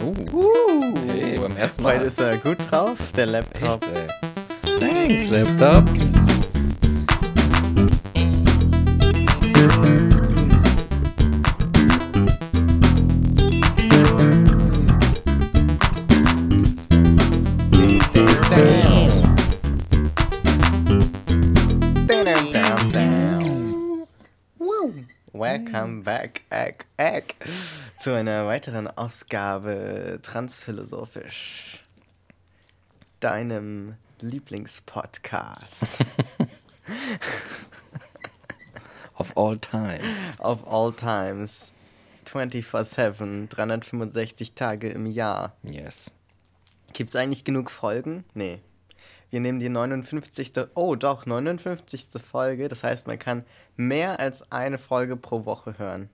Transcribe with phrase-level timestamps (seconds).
[0.00, 0.14] Uh.
[1.08, 1.96] Hey, beim ersten Mal.
[1.96, 3.82] Heute ist er gut drauf, der Laptop.
[3.82, 5.26] Echt, ey.
[5.26, 5.84] Thanks, Laptop.
[28.58, 31.80] Weiteren Ausgabe Transphilosophisch,
[33.20, 35.86] deinem Lieblingspodcast
[39.14, 40.32] Of all times.
[40.40, 41.70] of all times,
[42.26, 45.54] 24/7, 365 Tage im Jahr.
[45.62, 46.10] Yes.
[46.94, 48.24] Gibt's eigentlich genug Folgen?
[48.34, 48.58] Nee.
[49.30, 50.52] Wir nehmen die 59.
[50.74, 52.08] Oh, doch, 59.
[52.28, 52.66] Folge.
[52.66, 53.44] Das heißt, man kann
[53.76, 56.10] mehr als eine Folge pro Woche hören.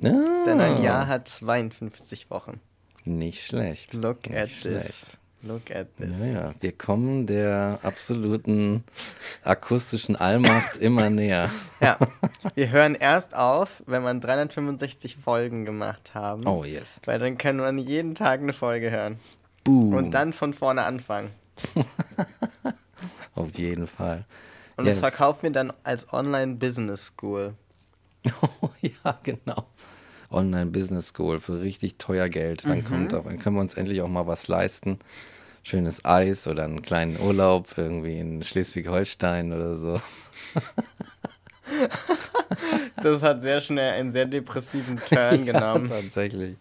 [0.00, 2.60] Ah, Denn ein Jahr hat 52 Wochen.
[3.04, 3.94] Nicht schlecht.
[3.94, 4.86] Look Nicht at schlecht.
[4.86, 5.06] this.
[5.44, 6.20] Look at this.
[6.20, 8.84] Naja, wir kommen der absoluten
[9.42, 11.50] akustischen Allmacht immer näher.
[11.80, 11.98] Ja,
[12.54, 16.46] wir hören erst auf, wenn man 365 Folgen gemacht haben.
[16.46, 17.00] Oh, yes.
[17.06, 19.18] Weil dann kann man jeden Tag eine Folge hören.
[19.64, 19.94] Boom.
[19.94, 21.30] Und dann von vorne anfangen.
[23.34, 24.24] Auf jeden Fall.
[24.76, 25.00] Und Yes.
[25.00, 27.54] das verkauft mir dann als Online-Business School.
[28.42, 29.66] Oh, ja, genau.
[30.30, 32.64] Online Business School für richtig teuer Geld.
[32.64, 32.68] Mhm.
[32.68, 34.98] Dann kommt auch, dann können wir uns endlich auch mal was leisten.
[35.64, 40.00] Schönes Eis oder einen kleinen Urlaub irgendwie in Schleswig-Holstein oder so.
[43.02, 45.88] Das hat sehr schnell einen sehr depressiven Turn genommen.
[45.88, 46.56] Ja, tatsächlich.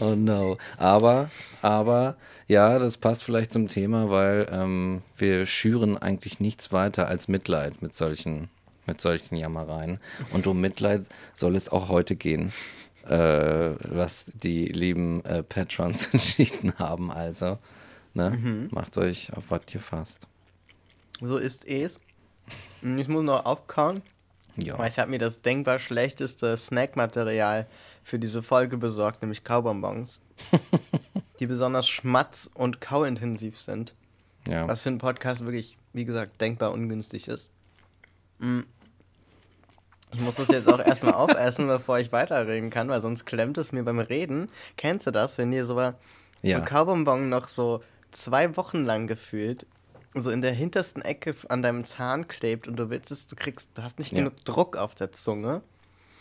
[0.00, 0.56] Oh no.
[0.78, 1.30] Aber,
[1.62, 2.16] aber,
[2.48, 7.82] ja, das passt vielleicht zum Thema, weil ähm, wir schüren eigentlich nichts weiter als Mitleid
[7.82, 8.48] mit solchen,
[8.86, 9.98] mit solchen Jammereien.
[10.32, 12.52] Und um Mitleid soll es auch heute gehen,
[13.08, 13.14] äh,
[13.80, 17.10] was die lieben äh, Patrons entschieden haben.
[17.10, 17.58] Also,
[18.14, 20.26] ne, macht euch auf was gefasst.
[21.20, 21.98] So ist es.
[22.82, 24.02] Ich muss noch aufkauen,
[24.56, 24.78] Ja.
[24.78, 27.66] weil ich habe mir das denkbar schlechteste Snackmaterial
[28.04, 30.20] für diese Folge besorgt, nämlich Kaubonbons.
[31.40, 33.94] die besonders schmatz- und kauintensiv sind.
[34.46, 34.68] ja.
[34.68, 37.48] Was für einen Podcast wirklich, wie gesagt, denkbar ungünstig ist.
[38.38, 38.60] Mm.
[40.12, 43.72] Ich muss das jetzt auch erstmal aufessen, bevor ich weiterreden kann, weil sonst klemmt es
[43.72, 44.50] mir beim Reden.
[44.76, 45.94] Kennst du das, wenn dir so, Ja.
[46.58, 49.66] so Kaubonbon noch so zwei Wochen lang gefühlt
[50.18, 53.68] so in der hintersten Ecke an deinem Zahn klebt und du willst es, du kriegst,
[53.74, 54.18] du hast nicht Ja.
[54.20, 55.60] genug Druck auf der Zunge,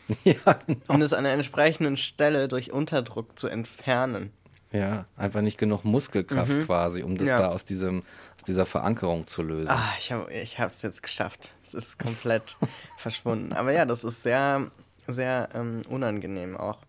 [0.25, 0.35] ja,
[0.67, 0.79] genau.
[0.89, 4.31] um es an einer entsprechenden Stelle durch Unterdruck zu entfernen.
[4.75, 7.37] Ja, einfach nicht genug Muskelkraft quasi, um das Ja.
[7.39, 8.03] da aus, diesem,
[8.37, 9.69] aus dieser Verankerung zu lösen.
[9.69, 11.53] Ah, ich habe ich es jetzt geschafft.
[11.63, 12.57] Es ist komplett
[12.97, 13.53] verschwunden.
[13.53, 14.69] Aber ja, das ist sehr,
[15.07, 16.79] sehr ähm, unangenehm auch.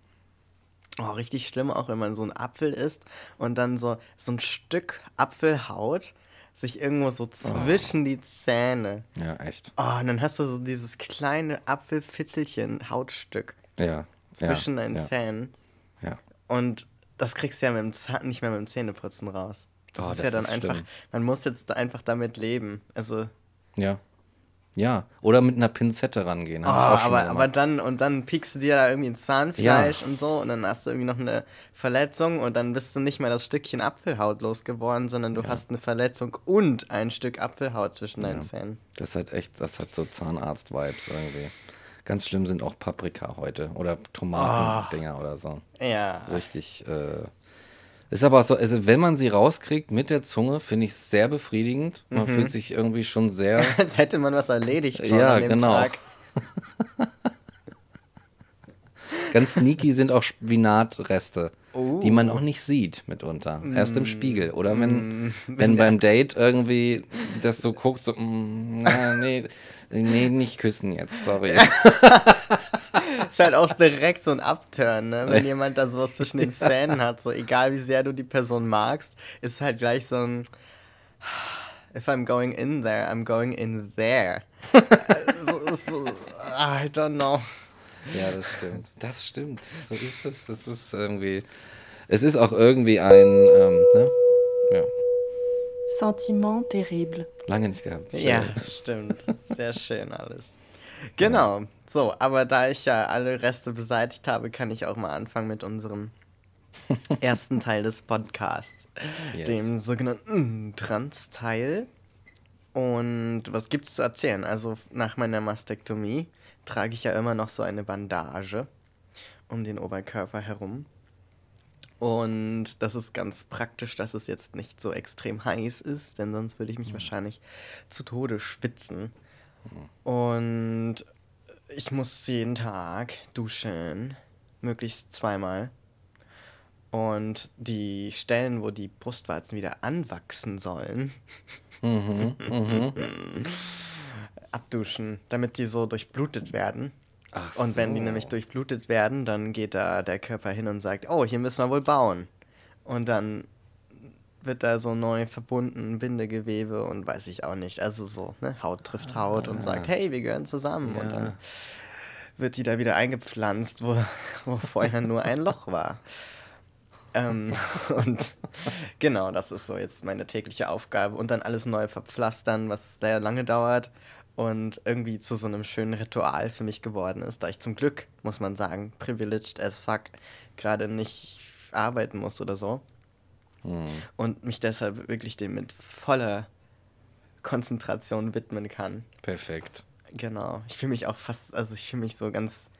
[0.98, 3.02] Oh, richtig schlimm auch, wenn man so ein Apfel isst
[3.36, 6.14] und dann so, so ein Stück Apfelhaut
[6.54, 9.04] sich irgendwo so zwischen die Zähne.
[9.16, 9.72] Ja, echt.
[9.76, 14.06] Oh, und dann hast du so dieses kleine Apfelfitzelchen Hautstück Ja.
[14.32, 15.54] zwischen ja, deinen ja, Zähnen.
[16.00, 16.16] Ja.
[16.48, 16.86] Und
[17.18, 19.66] das kriegst du ja mit dem Zahn, nicht mehr mit dem Zähneputzen raus.
[19.94, 20.86] Das Oh, ist das ja dann ist einfach, schlimm.
[21.12, 22.82] man muss jetzt einfach damit leben.
[22.94, 23.28] Also,
[23.76, 23.98] Ja.
[24.78, 25.06] Ja.
[25.22, 26.64] Oder mit einer Pinzette rangehen.
[26.66, 30.18] Oh, aber, mal aber dann, und dann piekst du dir da irgendwie ins Zahnfleisch und
[30.18, 33.30] so und dann hast du irgendwie noch eine Verletzung und dann bist du nicht mehr
[33.30, 38.42] das Stückchen Apfelhaut losgeworden, sondern du hast eine Verletzung und ein Stück Apfelhaut zwischen deinen
[38.42, 38.76] Zähnen.
[38.98, 41.50] Das hat echt, das hat so Zahnarzt-Vibes irgendwie.
[42.06, 43.70] Ganz schlimm sind auch Paprika heute.
[43.74, 45.60] Oder Tomatendinger oder so.
[45.80, 46.22] Ja.
[46.32, 46.84] Richtig.
[46.88, 47.24] Äh,
[48.10, 51.26] ist aber so, also wenn man sie rauskriegt mit der Zunge, finde ich es sehr
[51.28, 52.04] befriedigend.
[52.08, 53.62] Man fühlt sich irgendwie schon sehr.
[53.78, 55.72] Als hätte man was erledigt schon Ja, an dem genau.
[55.74, 55.98] Tag.
[59.32, 62.00] Ganz sneaky sind auch Spinatreste, Oh.
[62.02, 63.60] die man auch nicht sieht mitunter.
[63.74, 64.52] Erst im Spiegel.
[64.52, 67.04] Oder wenn, Mm, wenn beim Date irgendwie
[67.42, 69.44] das so guckt, so, mm, na, nee,
[69.90, 71.52] nee, nicht küssen jetzt, sorry.
[73.30, 75.26] Ist halt auch direkt so ein Upturn, ne?
[75.28, 78.66] Wenn jemand da sowas zwischen den Zähnen hat, so egal wie sehr du die Person
[78.66, 80.44] magst, ist halt gleich so ein
[81.96, 84.42] If I'm going in there, I'm going in there.
[85.46, 87.40] so, so, I don't know.
[88.14, 88.90] Ja, das stimmt.
[88.98, 89.60] Das stimmt.
[89.88, 90.48] So ist es.
[90.48, 91.42] Es ist irgendwie.
[92.08, 93.14] Es ist auch irgendwie ein.
[93.14, 94.10] Ähm, ne?
[94.72, 94.82] Ja,
[95.98, 97.26] Sentiment terrible.
[97.46, 98.12] lange nicht gehabt.
[98.12, 99.16] Ja, das stimmt.
[99.56, 100.56] Sehr schön alles.
[101.16, 101.62] Genau.
[101.88, 105.62] So, aber da ich ja alle Reste beseitigt habe, kann ich auch mal anfangen mit
[105.62, 106.10] unserem
[107.20, 108.88] ersten Teil des Podcasts,
[109.34, 109.46] Yes.
[109.46, 111.86] dem sogenannten Trans-Teil.
[112.72, 114.44] Und was gibt's zu erzählen?
[114.44, 116.26] Also nach meiner Mastektomie
[116.64, 118.66] trage ich ja immer noch so eine Bandage
[119.48, 120.84] um den Oberkörper herum.
[121.98, 126.58] Und das ist ganz praktisch, dass es jetzt nicht so extrem heiß ist, denn sonst
[126.58, 127.40] würde ich mich wahrscheinlich
[127.88, 129.12] zu Tode schwitzen.
[130.04, 131.04] Und
[131.68, 134.16] ich muss jeden Tag duschen,
[134.60, 135.70] möglichst zweimal.
[136.90, 141.12] Und die Stellen, wo die Brustwarzen wieder anwachsen sollen,
[144.52, 146.92] abduschen, damit die so durchblutet werden.
[147.36, 151.08] Ach Und wenn die nämlich durchblutet werden, dann geht da der Körper hin und sagt,
[151.10, 152.28] oh, hier müssen wir wohl bauen.
[152.84, 153.44] Und dann
[154.42, 157.80] wird da so neu verbunden, Bindegewebe und weiß ich auch nicht.
[157.80, 158.56] Also so, ne?
[158.62, 160.96] Haut trifft Haut und sagt, hey, wir gehören zusammen.
[160.96, 161.16] Und Ja.
[161.16, 161.32] dann
[162.38, 164.02] wird die da wieder eingepflanzt, wo,
[164.44, 165.98] wo vorher nur ein Loch war.
[167.12, 167.52] Ähm,
[167.88, 168.34] und
[168.98, 171.16] genau, das ist so jetzt meine tägliche Aufgabe.
[171.16, 173.90] Und dann alles neu verpflastern, was sehr lange dauert
[174.36, 178.06] und irgendwie zu so einem schönen Ritual für mich geworden ist, da ich zum Glück,
[178.22, 180.02] muss man sagen, privileged as fuck,
[180.56, 181.40] gerade nicht
[181.72, 182.80] arbeiten muss oder so.
[184.16, 186.46] Und mich deshalb wirklich dem mit voller
[187.42, 189.04] Konzentration widmen kann.
[189.22, 189.82] Perfekt.
[190.12, 190.62] Genau.
[190.68, 192.70] Ich fühle mich auch fast, also ich fühle mich so ganz,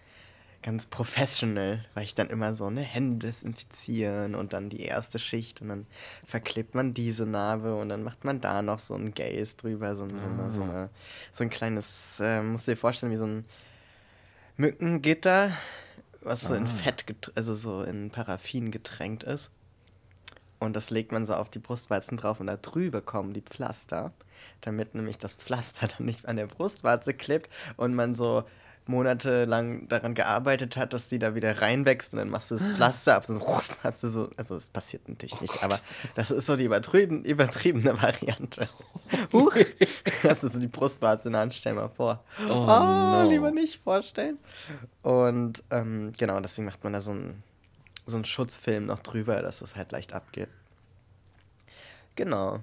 [0.67, 5.63] ganz professional, weil ich dann immer so, ne, Hände desinfizieren und dann die erste Schicht
[5.63, 5.87] und dann
[6.27, 10.03] verklebt man diese Narbe und dann macht man da noch so ein Gaze drüber, so,
[10.03, 10.91] ein- so, eine, so, eine,
[11.33, 13.45] so ein kleines, äh, musst du dir vorstellen, wie so ein
[14.57, 15.53] Mückengitter,
[16.23, 17.05] was so in Fett,
[17.37, 19.51] also so in Paraffin getränkt ist.
[20.59, 24.12] Und das legt man so auf die Brustwarzen drauf und da drüber kommen die Pflaster,
[24.62, 28.45] damit nämlich das Pflaster dann nicht an der Brustwarze klebt und man so
[28.88, 33.17] monatelang daran gearbeitet hat, dass die da wieder reinwächst und dann machst du das Pflaster
[33.17, 35.81] ab und so, hast du so, also das passiert natürlich nicht, aber
[36.15, 38.69] das ist so die übertrieben, übertriebene Variante.
[39.33, 39.55] Huch,
[40.23, 42.23] hast du so die Brustwarze in der Hand, stell mal vor.
[42.49, 43.31] Oh, Ah, no.
[43.31, 44.38] lieber nicht vorstellen.
[45.03, 47.43] Und ähm, genau, deswegen macht man da so einen
[48.09, 50.49] so einen Schutzfilm noch drüber, dass es halt leicht abgeht.
[52.15, 52.61] Genau.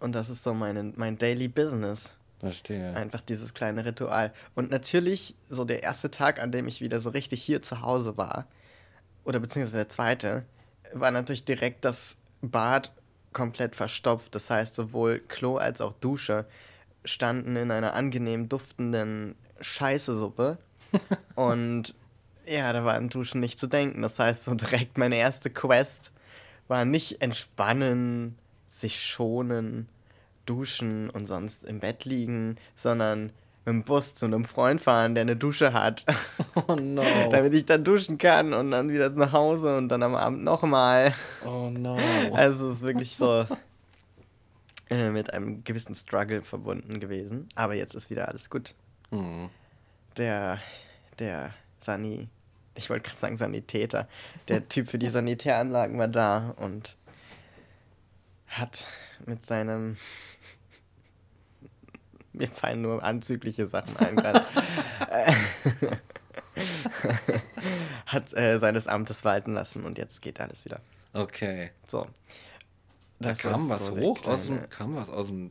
[0.00, 2.12] Und das ist so meine, mein Daily Business.
[2.40, 2.94] Verstehe.
[2.94, 4.32] Einfach dieses kleine Ritual.
[4.54, 8.16] Und natürlich, so der erste Tag, an dem ich wieder so richtig hier zu Hause
[8.16, 8.46] war,
[9.24, 10.44] oder beziehungsweise der zweite,
[10.92, 12.92] war natürlich direkt das Bad
[13.32, 14.34] komplett verstopft.
[14.34, 16.46] Das heißt, sowohl Klo als auch Dusche
[17.04, 20.58] standen in einer angenehm duftenden Scheißesuppe.
[21.34, 21.94] Und
[22.46, 24.02] ja, da war an Duschen nicht zu denken.
[24.02, 26.12] Das heißt, so direkt meine erste Quest
[26.68, 29.88] war nicht entspannen, sich schonen,
[30.48, 33.32] duschen und sonst im Bett liegen, sondern
[33.64, 36.04] mit dem Bus zu einem Freund fahren, der eine Dusche hat,
[36.66, 37.04] Oh no.
[37.30, 41.14] damit ich dann duschen kann und dann wieder nach Hause und dann am Abend nochmal.
[41.44, 41.98] Oh no.
[42.32, 43.46] Also es ist wirklich so
[44.90, 47.48] äh, mit einem gewissen Struggle verbunden gewesen.
[47.54, 48.74] Aber jetzt ist wieder alles gut.
[49.10, 49.50] Hm.
[50.16, 50.58] Der,
[51.18, 52.28] der Sani,
[52.74, 54.08] ich wollte gerade sagen Sanitäter,
[54.48, 56.96] der Typ für die Sanitäranlagen war da und
[58.48, 58.86] hat
[59.26, 59.96] mit seinem
[62.38, 64.42] mir fallen nur anzügliche Sachen ein gerade.
[68.06, 70.80] hat äh, seines Amtes walten lassen und jetzt geht alles wieder.
[71.12, 71.70] Okay.
[71.86, 72.06] So.
[73.20, 75.50] Da Das kam ist was so hoch aus kleine- dem, kam was aus dem,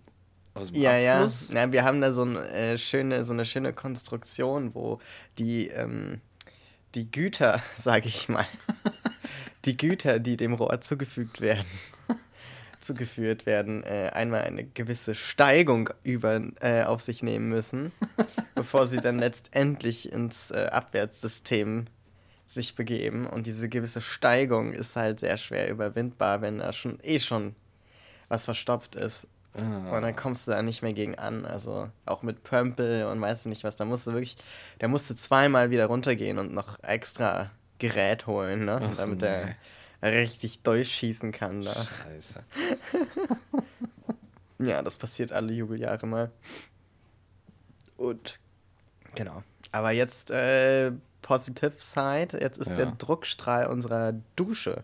[0.54, 1.16] aus dem Ja, ja.
[1.18, 1.50] Abfluss.
[1.50, 1.72] ja.
[1.72, 5.00] Wir haben da so, ein, äh, schöne, so eine schöne Konstruktion, wo
[5.38, 6.22] die, ähm,
[6.96, 8.46] die Güter, sage ich mal,
[9.66, 11.66] die Güter, die dem Rohr zugefügt werden,
[12.88, 17.92] zugeführt werden, äh, einmal eine gewisse Steigung über, äh, auf sich nehmen müssen,
[18.56, 21.86] bevor sie dann letztendlich ins äh, Abwärtssystem
[22.48, 23.28] sich begeben.
[23.28, 27.56] Und diese gewisse Steigung ist halt sehr schwer überwindbar, wenn da schon eh schon
[28.30, 29.28] was verstopft ist.
[29.54, 29.96] Ah.
[29.96, 31.46] Und dann kommst du da nicht mehr gegen an.
[31.46, 33.76] Also auch mit Pömpel und weißt du nicht was.
[33.76, 34.38] Da musst du wirklich,
[34.82, 38.80] der musste zweimal wieder runtergehen und noch extra Gerät holen, ne?
[38.82, 39.56] Ach, damit nee.
[40.02, 41.74] Richtig durchschießen kann da.
[42.04, 42.44] Scheiße.
[44.60, 46.32] Ja, das passiert alle Jubeljahre mal.
[47.96, 48.40] Und
[49.14, 49.44] genau.
[49.72, 52.76] Aber jetzt äh, Positive Side, jetzt ist Ja.
[52.78, 54.84] der Druckstrahl unserer Dusche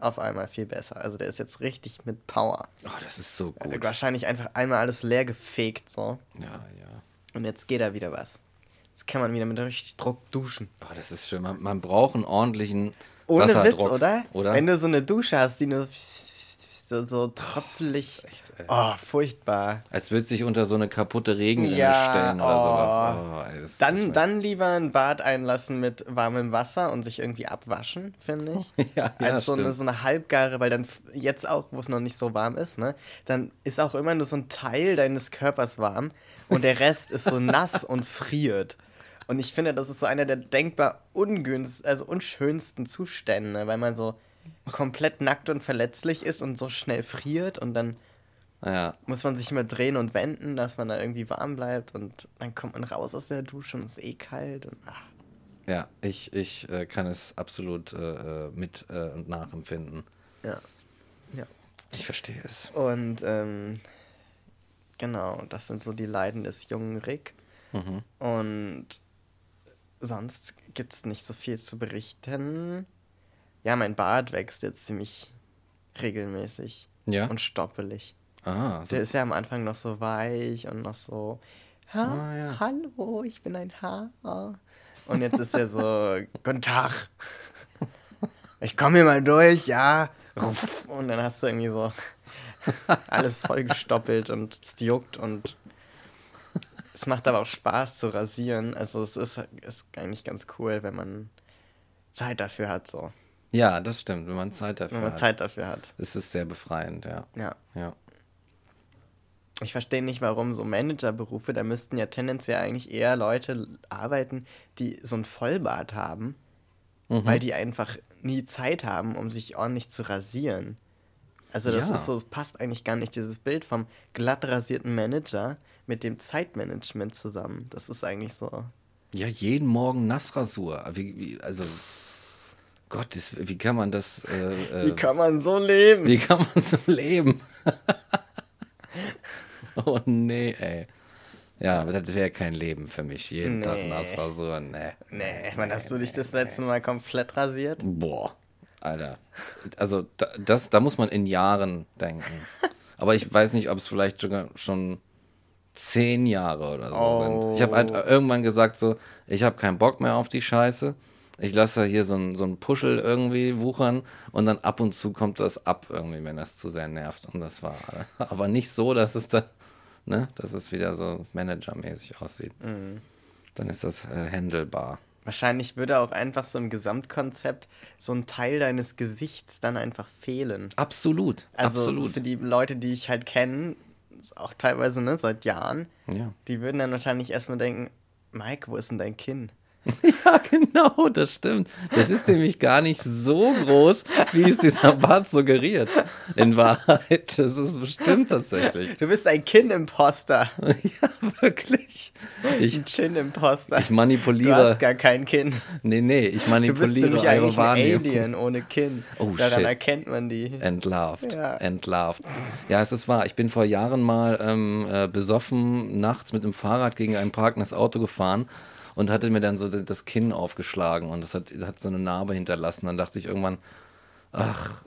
[0.00, 0.96] auf einmal viel besser.
[0.96, 2.68] Also der ist jetzt richtig mit Power.
[2.84, 3.80] Oh, das ist so gut.
[3.84, 6.18] Wahrscheinlich einfach einmal alles leer gefegt so.
[6.40, 6.46] Ja,
[6.80, 7.02] ja.
[7.34, 8.40] Und jetzt geht da wieder was.
[8.92, 10.68] Jetzt kann man wieder mit richtig Druck duschen.
[10.82, 11.42] Oh, das ist schön.
[11.42, 12.92] Man, man braucht einen ordentlichen
[13.26, 13.92] Ohne Witz, Wasserdruck.
[13.92, 14.24] oder?
[14.32, 14.52] Oder?
[14.54, 18.20] Wenn du so eine Dusche hast, die nur so, so tröpfelig.
[18.22, 18.68] Das ist echt.
[18.68, 19.82] Oh, furchtbar.
[19.90, 22.64] Als würde sich unter so eine kaputte Regenrinne Ja, stellen oder oh.
[22.64, 23.46] sowas.
[23.48, 28.14] Oh, ey, Dann, dann lieber ein Bad einlassen mit warmem Wasser und sich irgendwie abwaschen,
[28.20, 28.86] finde ich.
[28.94, 32.00] Ja, ja, Als so eine, so eine halbgare, weil dann jetzt auch, wo es noch
[32.00, 32.94] nicht so warm ist, ne,
[33.24, 36.10] dann ist auch immer nur so ein Teil deines Körpers warm
[36.52, 38.76] und der Rest ist so nass und friert.
[39.26, 43.94] Und ich finde, das ist so einer der denkbar ungünst, also unschönsten Zustände, weil man
[43.96, 44.18] so
[44.72, 47.96] komplett nackt und verletzlich ist und so schnell friert und dann
[48.64, 52.28] Ja, muss man sich immer drehen und wenden, dass man da irgendwie warm bleibt und
[52.38, 55.02] dann kommt man raus aus der Dusche und es ist eh kalt und ach,
[55.68, 60.04] ja, ich, ich äh, kann es absolut äh, äh, mit äh, und nachempfinden.
[60.42, 60.60] ja.
[61.34, 61.46] Ja.
[61.92, 62.70] Ich verstehe es.
[62.74, 63.80] Und ähm,
[65.02, 67.34] genau, das sind so die Leiden des jungen Rick.
[67.72, 68.02] Mhm.
[68.20, 68.86] Und
[69.98, 72.86] sonst gibt es nicht so viel zu berichten.
[73.64, 75.28] Ja, mein Bart wächst jetzt ziemlich
[76.00, 77.26] regelmäßig Ja.
[77.26, 78.14] und stoppelig.
[78.44, 81.40] ah, so, Der ist ja am Anfang noch so weich und noch so,
[81.92, 82.60] ha, Ah, ja.
[82.60, 84.10] hallo, ich bin ein Haar.
[85.06, 87.08] Und jetzt ist er so, guten Tag.
[88.60, 90.10] Ich komme hier mal durch, ja.
[90.86, 91.92] Und dann hast du irgendwie so
[93.08, 95.56] alles vollgestoppelt und es juckt und
[96.94, 98.74] es macht aber auch Spaß zu rasieren.
[98.74, 101.30] Also es ist, ist eigentlich ganz cool, wenn man
[102.12, 103.10] Zeit dafür hat, so.
[103.52, 104.28] ja, das stimmt.
[104.28, 105.94] Wenn man Zeit dafür Wenn man hat, Zeit dafür hat.
[105.98, 107.26] ist es sehr befreiend, ja.
[107.34, 107.56] Ja.
[107.74, 107.94] Ja.
[109.62, 114.46] Ich verstehe nicht, warum so Managerberufe, da müssten ja tendenziell eigentlich eher Leute arbeiten,
[114.78, 116.34] die so ein Vollbart haben,
[117.08, 117.26] Mhm.
[117.26, 120.78] weil die einfach nie Zeit haben, um sich ordentlich zu rasieren.
[121.52, 121.94] Also das Ja.
[121.96, 126.18] ist so, es passt eigentlich gar nicht, dieses Bild vom glatt rasierten Manager mit dem
[126.18, 127.66] Zeitmanagement zusammen.
[127.70, 128.64] Das ist eigentlich so.
[129.14, 130.82] Ja, jeden Morgen Nassrasur.
[130.94, 131.64] Wie, wie, also,
[132.88, 136.06] Gott, das, wie kann man das, äh, Wie äh, kann man so leben?
[136.06, 137.40] wie kann man so leben?
[139.84, 140.86] oh nee, ey.
[141.60, 143.30] Ja, aber das wäre kein Leben für mich.
[143.30, 143.88] Jeden Tag Nee.
[143.88, 144.90] Nassrasur, nee.
[145.10, 147.80] Nee, wann hast du dich das letzte Mal komplett rasiert?
[147.84, 148.34] Boah,
[148.82, 149.18] Alter.
[149.76, 152.24] Also, da, das, da muss man in Jahren denken.
[152.96, 154.98] Aber ich weiß nicht, ob es vielleicht sogar schon
[155.74, 157.22] zehn Jahre oder so Oh.
[157.22, 157.56] sind.
[157.56, 158.96] Ich habe halt irgendwann gesagt, so,
[159.26, 160.94] ich habe keinen Bock mehr auf die Scheiße.
[161.38, 165.12] Ich lasse hier so ein, so ein Puschel irgendwie wuchern und dann ab und zu
[165.12, 167.26] kommt das ab irgendwie, wenn das zu sehr nervt.
[167.32, 167.74] Und das war
[168.18, 169.44] aber nicht so, dass es da,
[170.04, 172.52] ne, dass es wieder so managermäßig aussieht.
[172.62, 172.98] Mhm.
[173.54, 174.98] Dann ist das äh, handelbar.
[175.24, 180.68] Wahrscheinlich würde auch einfach so im Gesamtkonzept so ein Teil deines Gesichts dann einfach fehlen.
[180.76, 182.12] Absolut, Also absolut.
[182.12, 183.76] für die Leute, die ich halt kenne,
[184.36, 186.32] auch teilweise ne, seit Jahren, Ja.
[186.48, 187.90] die würden dann wahrscheinlich erstmal denken,
[188.32, 189.50] Mike, wo ist denn dein Kinn?
[190.24, 191.68] Ja, genau, das stimmt.
[191.94, 195.88] Das ist nämlich gar nicht so groß, wie es dieser Bart suggeriert.
[196.36, 198.96] In Wahrheit, das ist bestimmt tatsächlich.
[198.98, 200.50] Du bist ein Kinn-Imposter.
[200.82, 201.08] Ja,
[201.40, 202.12] wirklich.
[202.60, 203.78] Ich, Ein Chin-Imposter.
[203.80, 204.70] ich Du manipuliere.
[204.70, 205.52] hast gar kein Kinn.
[205.82, 207.98] Nee, nee, ich Du bist manipuliere nämlich eigentlich ein.
[207.98, 209.02] Alien ohne Kinn.
[209.18, 209.66] Oh, Daran shit.
[209.66, 210.52] erkennt man die.
[210.60, 211.56] Entlarvt, Ja.
[211.56, 212.22] entlarvt.
[212.68, 213.26] Ja, es ist wahr.
[213.26, 217.72] Ich bin vor Jahren mal ähm, äh, besoffen nachts mit dem Fahrrad gegen ein parkendes
[217.72, 218.48] Auto gefahren
[218.94, 222.34] und hatte mir dann so das Kinn aufgeschlagen und das hat, hat so eine Narbe
[222.34, 222.86] hinterlassen.
[222.86, 223.58] Dann dachte ich irgendwann,
[224.32, 224.82] ach,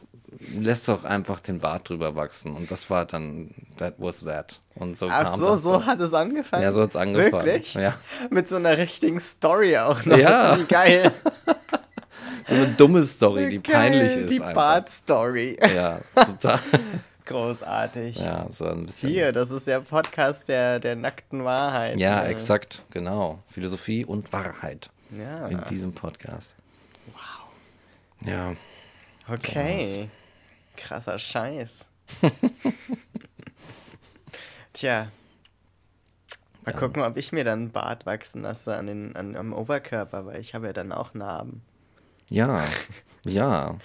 [0.58, 2.56] lässt doch einfach den Bart drüber wachsen.
[2.56, 4.60] Und das war dann, that was that.
[4.76, 6.64] Und so Ach kam so, das so hat es angefangen.
[6.64, 7.46] Ja, so hat's angefangen.
[7.46, 7.74] Wirklich?
[7.76, 7.96] Ja.
[8.30, 10.18] Mit so einer richtigen Story auch noch.
[10.18, 10.58] Ja.
[10.58, 11.12] Wie geil.
[12.48, 14.38] So eine dumme Story, die Geil, peinlich ist Die.
[14.38, 15.58] Bart-Story.
[15.74, 16.60] Ja, total.
[17.25, 18.17] Großartig.
[18.17, 19.10] Ja, so ein bisschen.
[19.10, 21.98] Hier, das ist der Podcast der, der nackten Wahrheit.
[21.98, 23.39] Ja, Äh, exakt, genau.
[23.48, 25.48] Philosophie und Wahrheit Ja.
[25.48, 26.55] in diesem Podcast.
[27.08, 28.27] Wow.
[28.27, 28.53] Ja,
[29.27, 30.10] Okay.
[30.77, 31.86] Krasser Scheiß.
[34.74, 35.08] Tja.
[36.65, 39.53] Mal Dann- gucken, ob ich mir dann einen Bart wachsen lasse an den, an, am
[39.53, 41.62] Oberkörper, weil ich habe ja dann auch Narben.
[42.29, 42.63] ja,
[43.25, 43.77] ja.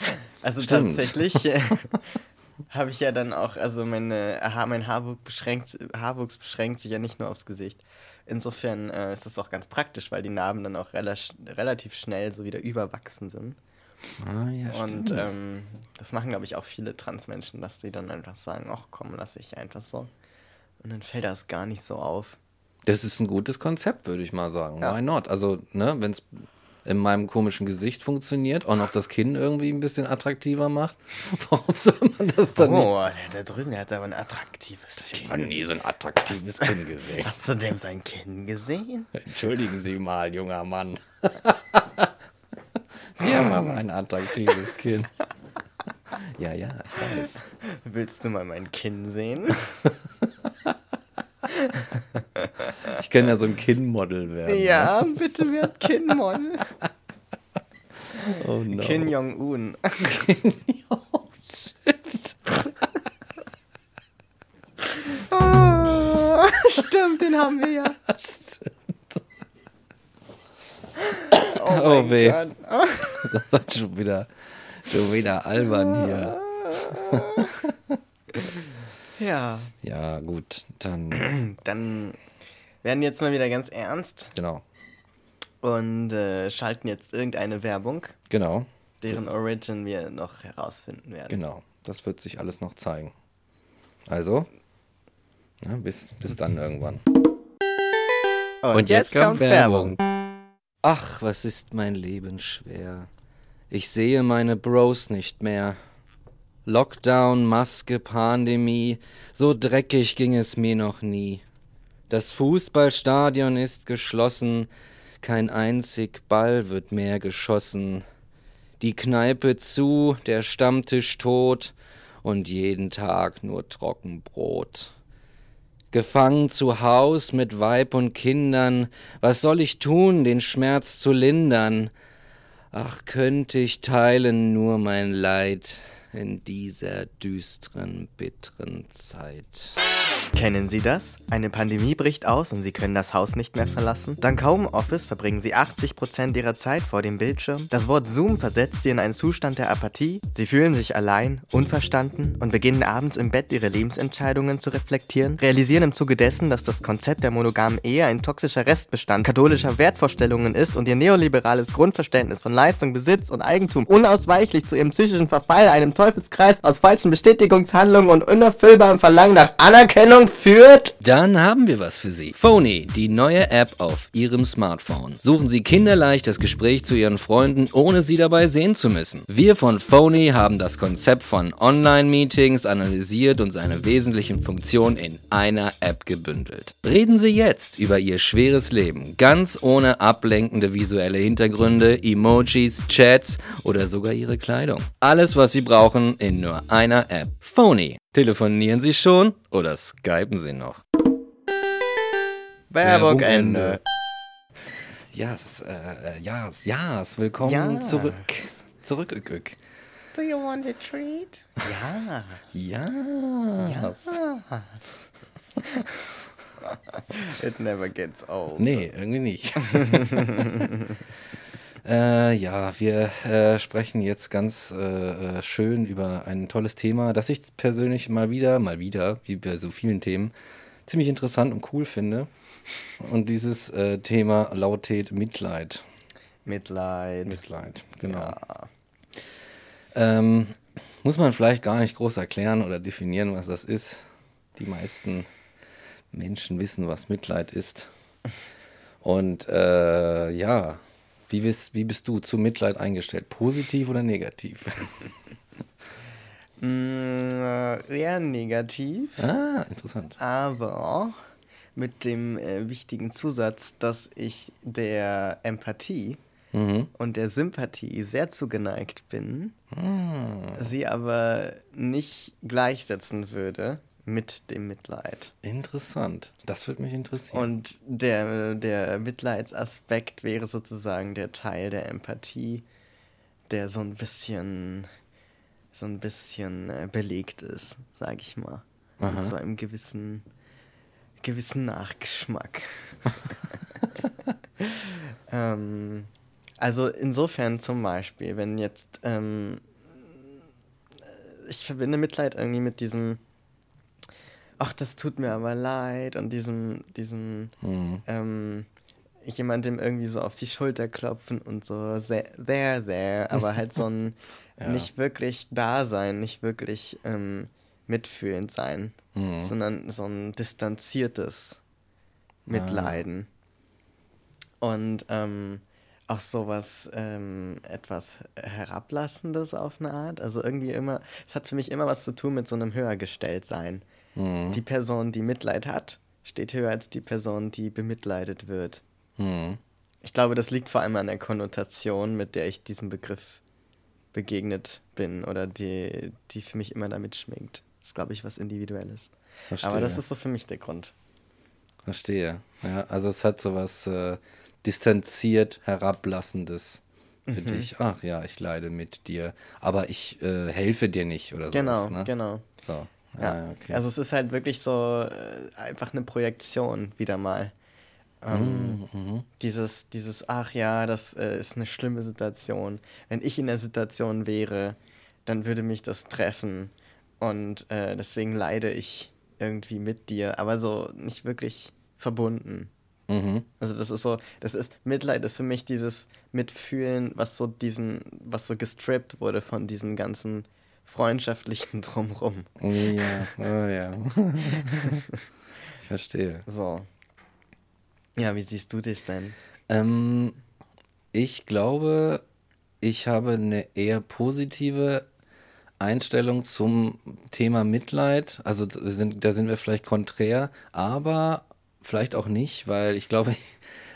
[0.42, 0.88] Also Stimmt.
[0.96, 1.60] tatsächlich äh,
[2.68, 7.18] habe ich ja dann auch, also meine, mein Haarwuchs beschränkt, Haarwuchs beschränkt sich ja nicht
[7.18, 7.82] nur aufs Gesicht.
[8.26, 11.14] Insofern äh, ist das auch ganz praktisch, weil die Narben dann auch rela
[11.46, 13.56] relativ schnell so wieder überwachsen sind.
[14.26, 15.62] Ah, ja, Und ähm,
[15.98, 19.36] das machen, glaube ich, auch viele Transmenschen, dass sie dann einfach sagen, ach komm, lass
[19.36, 20.06] ich einfach so.
[20.82, 22.38] Und dann fällt das gar nicht so auf.
[22.86, 24.78] das ist ein gutes Konzept, würde ich mal sagen.
[24.78, 24.96] Ja.
[24.96, 25.28] Why not?
[25.28, 26.22] Also, ne, wenn es
[26.84, 30.96] in meinem komischen Gesicht funktioniert und auch das Kinn irgendwie ein bisschen attraktiver macht,
[31.50, 32.80] warum soll man das dann nicht?
[32.80, 35.48] Oh, der da drüben, der hat aber ein attraktives Ich habe Kinn.
[35.48, 37.24] nie so ein attraktives Kinn gesehen.
[37.24, 39.06] Hast du dem sein Kinn gesehen?
[39.12, 40.98] Entschuldigen Sie mal, junger Mann.
[43.14, 45.06] Sie haben aber ein attraktives Kinn.
[46.38, 47.40] Ja, ja, ich weiß.
[47.84, 49.54] Willst du mal mein Kinn sehen?
[53.00, 54.54] Ich kann ja so ein Kinnmodel werden.
[54.54, 54.64] ne?
[54.64, 56.52] Ja, bitte wird Kinnmodel.
[58.46, 58.82] Oh no.
[58.82, 59.76] Kim Jong-un.
[60.90, 60.98] oh,
[61.42, 62.36] shit.
[65.30, 67.94] Oh, stimmt, den haben wir ja.
[71.62, 72.30] Oh, mein weh.
[72.30, 72.50] Gott.
[73.32, 74.26] Das hat schon wieder
[74.90, 76.40] Schon wieder albern hier.
[79.20, 79.58] Ja.
[79.82, 82.14] Ja, gut, dann, Dann
[82.82, 84.62] werden jetzt mal wieder ganz ernst genau,
[85.60, 88.64] und äh, schalten jetzt irgendeine Werbung, genau,
[89.02, 91.28] deren Origin wir noch herausfinden werden.
[91.28, 91.62] genau.
[91.82, 93.12] Das wird sich alles noch zeigen.
[94.08, 94.46] Also,
[95.64, 97.00] ja, bis, bis dann irgendwann.
[98.62, 98.90] Und,
[100.82, 103.06] Ach, was ist mein Leben schwer.
[103.70, 105.76] Ich sehe meine Bros nicht mehr.
[106.66, 108.98] Lockdown, Maske, Pandemie,
[109.32, 111.40] so dreckig ging es mir noch nie.
[112.10, 114.68] Das Fußballstadion ist geschlossen,
[115.22, 118.04] kein einzig Ball wird mehr geschossen.
[118.82, 121.72] Die Kneipe zu, der Stammtisch tot
[122.22, 124.92] und jeden Tag nur Trockenbrot.
[125.92, 128.88] Gefangen zu Haus mit Weib und Kindern,
[129.22, 131.88] was soll ich tun, den Schmerz zu lindern?
[132.70, 135.80] Ach, könnte ich teilen nur mein Leid
[136.12, 139.72] in dieser düsteren, bitteren Zeit.
[140.32, 141.16] Kennen Sie das?
[141.30, 144.16] Eine Pandemie bricht aus und Sie können das Haus nicht mehr verlassen?
[144.20, 147.66] Dank Homeoffice verbringen Sie 80% Ihrer Zeit vor dem Bildschirm.
[147.68, 150.20] Das Wort Zoom versetzt Sie in einen Zustand der Apathie.
[150.34, 155.38] Sie fühlen sich allein, unverstanden und beginnen abends im Bett Ihre Lebensentscheidungen zu reflektieren.
[155.38, 160.54] Realisieren im Zuge dessen, dass das Konzept der monogamen Ehe ein toxischer Restbestand katholischer Wertvorstellungen
[160.54, 165.68] ist und Ihr neoliberales Grundverständnis von Leistung, Besitz und Eigentum unausweichlich zu Ihrem psychischen Verfall,
[165.68, 170.94] einem Teufelskreis aus falschen Bestätigungshandlungen und unerfüllbarem Verlangen nach Anerkennung führt.
[171.00, 172.32] Dann haben wir was für Sie.
[172.34, 175.16] Phony, die neue App auf Ihrem Smartphone.
[175.20, 179.24] Suchen Sie kinderleicht das Gespräch zu Ihren Freunden, ohne sie dabei sehen zu müssen.
[179.26, 185.70] Wir von Phony haben das Konzept von Online-Meetings analysiert und seine wesentlichen Funktionen in einer
[185.80, 186.74] App gebündelt.
[186.86, 193.86] Reden Sie jetzt über Ihr schweres Leben, ganz ohne ablenkende visuelle Hintergründe, Emojis, Chats oder
[193.86, 194.80] sogar Ihre Kleidung.
[195.00, 197.28] Alles, was Sie brauchen, in nur einer App.
[197.40, 197.98] Phony.
[198.12, 200.80] Telefonieren Sie schon oder skypen Sie noch?
[202.68, 203.80] Werbung Ende.
[205.12, 207.80] Ja, es ist, äh, ja, ja, willkommen Ja.
[207.80, 208.14] zurück.
[208.84, 209.56] Zurück, Ük, Ük.
[210.14, 211.42] Do you want a treat?
[211.70, 212.24] Ja.
[212.52, 213.94] Ja.
[217.42, 218.60] It never gets old.
[218.60, 219.52] Nee, irgendwie nicht.
[221.86, 227.28] äh, ja, wir äh, sprechen jetzt ganz äh, äh, schön über ein tolles Thema, das
[227.28, 230.32] ich persönlich mal wieder, mal wieder, wie bei so vielen Themen,
[230.86, 232.26] ziemlich interessant und cool finde.
[233.10, 235.84] Und dieses äh, Thema lautet Mitleid.
[236.44, 237.26] Mitleid.
[237.26, 238.20] Mitleid, genau.
[238.20, 238.68] Ja.
[239.94, 240.48] Ähm,
[241.02, 244.02] muss man vielleicht gar nicht groß erklären oder definieren, was das ist.
[244.58, 245.24] Die meisten
[246.12, 247.88] Menschen wissen, was Mitleid ist.
[249.00, 250.78] Und äh, ja,
[251.30, 253.28] wie bist, wie bist du zu Mitleid eingestellt?
[253.28, 254.64] Positiv oder negativ?
[256.62, 260.16] Mm, eher negativ, ah, interessant.
[260.20, 261.14] aber
[261.74, 266.18] mit dem äh, wichtigen Zusatz, dass ich der Empathie
[266.52, 266.88] Mhm.
[266.98, 275.30] und der Sympathie sehr zugeneigt bin, Ah, sie aber nicht gleichsetzen würde mit dem Mitleid.
[275.42, 276.32] interessant.
[276.46, 277.42] Das würde mich interessieren.
[277.42, 282.64] Und der, der Mitleidsaspekt wäre sozusagen der Teil der Empathie,
[283.50, 284.86] der so ein bisschen,
[285.72, 288.62] so ein bisschen äh, belegt ist, sag ich mal.
[289.00, 289.12] Aha.
[289.12, 290.22] Mit so einem gewissen,
[291.22, 292.62] gewissen Nachgeschmack.
[295.32, 296.04] ähm,
[296.58, 299.60] also insofern zum Beispiel, wenn jetzt, ähm,
[301.48, 303.18] ich verbinde Mitleid irgendwie mit diesem,
[304.60, 308.02] ach, das tut mir aber leid und diesem, diesem, Mhm.
[308.06, 308.66] ähm,
[309.24, 314.14] jemandem irgendwie so auf die Schulter klopfen und so, there, there, aber halt so ein
[314.60, 314.68] Ja.
[314.68, 317.48] nicht wirklich da sein, nicht wirklich ähm,
[317.86, 319.40] mitfühlend sein, Mhm.
[319.40, 321.58] sondern so ein distanziertes
[322.44, 323.26] Mitleiden.
[324.58, 325.60] Und ähm,
[326.06, 330.20] auch sowas ähm, etwas Herablassendes auf eine Art.
[330.20, 333.82] Also irgendwie immer, es hat für mich immer was zu tun mit so einem Höhergestelltsein.
[334.14, 334.52] Mhm.
[334.52, 338.82] Die Person, die Mitleid hat, steht höher als die Person, die bemitleidet wird.
[339.16, 339.58] Mhm.
[340.02, 343.42] Ich glaube, das liegt vor allem an der Konnotation, mit der ich diesem Begriff
[344.12, 347.62] begegnet bin oder die, die für mich immer damit schminkt.
[347.78, 349.10] Das ist, glaube ich, was Individuelles.
[349.48, 349.70] Verstehe.
[349.70, 350.94] Aber das ist so für mich der Grund.
[351.84, 352.40] Verstehe.
[352.62, 354.18] Ja, also es hat sowas äh,
[354.66, 356.82] distanziert, herablassendes
[357.24, 357.76] für dich.
[357.78, 361.52] Ach ja, ich leide mit dir, aber ich äh, helfe dir nicht oder so.
[361.52, 362.04] Genau, ne?
[362.04, 362.40] genau.
[362.60, 362.86] So.
[363.20, 363.74] Ja, Ja, okay.
[363.74, 367.52] Also es ist halt wirklich so äh, einfach eine Projektion wieder mal.
[368.22, 369.24] Ähm, mhm.
[369.42, 372.80] Dieses, dieses, ach ja, das äh, ist eine schlimme Situation.
[373.08, 374.76] Wenn ich in der Situation wäre,
[375.24, 376.70] dann würde mich das treffen.
[377.18, 382.68] Und äh, deswegen leide ich irgendwie mit dir, aber so nicht wirklich verbunden.
[383.08, 383.44] Mhm.
[383.58, 388.02] Also das ist so, das ist, Mitleid ist für mich dieses Mitfühlen, was so diesen,
[388.20, 390.44] was so gestrippt wurde von diesem ganzen
[390.90, 392.44] freundschaftlichen Drumrum.
[392.60, 393.92] Ja, oh ja.
[395.80, 396.42] ich verstehe.
[396.46, 396.82] So.
[398.16, 399.32] Ja, wie siehst du das denn?
[399.68, 400.32] Ähm,
[401.12, 402.22] ich glaube,
[402.80, 405.06] ich habe eine eher positive
[405.78, 406.98] Einstellung zum
[407.30, 408.40] Thema Mitleid.
[408.44, 411.44] Also sind, da sind wir vielleicht konträr, aber
[411.82, 413.34] vielleicht auch nicht, weil ich glaube,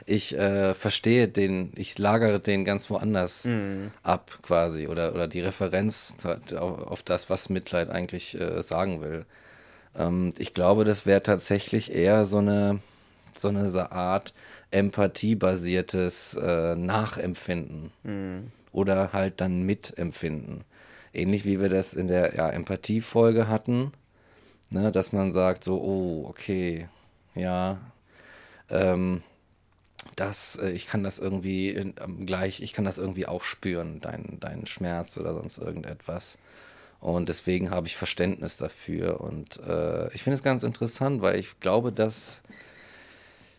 [0.07, 3.91] ich äh, verstehe den, ich lagere den ganz woanders mhm.
[4.03, 6.15] ab quasi oder, oder die Referenz
[6.57, 9.25] auf, auf das, was Mitleid eigentlich äh, sagen will.
[9.97, 12.81] Ähm, ich glaube, das wäre tatsächlich eher so eine,
[13.37, 14.35] so eine Art
[14.71, 18.53] empathiebasiertes äh, Nachempfinden mhm.
[18.73, 20.65] oder halt dann Mitempfinden.
[21.13, 23.93] Ähnlich wie wir das in der ja, Empathie-Folge hatten,
[24.71, 26.89] ne, dass man sagt so, oh, okay,
[27.35, 27.79] ja,
[28.69, 29.23] ähm,
[30.17, 31.95] das, äh, ich kann das irgendwie in,
[32.27, 36.39] gleich, ich kann das irgendwie auch spüren, deinen dein Schmerz oder sonst irgendetwas.
[37.01, 39.21] Und deswegen habe ich Verständnis dafür.
[39.21, 42.41] Und äh, ich finde es ganz interessant, weil ich glaube, dass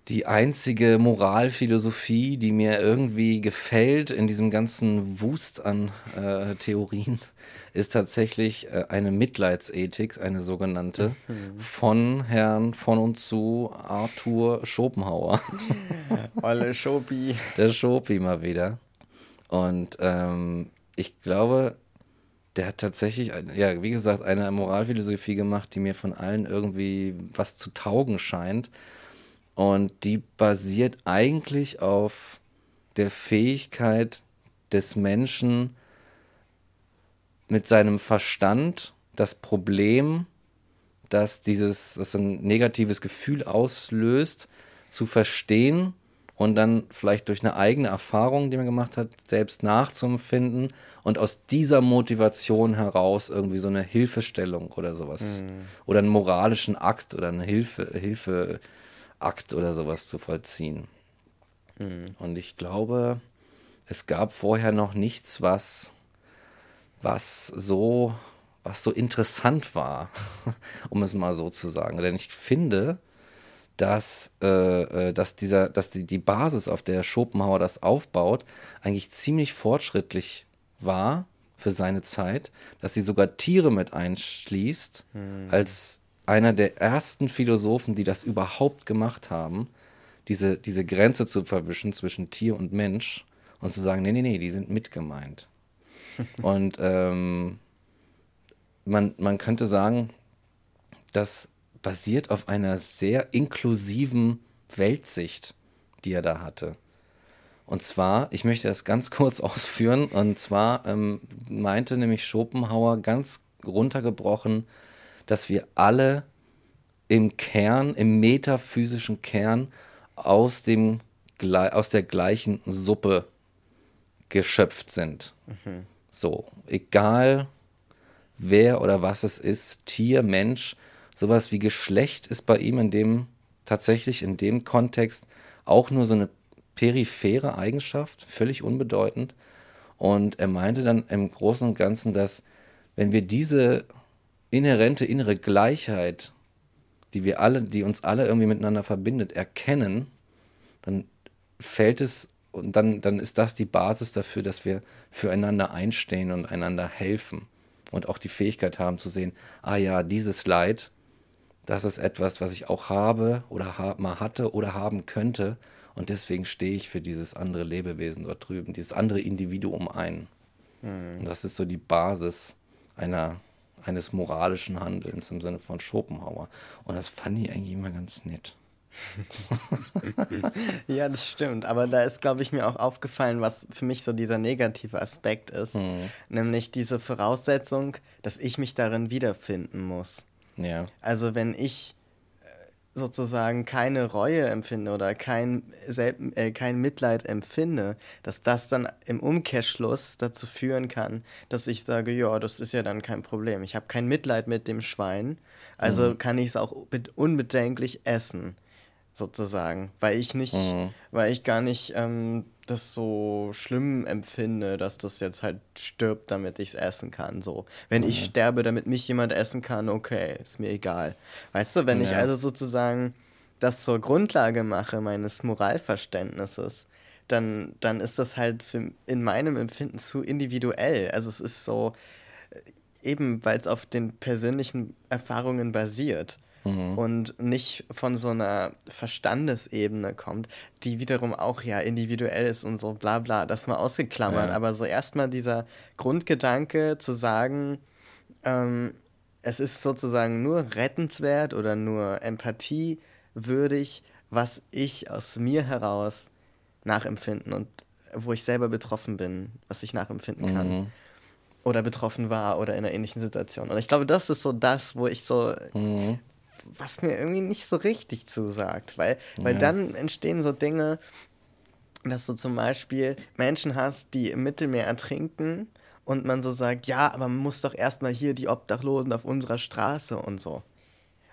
[0.08, 7.20] die einzige Moralphilosophie, die mir irgendwie gefällt in diesem ganzen Wust an äh, Theorien,
[7.74, 11.60] ist tatsächlich äh, eine Mitleidsethik, eine sogenannte, mhm.
[11.60, 15.42] von Herrn von und zu Arthur Schopenhauer.
[16.42, 17.36] Olle Schopi.
[17.58, 18.78] Der Schopi mal wieder.
[19.48, 21.76] Und ähm, ich glaube,
[22.56, 27.58] der hat tatsächlich, ja, wie gesagt, eine Moralphilosophie gemacht, die mir von allen irgendwie was
[27.58, 28.70] zu taugen scheint.
[29.56, 32.40] Und die basiert eigentlich auf
[32.98, 34.22] der Fähigkeit
[34.72, 35.76] des Menschen,
[37.48, 40.26] mit seinem Verstand das Problem,
[41.10, 44.48] dass dieses, das ein negatives Gefühl auslöst,
[44.90, 45.94] zu verstehen
[46.36, 51.46] und dann vielleicht durch eine eigene Erfahrung, die man gemacht hat, selbst nachzuempfinden und aus
[51.46, 55.62] dieser Motivation heraus irgendwie so eine Hilfestellung oder sowas mhm.
[55.86, 58.60] oder einen moralischen Akt oder einen Hilfe,
[59.20, 60.88] Hilfeakt oder sowas zu vollziehen.
[61.78, 62.16] Mhm.
[62.20, 63.20] Und ich glaube,
[63.88, 65.94] es gab vorher noch nichts, was
[67.02, 68.16] was so,
[68.64, 70.10] was so interessant war,
[70.90, 71.98] um es mal so zu sagen.
[71.98, 72.98] Denn ich finde,
[73.78, 78.44] dass, äh, äh, dass, dieser, dass die, die Basis, auf der Schopenhauer das aufbaut,
[78.82, 80.46] eigentlich ziemlich fortschrittlich
[80.80, 82.52] war für seine Zeit,
[82.82, 85.48] dass sie sogar Tiere mit einschließt, hm.
[85.52, 89.68] als einer der ersten Philosophen, die das überhaupt gemacht haben,
[90.28, 93.26] diese, diese Grenze zu verwischen zwischen Tier und Mensch
[93.60, 95.48] und zu sagen, nee, nee, nee, die sind mitgemeint.
[96.42, 97.60] Und ähm,
[98.86, 100.10] man, man könnte sagen,
[101.12, 101.50] das
[101.82, 104.40] basiert auf einer sehr inklusiven
[104.76, 105.56] Weltsicht,
[106.04, 106.76] die er da hatte.
[107.66, 113.42] Und zwar, ich möchte das ganz kurz ausführen, und zwar ähm, meinte nämlich Schopenhauer ganz
[113.66, 114.66] runtergebrochen,
[115.26, 116.24] dass wir alle
[117.08, 119.70] im Kern, im metaphysischen Kern
[120.16, 121.00] aus, dem,
[121.42, 123.28] aus der gleichen Suppe
[124.30, 125.34] geschöpft sind.
[125.48, 125.86] Mhm.
[126.10, 127.48] So, egal
[128.38, 130.76] wer oder was es ist, Tier, Mensch,
[131.16, 133.28] sowas wie Geschlecht ist bei ihm in dem
[133.66, 135.26] tatsächlich in dem Kontext
[135.66, 136.30] auch nur so eine
[136.76, 139.34] periphere Eigenschaft, völlig unbedeutend.
[139.98, 142.44] Und er meinte dann im Großen und Ganzen, dass
[142.96, 143.86] wenn wir diese
[144.56, 146.34] inhärente innere Gleichheit,
[147.14, 150.08] die wir alle, die uns alle irgendwie miteinander verbindet, erkennen,
[150.82, 151.06] dann
[151.60, 156.46] fällt es und dann, dann ist das die Basis dafür, dass wir füreinander einstehen und
[156.46, 157.48] einander helfen
[157.92, 160.92] und auch die Fähigkeit haben zu sehen, ah ja, dieses Leid,
[161.66, 165.58] das ist etwas, was ich auch habe oder ha mal hatte oder haben könnte
[165.96, 170.28] und deswegen stehe ich für dieses andere Lebewesen dort drüben, dieses andere Individuum ein.
[170.82, 171.20] Mhm.
[171.20, 172.56] Und das ist so die Basis
[172.96, 173.40] einer,
[173.84, 176.50] eines moralischen Handelns im Sinne von Schopenhauer.
[176.84, 178.56] Und das fand ich eigentlich immer ganz nett.
[180.88, 181.66] ja, das stimmt.
[181.66, 185.50] Aber da ist, glaube ich, mir auch aufgefallen, was für mich so dieser negative Aspekt
[185.50, 185.76] ist.
[185.76, 186.10] Mhm.
[186.30, 190.26] Nämlich diese Voraussetzung, dass ich mich darin wiederfinden muss.
[190.58, 190.86] Ja.
[191.02, 191.96] Also wenn ich
[192.96, 200.16] sozusagen keine Reue empfinde oder kein, äh, kein Mitleid empfinde, dass das dann im Umkehrschluss
[200.18, 203.64] dazu führen kann, dass ich sage, ja, das ist ja dann kein Problem.
[203.64, 205.38] Ich habe kein Mitleid mit dem Schwein,
[205.78, 206.18] also mhm.
[206.18, 206.74] kann ich es auch
[207.16, 208.56] unbedenklich essen.
[209.16, 210.90] Sozusagen, weil ich nicht, Mhm.
[211.12, 216.60] weil ich gar nicht ähm, das so schlimm empfinde, dass das jetzt halt stirbt, damit
[216.60, 217.42] ich es essen kann.
[217.42, 221.16] So, wenn ich sterbe, damit mich jemand essen kann, okay, ist mir egal.
[221.54, 222.18] Weißt du, wenn ich Ja.
[222.18, 223.14] also sozusagen
[223.60, 226.88] das zur Grundlage mache meines Moralverständnisses,
[227.28, 231.10] dann, dann ist das halt für, in meinem Empfinden zu individuell.
[231.12, 231.94] Also es ist so,
[232.52, 232.60] äh,
[233.10, 236.38] eben weil es auf den persönlichen Erfahrungen basiert
[236.98, 240.48] und nicht von so einer Verstandesebene kommt,
[240.84, 244.50] die wiederum auch ja individuell ist und so bla bla, das mal ausgeklammert.
[244.50, 244.56] Ja.
[244.56, 245.66] Aber so erstmal dieser
[245.98, 247.78] Grundgedanke zu sagen,
[248.44, 248.96] ähm,
[249.44, 256.32] es ist sozusagen nur rettenswert oder nur empathiewürdig, was ich aus mir heraus
[256.84, 257.68] nachempfinden und
[258.16, 260.88] wo ich selber betroffen bin, was ich nachempfinden kann Mhm.
[261.64, 263.70] oder betroffen war oder in einer ähnlichen Situation.
[263.70, 266.20] Und ich glaube, das ist so das, wo ich so, Mhm.
[266.66, 269.60] Was mir irgendwie nicht so richtig zusagt, weil, weil Ja.
[269.60, 271.00] dann entstehen so Dinge,
[272.04, 275.68] dass du zum Beispiel Menschen hast, die im Mittelmeer ertrinken
[276.04, 279.58] und man so sagt, ja, aber man muss doch erstmal hier die Obdachlosen auf unserer
[279.58, 280.62] Straße und so.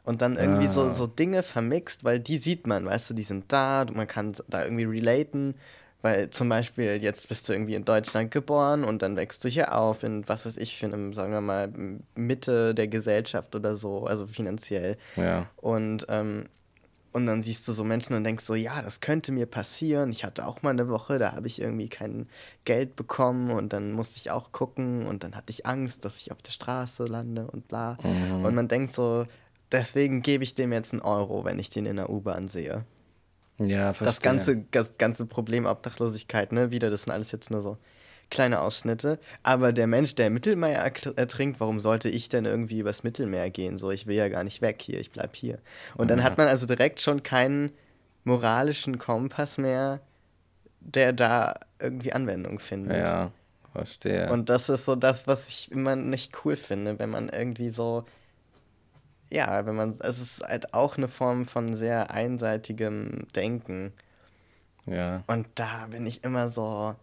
[0.04, 0.90] Und dann irgendwie so, Ah.
[0.90, 4.64] so Dinge vermixt, weil die sieht man, weißt du, die sind da, man kann da
[4.64, 5.54] irgendwie relaten,
[6.02, 9.76] weil zum Beispiel jetzt bist du irgendwie in Deutschland geboren und dann wächst du hier
[9.76, 11.72] auf in, was weiß ich, für einem, sagen wir mal,
[12.14, 14.98] Mitte der Gesellschaft oder so, also finanziell.
[15.16, 15.46] Ja.
[15.56, 16.46] Und, ähm,
[17.12, 20.10] und dann siehst du so Menschen und denkst so, ja, das könnte mir passieren.
[20.10, 22.28] Ich hatte auch mal eine Woche, da habe ich irgendwie kein
[22.64, 26.32] Geld bekommen und dann musste ich auch gucken und dann hatte ich Angst, dass ich
[26.32, 27.96] auf der Straße lande und bla.
[28.02, 28.44] Mhm.
[28.44, 29.26] Und man denkt so,
[29.70, 32.84] deswegen gebe ich dem jetzt einen Euro, wenn ich den in der U-Bahn sehe.
[33.58, 34.06] Ja, verstehe.
[34.06, 37.78] Das ganze, das ganze Problem Obdachlosigkeit, ne, wieder, das sind alles jetzt nur so
[38.30, 39.18] kleine Ausschnitte.
[39.42, 40.78] Aber der Mensch, der im Mittelmeer
[41.16, 43.78] ertrinkt, warum sollte ich denn irgendwie übers Mittelmeer gehen?
[43.78, 45.58] So, ich will ja gar nicht weg hier, ich bleib hier.
[45.96, 47.70] Und dann hat man also direkt schon keinen
[48.24, 50.00] moralischen Kompass mehr,
[50.80, 52.98] der da irgendwie Anwendung findet.
[52.98, 53.32] Ja,
[53.72, 54.32] verstehe.
[54.32, 58.04] Und das ist so das, was ich immer nicht cool finde, wenn man irgendwie so,
[59.32, 63.92] ja, wenn man, es ist halt auch eine Form von sehr einseitigem Denken.
[64.86, 65.22] ja.
[65.26, 66.94] Und da bin ich immer so.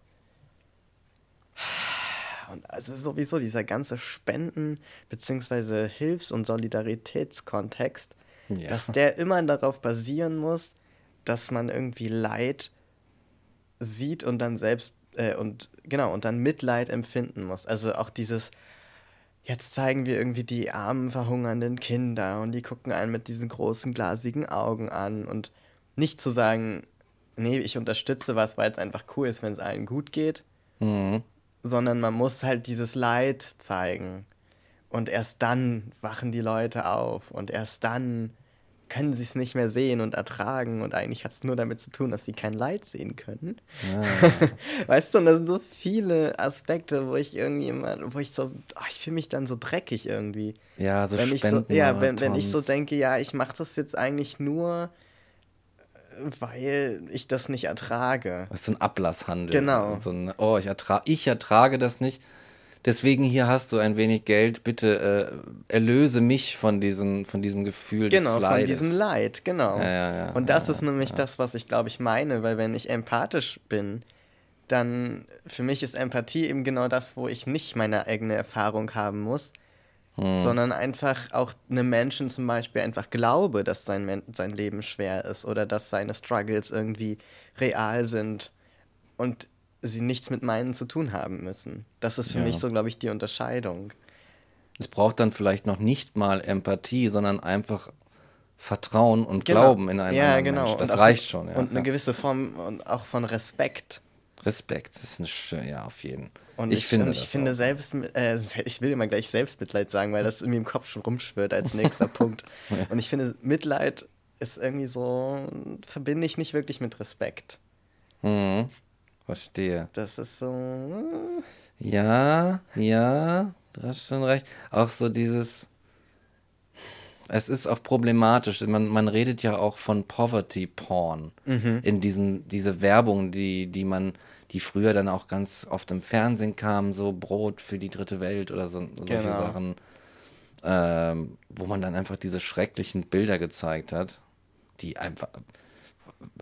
[2.52, 5.88] Und also sowieso dieser ganze Spenden- bzw.
[5.88, 8.16] Hilfs- und Solidaritätskontext,
[8.50, 8.70] Ja.
[8.70, 10.76] dass der immer darauf basieren muss,
[11.26, 12.72] dass man irgendwie Leid
[13.80, 17.66] sieht und dann selbst äh, und genau und dann Mitleid empfinden muss.
[17.66, 18.50] Also auch dieses
[19.50, 23.96] jetzt zeigen wir irgendwie die armen verhungernden Kinder und die gucken einen mit diesen großen
[23.96, 25.52] glasigen Augen an und
[25.96, 26.84] nicht zu sagen,
[27.36, 30.44] nee, ich unterstütze was, weil es einfach cool ist, wenn es allen gut geht,
[30.80, 31.24] Mhm.
[31.64, 34.26] sondern man muss halt dieses Leid zeigen.
[34.88, 38.30] Und erst dann wachen die Leute auf und erst dann
[38.90, 41.92] können sie es nicht mehr sehen und ertragen und eigentlich hat es nur damit zu
[41.92, 43.62] tun, dass sie kein Leid sehen können.
[43.90, 44.04] Ja.
[44.88, 48.52] Weißt du, und da sind so viele Aspekte, wo ich irgendwie immer, wo ich so,
[48.76, 50.56] ach, ich fühle mich dann so dreckig irgendwie.
[50.78, 53.76] ja, so wenn ich so, ja, wenn, wenn ich so denke, ja, ich mache das
[53.76, 54.90] jetzt eigentlich nur,
[55.94, 58.48] äh, weil ich das nicht ertrage.
[58.50, 59.52] Das ist so ein Ablasshandel.
[59.52, 60.00] Genau.
[60.00, 62.22] So ein, oh, ich, ertra ich ertrage das nicht.
[62.86, 64.64] Deswegen hier hast du ein wenig Geld.
[64.64, 68.80] Bitte äh, erlöse mich von diesem, von diesem Gefühl Genau, des von Leides.
[68.80, 69.78] diesem Leid, genau.
[69.78, 72.74] Ja, ja, ja, Und das ist nämlich das, was ich glaube ich meine, weil wenn
[72.74, 74.04] ich empathisch bin,
[74.70, 79.22] dann für mich ist Empathie eben genau das, wo ich nicht meine eigene Erfahrung haben
[79.22, 79.52] muss,
[80.16, 80.44] Hm.
[80.44, 85.46] sondern einfach auch einem Menschen zum Beispiel einfach glaube, dass sein, sein Leben schwer ist
[85.46, 87.18] oder dass seine Struggles irgendwie
[87.60, 88.52] real sind
[89.18, 89.48] und
[89.82, 91.86] sie nichts mit meinen zu tun haben müssen.
[92.00, 92.46] Das ist für Ja.
[92.46, 93.94] mich so, glaube ich, die Unterscheidung.
[94.80, 97.92] Es braucht dann vielleicht noch nicht mal Empathie, sondern einfach
[98.58, 99.62] Vertrauen und Genau.
[99.62, 100.62] Glauben in einen ja, anderen genau.
[100.64, 100.78] Menschen.
[100.80, 101.48] Das Und auch- reicht schon.
[101.48, 101.56] Ja.
[101.56, 101.84] Und eine ja.
[101.84, 104.02] gewisse Form und auch von Respekt.
[104.46, 106.30] Respekt, das ist ein Sch- ja auf jeden.
[106.56, 107.56] Und ich, ich, finde und ich finde auch.
[107.56, 111.02] selbst, äh, ich will immer gleich Selbstmitleid sagen, weil das in mir im Kopf schon
[111.02, 112.44] rumschwirrt als nächster Punkt.
[112.90, 114.08] Und ich finde, Mitleid
[114.40, 115.46] ist irgendwie so,
[115.86, 117.60] verbinde ich nicht wirklich mit Respekt.
[118.22, 118.70] Mhm.
[119.30, 119.90] Verstehe.
[119.94, 124.44] Das ist so, äh, Ja, ja, du hast schon recht.
[124.72, 125.68] Auch so dieses.
[127.28, 128.62] Es ist auch problematisch.
[128.62, 131.82] Man, man redet ja auch von Poverty Porn Mhm.
[131.84, 134.14] in diesen diese Werbung, die die man,
[134.50, 138.50] die früher dann auch ganz oft im Fernsehen kam, so Brot für die dritte Welt
[138.50, 139.38] oder so solche Genau.
[139.38, 139.76] Sachen,
[140.64, 144.22] ähm, wo man dann einfach diese schrecklichen Bilder gezeigt hat,
[144.82, 145.30] die einfach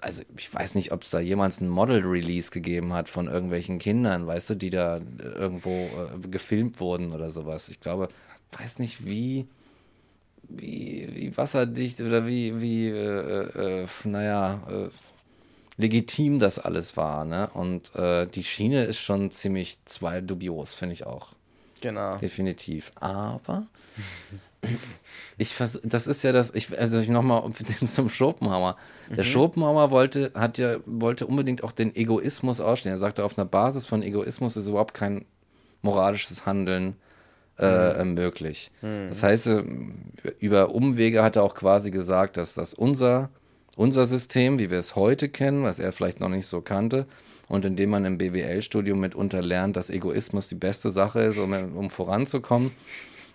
[0.02, 4.28] also ich weiß nicht, ob es da jemals einen Model-Release gegeben hat von irgendwelchen Kindern,
[4.28, 7.70] weißt du, die da irgendwo äh, gefilmt wurden oder sowas.
[7.70, 8.10] Ich glaube,
[8.58, 9.48] weiß nicht, wie,
[10.44, 14.90] wie, wie wasserdicht oder wie, wie äh, äh, naja, äh,
[15.78, 17.26] legitim das alles war.
[17.26, 17.50] Ne?
[17.54, 21.34] Und äh, die Schiene ist schon ziemlich zwei dubios, finde ich auch.
[21.82, 22.18] Genau.
[22.18, 22.92] Definitiv.
[22.96, 23.68] Aber
[25.38, 27.44] ich vers das ist ja das, ich, also ich nochmal
[27.86, 28.76] zum Schopenhauer.
[29.10, 29.24] Der Mhm.
[29.24, 32.96] Schopenhauer wollte, hat ja, wollte unbedingt auch den Egoismus ausstehen.
[32.96, 35.26] Er sagte, auf einer Basis von Egoismus ist überhaupt kein
[35.82, 36.96] moralisches Handeln
[37.60, 38.14] äh, Mhm.
[38.14, 38.72] möglich.
[38.82, 39.64] Das heißt, äh,
[40.40, 43.30] über Umwege hat er auch quasi gesagt, dass das unser,
[43.76, 47.08] unser System, wie wir es heute kennen, was er vielleicht noch nicht so kannte,
[47.48, 51.90] und indem man im BWL-Studium mitunter lernt, dass Egoismus die beste Sache ist, um, um
[51.90, 52.72] voranzukommen,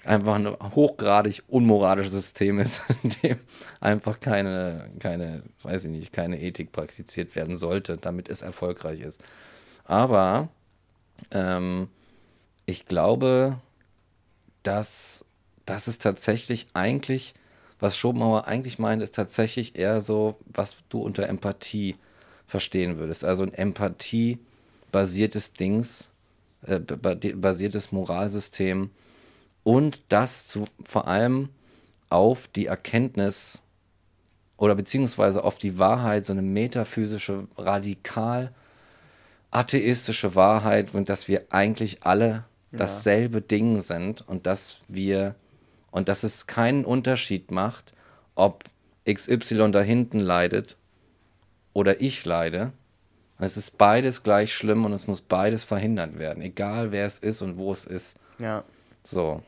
[0.04, 3.38] einfach ein hochgradig unmoralisches System ist, in dem
[3.80, 9.20] einfach keine, keine, weiß ich nicht, keine Ethik praktiziert werden sollte, damit es erfolgreich ist.
[9.84, 10.48] Aber
[11.32, 11.88] ähm,
[12.66, 13.58] ich glaube,
[14.62, 15.24] dass
[15.66, 17.34] das ist tatsächlich eigentlich,
[17.78, 21.96] was Schopenhauer eigentlich meint, ist tatsächlich eher so, was du unter Empathie
[22.46, 23.24] verstehen würdest.
[23.24, 26.10] Also ein Empathie-basiertes Dings,
[26.66, 28.90] äh, ba- basiertes Moralsystem
[29.64, 31.48] und das zu, vor allem
[32.08, 33.62] auf die Erkenntnis
[34.56, 38.52] oder beziehungsweise auf die Wahrheit, so eine metaphysische, radikal
[39.50, 45.34] atheistische Wahrheit und dass wir eigentlich alle dasselbe Ding sind und dass wir
[45.90, 47.92] und dass es keinen Unterschied macht,
[48.34, 48.64] ob
[49.06, 50.76] XY da hinten leidet
[51.74, 52.72] oder ich leide.
[53.38, 57.42] Es ist beides gleich schlimm und es muss beides verhindert werden, egal wer es ist
[57.42, 58.16] und wo es ist.
[58.38, 58.64] Ja.
[59.04, 59.42] So.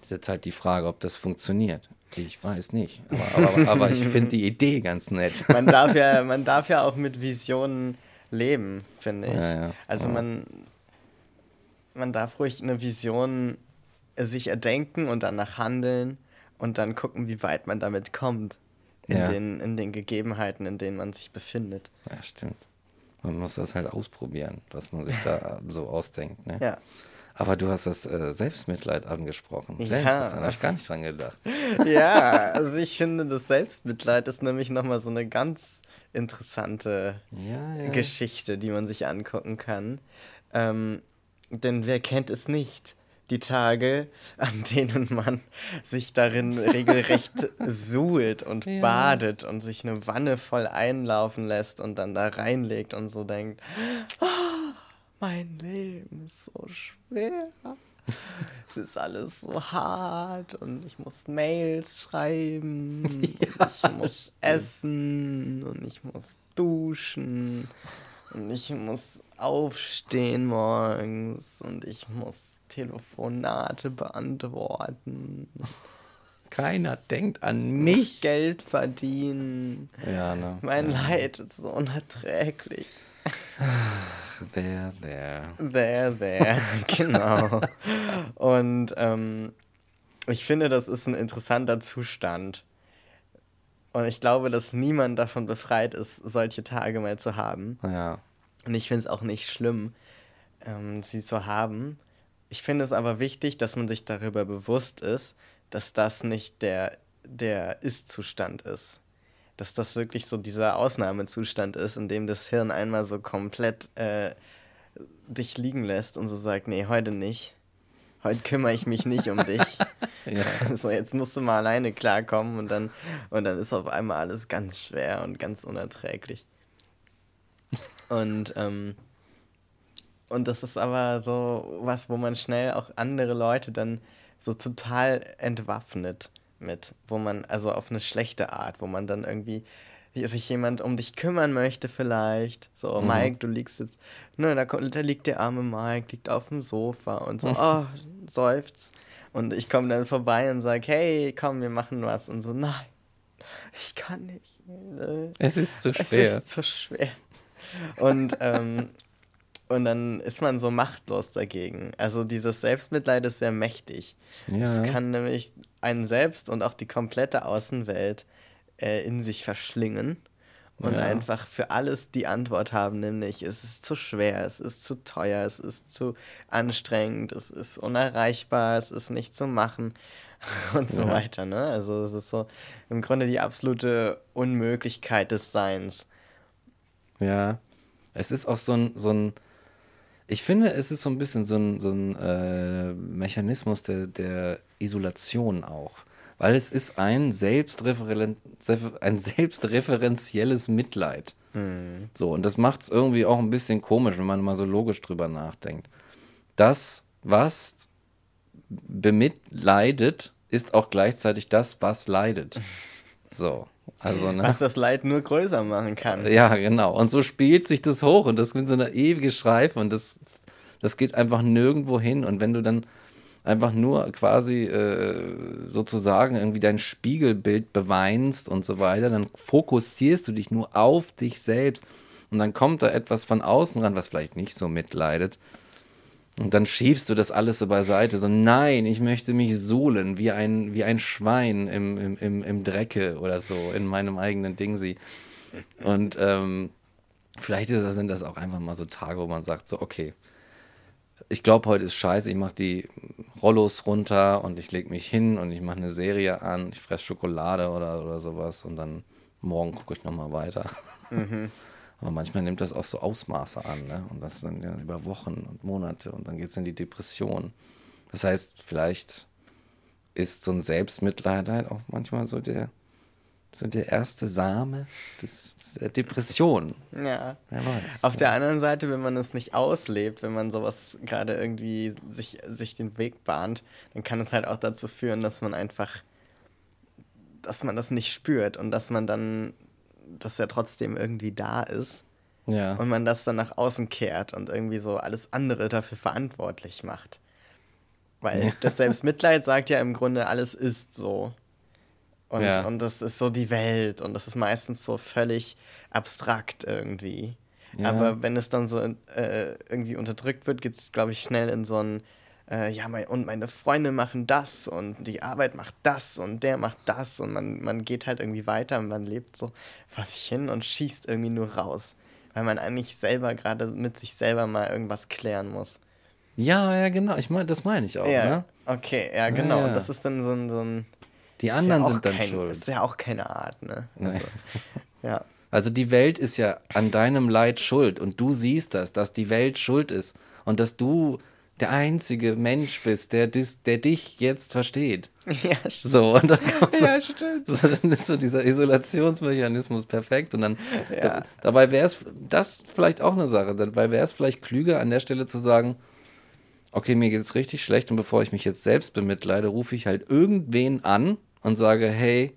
[0.00, 1.88] Ist jetzt halt die Frage, ob das funktioniert.
[2.16, 3.02] Ich weiß nicht.
[3.10, 5.32] Aber, aber, aber ich finde die Idee ganz nett.
[5.48, 7.96] Man darf ja, man darf ja auch mit Visionen
[8.32, 9.34] leben, finde ich.
[9.34, 9.74] Ja, ja.
[9.86, 10.14] Also Ja.
[10.14, 10.44] man,
[11.94, 13.56] man darf ruhig eine Vision
[14.16, 16.18] sich erdenken und danach handeln
[16.58, 18.56] und dann gucken, wie weit man damit kommt.
[19.08, 21.90] In, den, in den Gegebenheiten, in denen man sich befindet.
[22.08, 22.54] Ja, stimmt.
[23.24, 26.46] Man muss das halt ausprobieren, was man sich da so ausdenkt.
[26.46, 26.58] Ne?
[26.60, 26.78] Ja.
[27.40, 29.76] Aber du hast das äh, Selbstmitleid angesprochen.
[29.78, 30.10] Sehr Ja.
[30.12, 31.38] interessant, habe ich gar nicht dran gedacht.
[31.86, 35.80] Ja, also ich finde, das Selbstmitleid ist nämlich nochmal so eine ganz
[36.12, 37.90] interessante Ja, ja.
[37.92, 40.00] Geschichte, die man sich angucken kann.
[40.52, 41.00] Ähm,
[41.50, 42.94] denn wer kennt es nicht?
[43.30, 45.40] Die Tage, an denen man
[45.82, 52.12] sich darin regelrecht suhlt und badet und sich eine Wanne voll einlaufen lässt und dann
[52.14, 53.62] da reinlegt und so denkt,
[54.20, 54.26] "Ah,
[55.20, 57.52] mein Leben ist so schwer.
[58.66, 65.86] Es ist alles so hart und ich muss Mails schreiben, und ich muss essen und
[65.86, 67.68] ich muss duschen
[68.32, 75.48] und ich muss aufstehen morgens und ich muss Telefonate beantworten,
[76.50, 78.20] Keiner denkt an mich mich.
[78.20, 79.88] Geld verdienen.
[80.04, 80.58] Ja, ne?
[80.62, 81.00] Mein ja.
[81.02, 82.86] Leid ist so unerträglich.
[84.54, 85.50] There, there.
[85.58, 87.60] There, there, genau.
[88.36, 89.52] Und ähm,
[90.26, 92.64] ich finde, das ist ein interessanter Zustand.
[93.92, 97.78] Und ich glaube, dass niemand davon befreit ist, solche Tage mal zu haben.
[97.82, 98.18] Ja.
[98.64, 99.94] Und ich finde es auch nicht schlimm,
[100.64, 101.98] ähm, sie zu haben.
[102.48, 105.34] Ich finde es aber wichtig, dass man sich darüber bewusst ist,
[105.70, 109.00] dass das nicht der, der Ist-Zustand ist.
[109.60, 114.34] Dass das wirklich so dieser Ausnahmezustand ist, in dem das Hirn einmal so komplett äh,
[115.26, 117.54] dich liegen lässt und so sagt, nee, heute nicht.
[118.24, 119.60] Heute kümmere ich mich nicht um dich.
[120.24, 120.76] Ja.
[120.78, 122.88] So, jetzt musst du mal alleine klarkommen und dann,
[123.28, 126.46] und dann ist auf einmal alles ganz schwer und ganz unerträglich.
[128.08, 128.96] Und, ähm,
[130.30, 134.00] und das ist aber so was, wo man schnell auch andere Leute dann
[134.38, 139.64] so total entwaffnet mit, wo man, also auf eine schlechte Art, wo man dann irgendwie
[140.12, 142.68] wie sich jemand um dich kümmern möchte vielleicht.
[142.74, 143.06] So, Mhm.
[143.06, 144.00] Mike, du liegst jetzt,
[144.36, 147.86] ne, da, da liegt der arme Mike, liegt auf dem Sofa und so, oh,
[148.28, 148.92] seufzt.
[149.32, 152.28] Und ich komme dann vorbei und sage, hey, komm, wir machen was.
[152.28, 152.74] Und so, nein,
[153.78, 154.58] ich kann nicht.
[154.98, 156.38] Äh, Es ist zu es schwer.
[156.38, 157.08] ist zu schwer.
[157.98, 158.90] Und, ähm,
[159.70, 161.92] und dann ist man so machtlos dagegen.
[161.96, 164.16] Also dieses Selbstmitleid ist sehr mächtig.
[164.58, 164.82] Es Ja.
[164.82, 168.26] kann nämlich einen selbst und auch die komplette Außenwelt
[168.78, 170.16] äh, in sich verschlingen
[170.78, 171.02] und Ja.
[171.02, 175.46] einfach für alles die Antwort haben, nämlich es ist zu schwer, es ist zu teuer,
[175.46, 176.14] es ist zu
[176.48, 179.94] anstrengend, es ist unerreichbar, es ist nicht zu machen
[180.74, 181.08] und so Ja.
[181.08, 181.46] weiter.
[181.46, 181.64] Ne?
[181.64, 182.48] Also es ist so
[182.88, 186.06] im Grunde die absolute Unmöglichkeit des Seins.
[187.20, 187.58] Ja,
[188.14, 189.32] es ist auch so ein, so ein,
[190.30, 194.60] ich finde, es ist so ein bisschen so ein, so ein äh, Mechanismus der, der
[194.78, 195.98] Isolation auch.
[196.38, 198.36] weil es ist ein, Selbstreferen
[199.00, 201.34] ein selbstreferenzielles Mitleid.
[202.16, 205.00] So, und das macht es irgendwie auch ein bisschen komisch, wenn man mal so logisch
[205.02, 205.88] drüber nachdenkt.
[206.56, 207.88] Das, was
[208.68, 212.60] bemitleidet, ist auch gleichzeitig das, was leidet.
[213.32, 213.68] So.
[213.98, 214.42] Also, ne?
[214.42, 216.30] Was das Leid nur größer machen kann.
[216.30, 216.96] Ja, genau.
[216.96, 220.18] Und so spielt sich das hoch und das mit so einer ewige Schreife und das,
[220.80, 222.24] das geht einfach nirgendwo hin.
[222.24, 222.84] Und wenn du dann
[223.44, 230.32] einfach nur quasi äh, sozusagen irgendwie dein Spiegelbild beweinst und so weiter, dann fokussierst du
[230.32, 231.82] dich nur auf dich selbst
[232.30, 235.38] und dann kommt da etwas von außen ran, was vielleicht nicht so mitleidet.
[236.40, 238.18] Und dann schiebst du das alles so beiseite.
[238.18, 242.64] So, nein, ich möchte mich suhlen wie ein, wie ein Schwein im, im, im, im
[242.64, 244.96] Drecke oder so, in meinem eigenen Dingsi.
[245.84, 246.70] Und ähm,
[247.38, 250.14] vielleicht das, sind das auch einfach mal so Tage, wo man sagt, so, okay,
[251.28, 252.88] ich glaube, heute ist scheiße, ich mache die
[253.42, 257.04] Rollos runter und ich lege mich hin und ich mache eine Serie an, ich fresse
[257.04, 259.04] Schokolade oder, oder sowas und dann
[259.42, 260.70] morgen gucke ich nochmal weiter.
[261.10, 261.50] Mhm.
[262.00, 264.04] Aber manchmal nimmt das auch so Ausmaße an, ne?
[264.10, 267.52] Und das dann ja über Wochen und Monate und dann geht es in die Depression.
[268.10, 269.26] Das heißt, vielleicht
[270.14, 272.70] ist so ein Selbstmitleid halt auch manchmal so der,
[273.54, 274.86] so der erste Same
[275.22, 276.74] des, der Depression.
[276.92, 277.36] Ja.
[277.48, 278.02] Wer weiß.
[278.02, 282.38] Auf der anderen Seite, wenn man es nicht auslebt, wenn man sowas gerade irgendwie sich,
[282.46, 283.62] sich den Weg bahnt,
[283.94, 285.96] dann kann es halt auch dazu führen, dass man einfach,
[287.42, 289.54] dass man das nicht spürt und dass man dann,
[290.18, 292.02] dass er trotzdem irgendwie da ist
[292.46, 292.74] Ja.
[292.76, 297.20] und man das dann nach außen kehrt und irgendwie so alles andere dafür verantwortlich macht.
[298.20, 301.32] Weil das Selbstmitleid sagt ja im Grunde, alles ist so.
[302.28, 302.66] Und, Ja.
[302.66, 305.56] und das ist so die Welt und das ist meistens so völlig
[305.90, 307.36] abstrakt irgendwie.
[307.78, 307.88] Ja.
[307.90, 311.64] Aber wenn es dann so äh, irgendwie unterdrückt wird, geht es, glaube ich, schnell in
[311.64, 312.02] so ein,
[312.50, 316.56] äh, ja, mein, und meine Freunde machen das und die Arbeit macht das und der
[316.56, 319.52] macht das und man, man geht halt irgendwie weiter und man lebt so
[319.88, 321.94] vor sich hin und schießt irgendwie nur raus.
[322.34, 325.80] Weil man eigentlich selber gerade mit sich selber mal irgendwas klären muss.
[326.36, 327.16] ja, ja, genau.
[327.16, 328.44] Ich meine, das meine ich auch, ja, ne?
[328.66, 329.60] okay, ja, genau.
[329.60, 329.66] ja.
[329.66, 330.48] Und das ist dann so ein.
[330.48, 330.86] So ein
[331.40, 332.50] Die anderen ja sind dann kein, schuld.
[332.52, 333.88] Ist ja auch keine Art, ne?
[333.96, 334.08] Nee.
[334.08, 334.26] Also,
[335.02, 335.24] ja.
[335.52, 339.28] Also die Welt ist ja an deinem Leid schuld und du siehst das, dass die
[339.28, 341.18] Welt schuld ist und dass du
[341.60, 345.10] der einzige Mensch bist, der, dis, der dich jetzt versteht.
[345.26, 345.92] Ja, stimmt.
[345.92, 346.38] So, und dann,
[346.78, 347.46] so, Ja, stimmt.
[347.46, 350.56] so, dann ist so dieser Isolationsmechanismus perfekt und dann
[350.90, 351.00] Ja.
[351.00, 351.98] da, dabei wäre es
[352.28, 355.76] das vielleicht auch eine Sache, dabei wäre es vielleicht klüger an der Stelle zu sagen,
[356.72, 359.86] okay, mir geht es richtig schlecht und bevor ich mich jetzt selbst bemitleide, rufe ich
[359.86, 362.32] halt irgendwen an und sage, hey,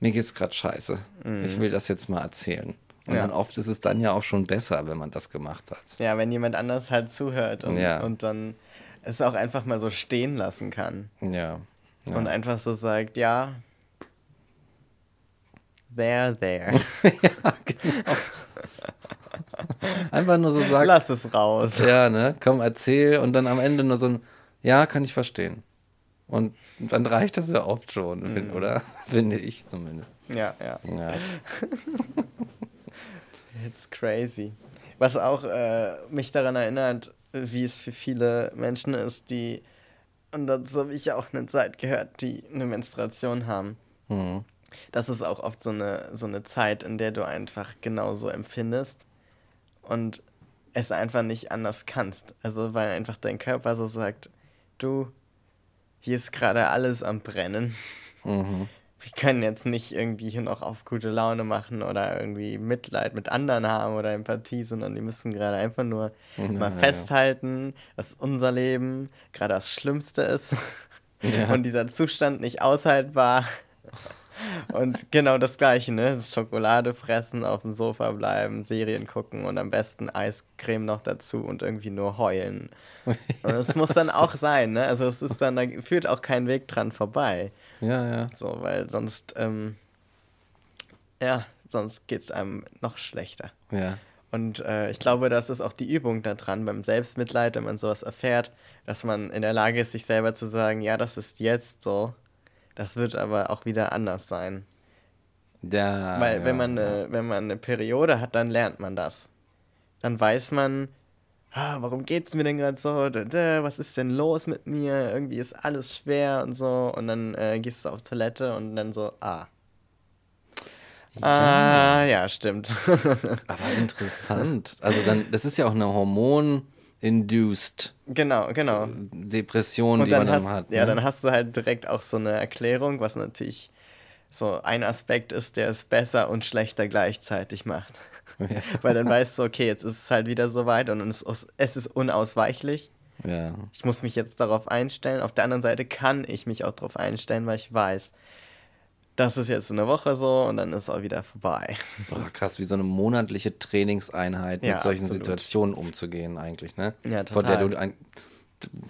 [0.00, 0.98] mir geht's gerade scheiße.
[1.44, 2.74] Ich will das jetzt mal erzählen.
[3.10, 3.16] Und.
[3.16, 3.22] Ja.
[3.22, 5.82] dann oft ist es dann ja auch schon besser, wenn man das gemacht hat.
[5.98, 8.00] Ja, wenn jemand anders halt zuhört und, Ja.
[8.02, 8.54] und dann
[9.02, 11.10] es auch einfach mal so stehen lassen kann.
[11.20, 11.60] Ja.
[12.08, 12.14] ja.
[12.16, 13.52] Und einfach so sagt, ja,
[15.96, 16.80] there, there.
[20.10, 21.78] Einfach nur so sagen, Lass es raus.
[21.78, 24.20] ja, ne, komm, erzähl und dann am Ende nur so ein,
[24.62, 25.62] ja, kann ich verstehen.
[26.26, 28.52] Und dann reicht das ja oft schon, Mhm.
[28.52, 28.82] oder?
[29.08, 30.08] Finde ich zumindest.
[30.28, 30.78] Ja, ja.
[30.84, 31.12] Ja.
[33.66, 34.52] It's crazy.
[34.98, 39.62] Was auch äh, mich daran erinnert, wie es für viele Menschen ist, die,
[40.32, 43.76] und dazu habe ich ja auch eine Zeit gehört, die eine Menstruation haben.
[44.08, 44.44] Mhm.
[44.92, 49.06] Das ist auch oft so eine, so eine Zeit, in der du einfach genauso empfindest
[49.82, 50.22] und
[50.72, 52.34] es einfach nicht anders kannst.
[52.42, 54.30] Also weil einfach dein Körper so sagt,
[54.78, 55.10] du,
[56.00, 57.74] hier ist gerade alles am Brennen.
[58.24, 58.68] Mhm.
[59.00, 63.30] Wir können jetzt nicht irgendwie hier noch auf gute Laune machen oder irgendwie Mitleid mit
[63.30, 66.76] anderen haben oder Empathie, sondern die müssen gerade einfach nur mal ja.
[66.76, 70.54] festhalten, dass unser Leben gerade das Schlimmste ist
[71.22, 71.52] Ja.
[71.52, 73.44] und dieser Zustand nicht aushaltbar.
[74.72, 76.18] Und genau das Gleiche, ne?
[76.22, 81.60] Schokolade fressen, auf dem Sofa bleiben, Serien gucken und am besten Eiscreme noch dazu und
[81.62, 82.70] irgendwie nur heulen.
[83.04, 84.84] Und es muss dann auch sein, ne?
[84.86, 87.52] Also es ist dann, da führt auch kein Weg dran vorbei.
[87.80, 88.30] Ja, ja.
[88.36, 89.76] So, weil sonst, ähm,
[91.20, 93.52] ja, sonst geht es einem noch schlechter.
[93.70, 93.98] Ja.
[94.30, 98.02] Und äh, ich glaube, das ist auch die Übung daran, beim Selbstmitleid, wenn man sowas
[98.02, 98.52] erfährt,
[98.86, 102.14] dass man in der Lage ist, sich selber zu sagen, ja, das ist jetzt so,
[102.76, 104.66] das wird aber auch wieder anders sein.
[105.62, 109.28] Ja, Weil ja, wenn, man eine, wenn man eine Periode hat, dann lernt man das.
[110.00, 110.88] Dann weiß man,
[111.52, 112.90] ah, warum geht's mir denn gerade so?
[112.90, 115.10] Was ist denn los mit mir?
[115.12, 116.92] Irgendwie ist alles schwer und so.
[116.96, 119.46] Und dann äh, gehst du auf Toilette und dann so, ah.
[121.20, 122.70] Ah, ja, stimmt.
[123.46, 124.76] Aber interessant.
[124.80, 126.62] Also dann, das ist ja auch eine Hormon,
[127.00, 128.88] induced Genau, genau.
[129.12, 130.72] Depression, Und die man hast, dann hat.
[130.72, 130.94] ja, ne?
[130.94, 133.70] dann hast du halt direkt auch so eine Erklärung, was natürlich
[134.30, 137.98] so ein Aspekt ist, der es besser und schlechter gleichzeitig macht.
[138.82, 141.76] Weil dann weißt du, okay, jetzt ist es halt wieder soweit und es ist, es
[141.76, 142.90] ist unausweichlich.
[143.24, 143.54] ja.
[143.72, 145.20] Ich muss mich jetzt darauf einstellen.
[145.20, 148.12] Auf der anderen Seite kann ich mich auch darauf einstellen, weil ich weiß,
[149.16, 151.76] das ist jetzt eine Woche so und dann ist es auch wieder vorbei.
[152.08, 155.24] Boah, krass, wie so eine monatliche Trainingseinheit, Ja, mit solchen absolut.
[155.24, 156.94] Situationen umzugehen, eigentlich, ne?
[157.04, 157.68] Ja, Von der total.
[157.68, 157.94] du ein,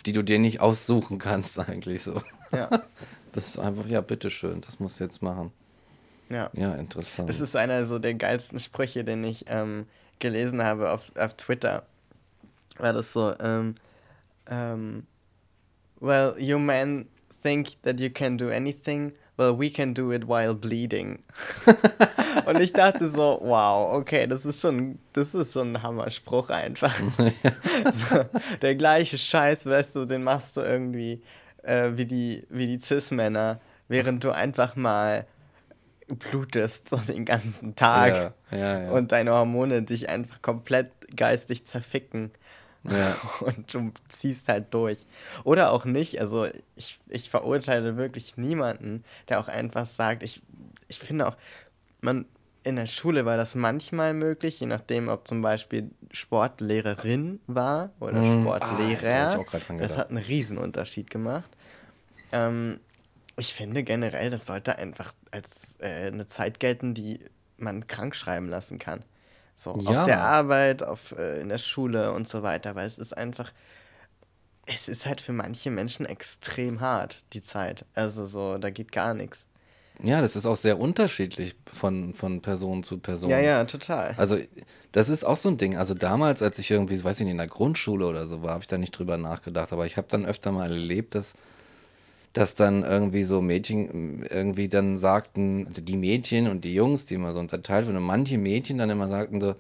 [0.07, 2.23] die du dir nicht aussuchen kannst, eigentlich so.
[2.53, 2.69] Ja,
[3.33, 5.53] Das ist einfach, ja, bitteschön, das musst du jetzt machen.
[6.31, 6.51] Ja.
[6.53, 7.29] Ja, interessant.
[7.29, 9.87] Das ist einer so der geilsten Sprüche, den ich ähm,
[10.19, 11.85] gelesen habe auf, auf Twitter.
[12.79, 13.75] War das so, ähm,
[14.49, 15.07] ähm,
[16.01, 17.09] well, you men
[17.43, 21.23] think that you can do anything, well, we can do it while bleeding.
[22.47, 26.95] Und ich dachte so, wow, okay, das ist schon, das ist schon ein Hammerspruch einfach.
[27.93, 28.25] so,
[28.63, 31.23] der gleiche Scheiß, weißt du, den machst du irgendwie
[31.63, 35.27] äh, wie die, wie die Cis-Männer, während du einfach mal
[36.17, 38.91] blutest so den ganzen Tag Ja, ja, ja.
[38.91, 42.31] und deine Hormone dich einfach komplett geistig zerficken.
[43.41, 45.05] Und du ziehst halt durch.
[45.45, 46.19] Oder auch nicht.
[46.19, 46.47] Also
[46.77, 50.41] ich, ich verurteile wirklich niemanden, der auch einfach sagt, ich,
[50.89, 51.37] ich finde auch,
[52.01, 52.25] man,
[52.63, 58.17] in der Schule war das manchmal möglich, je nachdem, ob zum Beispiel Sportlehrerin war oder.
[58.17, 59.29] Ah, hab Sportlehrer.
[59.29, 59.99] dran das gedacht.
[59.99, 61.51] hat einen Riesenunterschied gemacht.
[62.33, 62.81] Ähm,
[63.37, 67.21] ich finde generell, das sollte einfach als äh, eine Zeit gelten, die
[67.57, 69.05] man krank schreiben lassen kann.
[69.57, 70.01] So, Ja.
[70.01, 73.53] auf der Arbeit, auf, äh, in der Schule und so weiter, weil es ist einfach,
[74.67, 77.85] es ist halt für manche Menschen extrem hart, die Zeit.
[77.95, 79.47] Also so, da geht gar nichts.
[80.03, 83.31] ja, das ist auch sehr unterschiedlich von, von Person zu Person.
[83.31, 84.15] Ja, ja, total.
[84.17, 84.39] Also,
[84.93, 85.77] das ist auch so ein Ding.
[85.77, 88.63] Also, damals, als ich irgendwie, weiß ich nicht, in der Grundschule oder so war, habe
[88.63, 89.73] ich da nicht drüber nachgedacht.
[89.73, 91.35] Aber ich habe dann öfter mal erlebt, dass,
[92.33, 97.15] dass dann irgendwie so Mädchen irgendwie dann sagten, also die Mädchen und die Jungs, die
[97.15, 99.57] immer so unterteilt wurden, und manche Mädchen dann immer sagten so,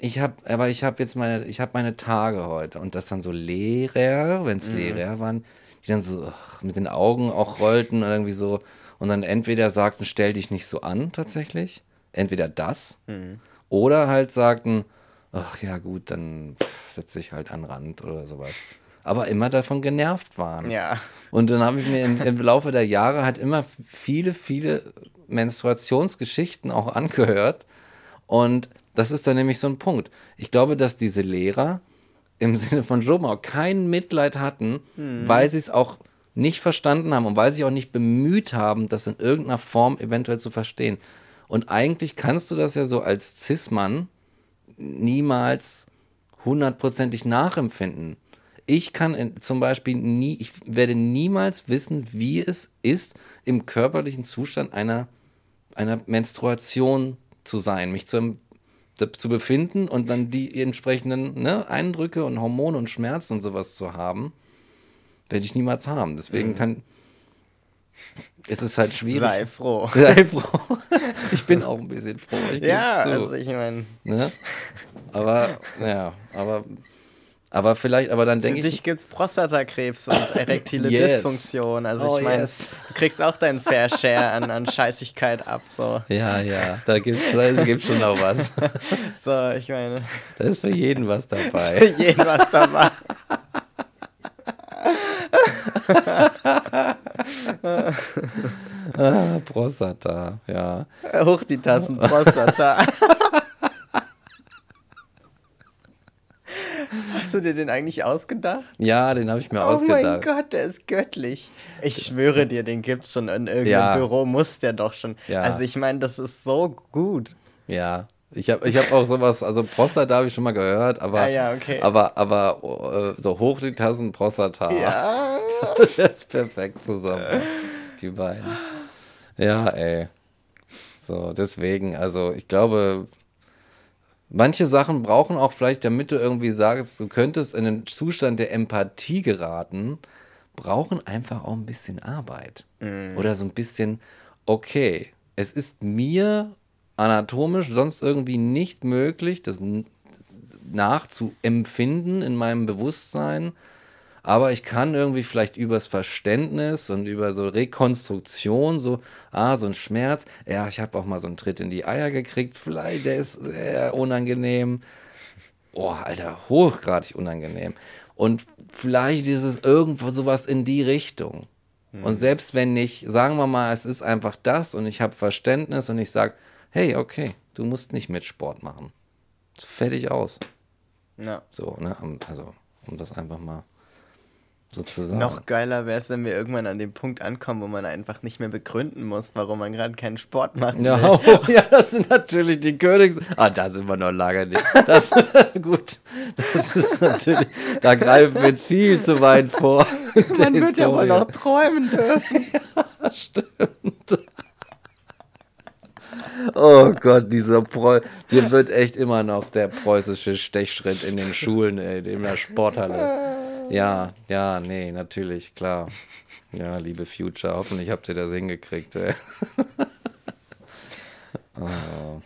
[0.00, 2.78] ich habe, aber ich habe jetzt meine, ich habe meine Tage heute.
[2.78, 5.44] Und das dann so Lehrer, wenn es Lehrer waren,
[5.84, 8.60] die dann so ach, mit den Augen auch rollten und irgendwie so.
[9.00, 11.82] Und dann entweder sagten, stell dich nicht so an, tatsächlich.
[12.12, 12.98] Entweder das.
[13.68, 14.84] Oder halt sagten,
[15.32, 16.56] ach ja, gut, dann
[16.94, 18.54] setze ich halt an den Rand oder sowas.
[19.08, 20.70] Aber immer davon genervt waren.
[20.70, 20.98] Ja.
[21.30, 24.92] Und dann habe ich mir im, im Laufe der Jahre halt immer viele, viele
[25.28, 27.66] Menstruationsgeschichten auch angehört.
[28.26, 30.10] Und das ist dann nämlich so ein Punkt.
[30.36, 31.80] Ich glaube, dass diese Lehrer
[32.38, 34.80] im Sinne von auch kein Mitleid hatten,
[35.26, 35.98] weil sie es auch
[36.34, 39.98] nicht verstanden haben und weil sie sich auch nicht bemüht haben, das in irgendeiner Form
[39.98, 40.98] eventuell zu verstehen.
[41.48, 44.08] Und eigentlich kannst du das ja so als Cis-Mann
[44.76, 45.86] niemals
[46.44, 48.16] hundertprozentig nachempfinden.
[48.70, 53.14] Ich kann zum Beispiel nie, ich werde niemals wissen, wie es ist,
[53.46, 55.08] im körperlichen Zustand einer,
[55.74, 58.36] einer Menstruation zu sein, mich zu,
[59.16, 63.94] zu befinden und dann die entsprechenden ne, Eindrücke und Hormone und Schmerzen und sowas zu
[63.94, 64.34] haben,
[65.30, 66.18] werde ich niemals haben.
[66.18, 66.82] Deswegen kann,
[68.48, 69.30] ist es halt schwierig.
[69.30, 69.88] Sei froh.
[69.94, 70.76] Sei froh.
[71.32, 72.36] Ich bin auch ein bisschen froh.
[72.60, 74.30] Ja, also ich meine, Ne?
[75.14, 76.66] Aber, ja, aber,
[77.50, 81.14] aber vielleicht, aber dann für denke dich ich, gibt's Prostatakrebs und erektile Yes.
[81.22, 81.86] Dysfunktion.
[81.86, 82.68] Also Oh, ich meine, yes.
[82.88, 85.62] du kriegst auch deinen Fair Share an, an Scheißigkeit ab.
[85.68, 86.02] So.
[86.08, 88.50] ja, ja, da gibt's, da gibt's schon noch was.
[89.18, 90.02] so, ich meine,
[90.38, 91.94] Da ist für jeden was für dabei.
[91.96, 92.90] jeden was dabei.
[98.96, 100.86] Ah, Prostata, ja.
[101.24, 102.78] Hoch die Tassen Prostata.
[107.14, 108.64] Hast du dir den eigentlich ausgedacht?
[108.78, 110.24] Ja, den habe ich mir Oh mein ausgedacht.
[110.24, 111.48] Gott, der ist göttlich.
[111.82, 113.96] Ich schwöre dir, den gibt's schon in irgendeinem Ja.
[113.96, 115.16] Büro, muss der doch schon.
[115.28, 115.42] Ja.
[115.42, 117.34] Also ich meine, das ist so gut.
[117.66, 118.06] Ja.
[118.32, 121.28] Ich habe ich hab auch sowas, also Prostata habe ich schon mal gehört, aber, Ah,
[121.28, 121.80] ja, okay.
[121.80, 124.70] aber, aber äh, so hoch die Tassen Prostata.
[124.72, 125.38] Ja.
[125.96, 127.24] Das ist perfekt zusammen.
[128.00, 128.44] Die beiden.
[129.36, 130.06] Ja, ey.
[131.00, 133.08] So, deswegen, also ich glaube,
[134.30, 138.52] manche Sachen brauchen auch vielleicht, damit du irgendwie sagst, du könntest in einen Zustand der
[138.52, 139.98] Empathie geraten,
[140.56, 142.66] brauchen einfach auch ein bisschen Arbeit.
[143.16, 144.00] Oder so ein bisschen,
[144.46, 146.54] okay, es ist mir
[146.96, 149.60] anatomisch sonst irgendwie nicht möglich, das
[150.70, 153.52] nachzuempfinden in meinem Bewusstsein.
[154.28, 159.00] Aber ich kann irgendwie vielleicht übers Verständnis und über so Rekonstruktion, so,
[159.30, 162.10] ah, so ein Schmerz, ja, ich habe auch mal so einen Tritt in die Eier
[162.10, 164.82] gekriegt, vielleicht, der ist sehr unangenehm.
[165.72, 167.72] oh, Alter, hochgradig unangenehm.
[168.16, 171.46] Und vielleicht ist es irgendwo sowas in die Richtung.
[172.02, 175.88] Und selbst wenn nicht, sagen wir mal, es ist einfach das und ich habe Verständnis
[175.88, 176.34] und ich sage,
[176.68, 178.92] hey, okay, du musst nicht mit Sport machen.
[179.58, 180.38] Fertig aus.
[181.16, 181.40] Ja.
[181.50, 181.96] So, ne?
[182.28, 182.52] Also,
[182.86, 183.64] um das einfach mal
[184.70, 185.18] so zu sagen.
[185.18, 188.38] Noch geiler wäre es, wenn wir irgendwann an dem Punkt ankommen, wo man einfach nicht
[188.38, 190.78] mehr begründen muss, warum man gerade keinen Sport macht.
[190.80, 193.16] Ja, oh, ja, das sind natürlich die Königs.
[193.36, 194.62] Ah, da sind wir noch lange nicht.
[194.86, 195.10] Das,
[195.62, 196.00] gut.
[196.52, 197.48] Das ist natürlich.
[197.80, 199.86] Da greifen wir jetzt viel zu weit vor.
[200.36, 202.46] Man wird ja wohl noch träumen dürfen.
[203.02, 204.18] ja, stimmt.
[206.54, 208.00] Oh Gott, dieser Preu.
[208.28, 213.47] Hier wird echt immer noch der preußische Stechschritt in den Schulen, ey, in der Sporthalle.
[213.70, 215.88] Ja, ja, nee, natürlich, klar.
[216.52, 219.14] Ja, liebe Future, hoffentlich habt ihr das hingekriegt, ey.
[221.60, 222.20] oh.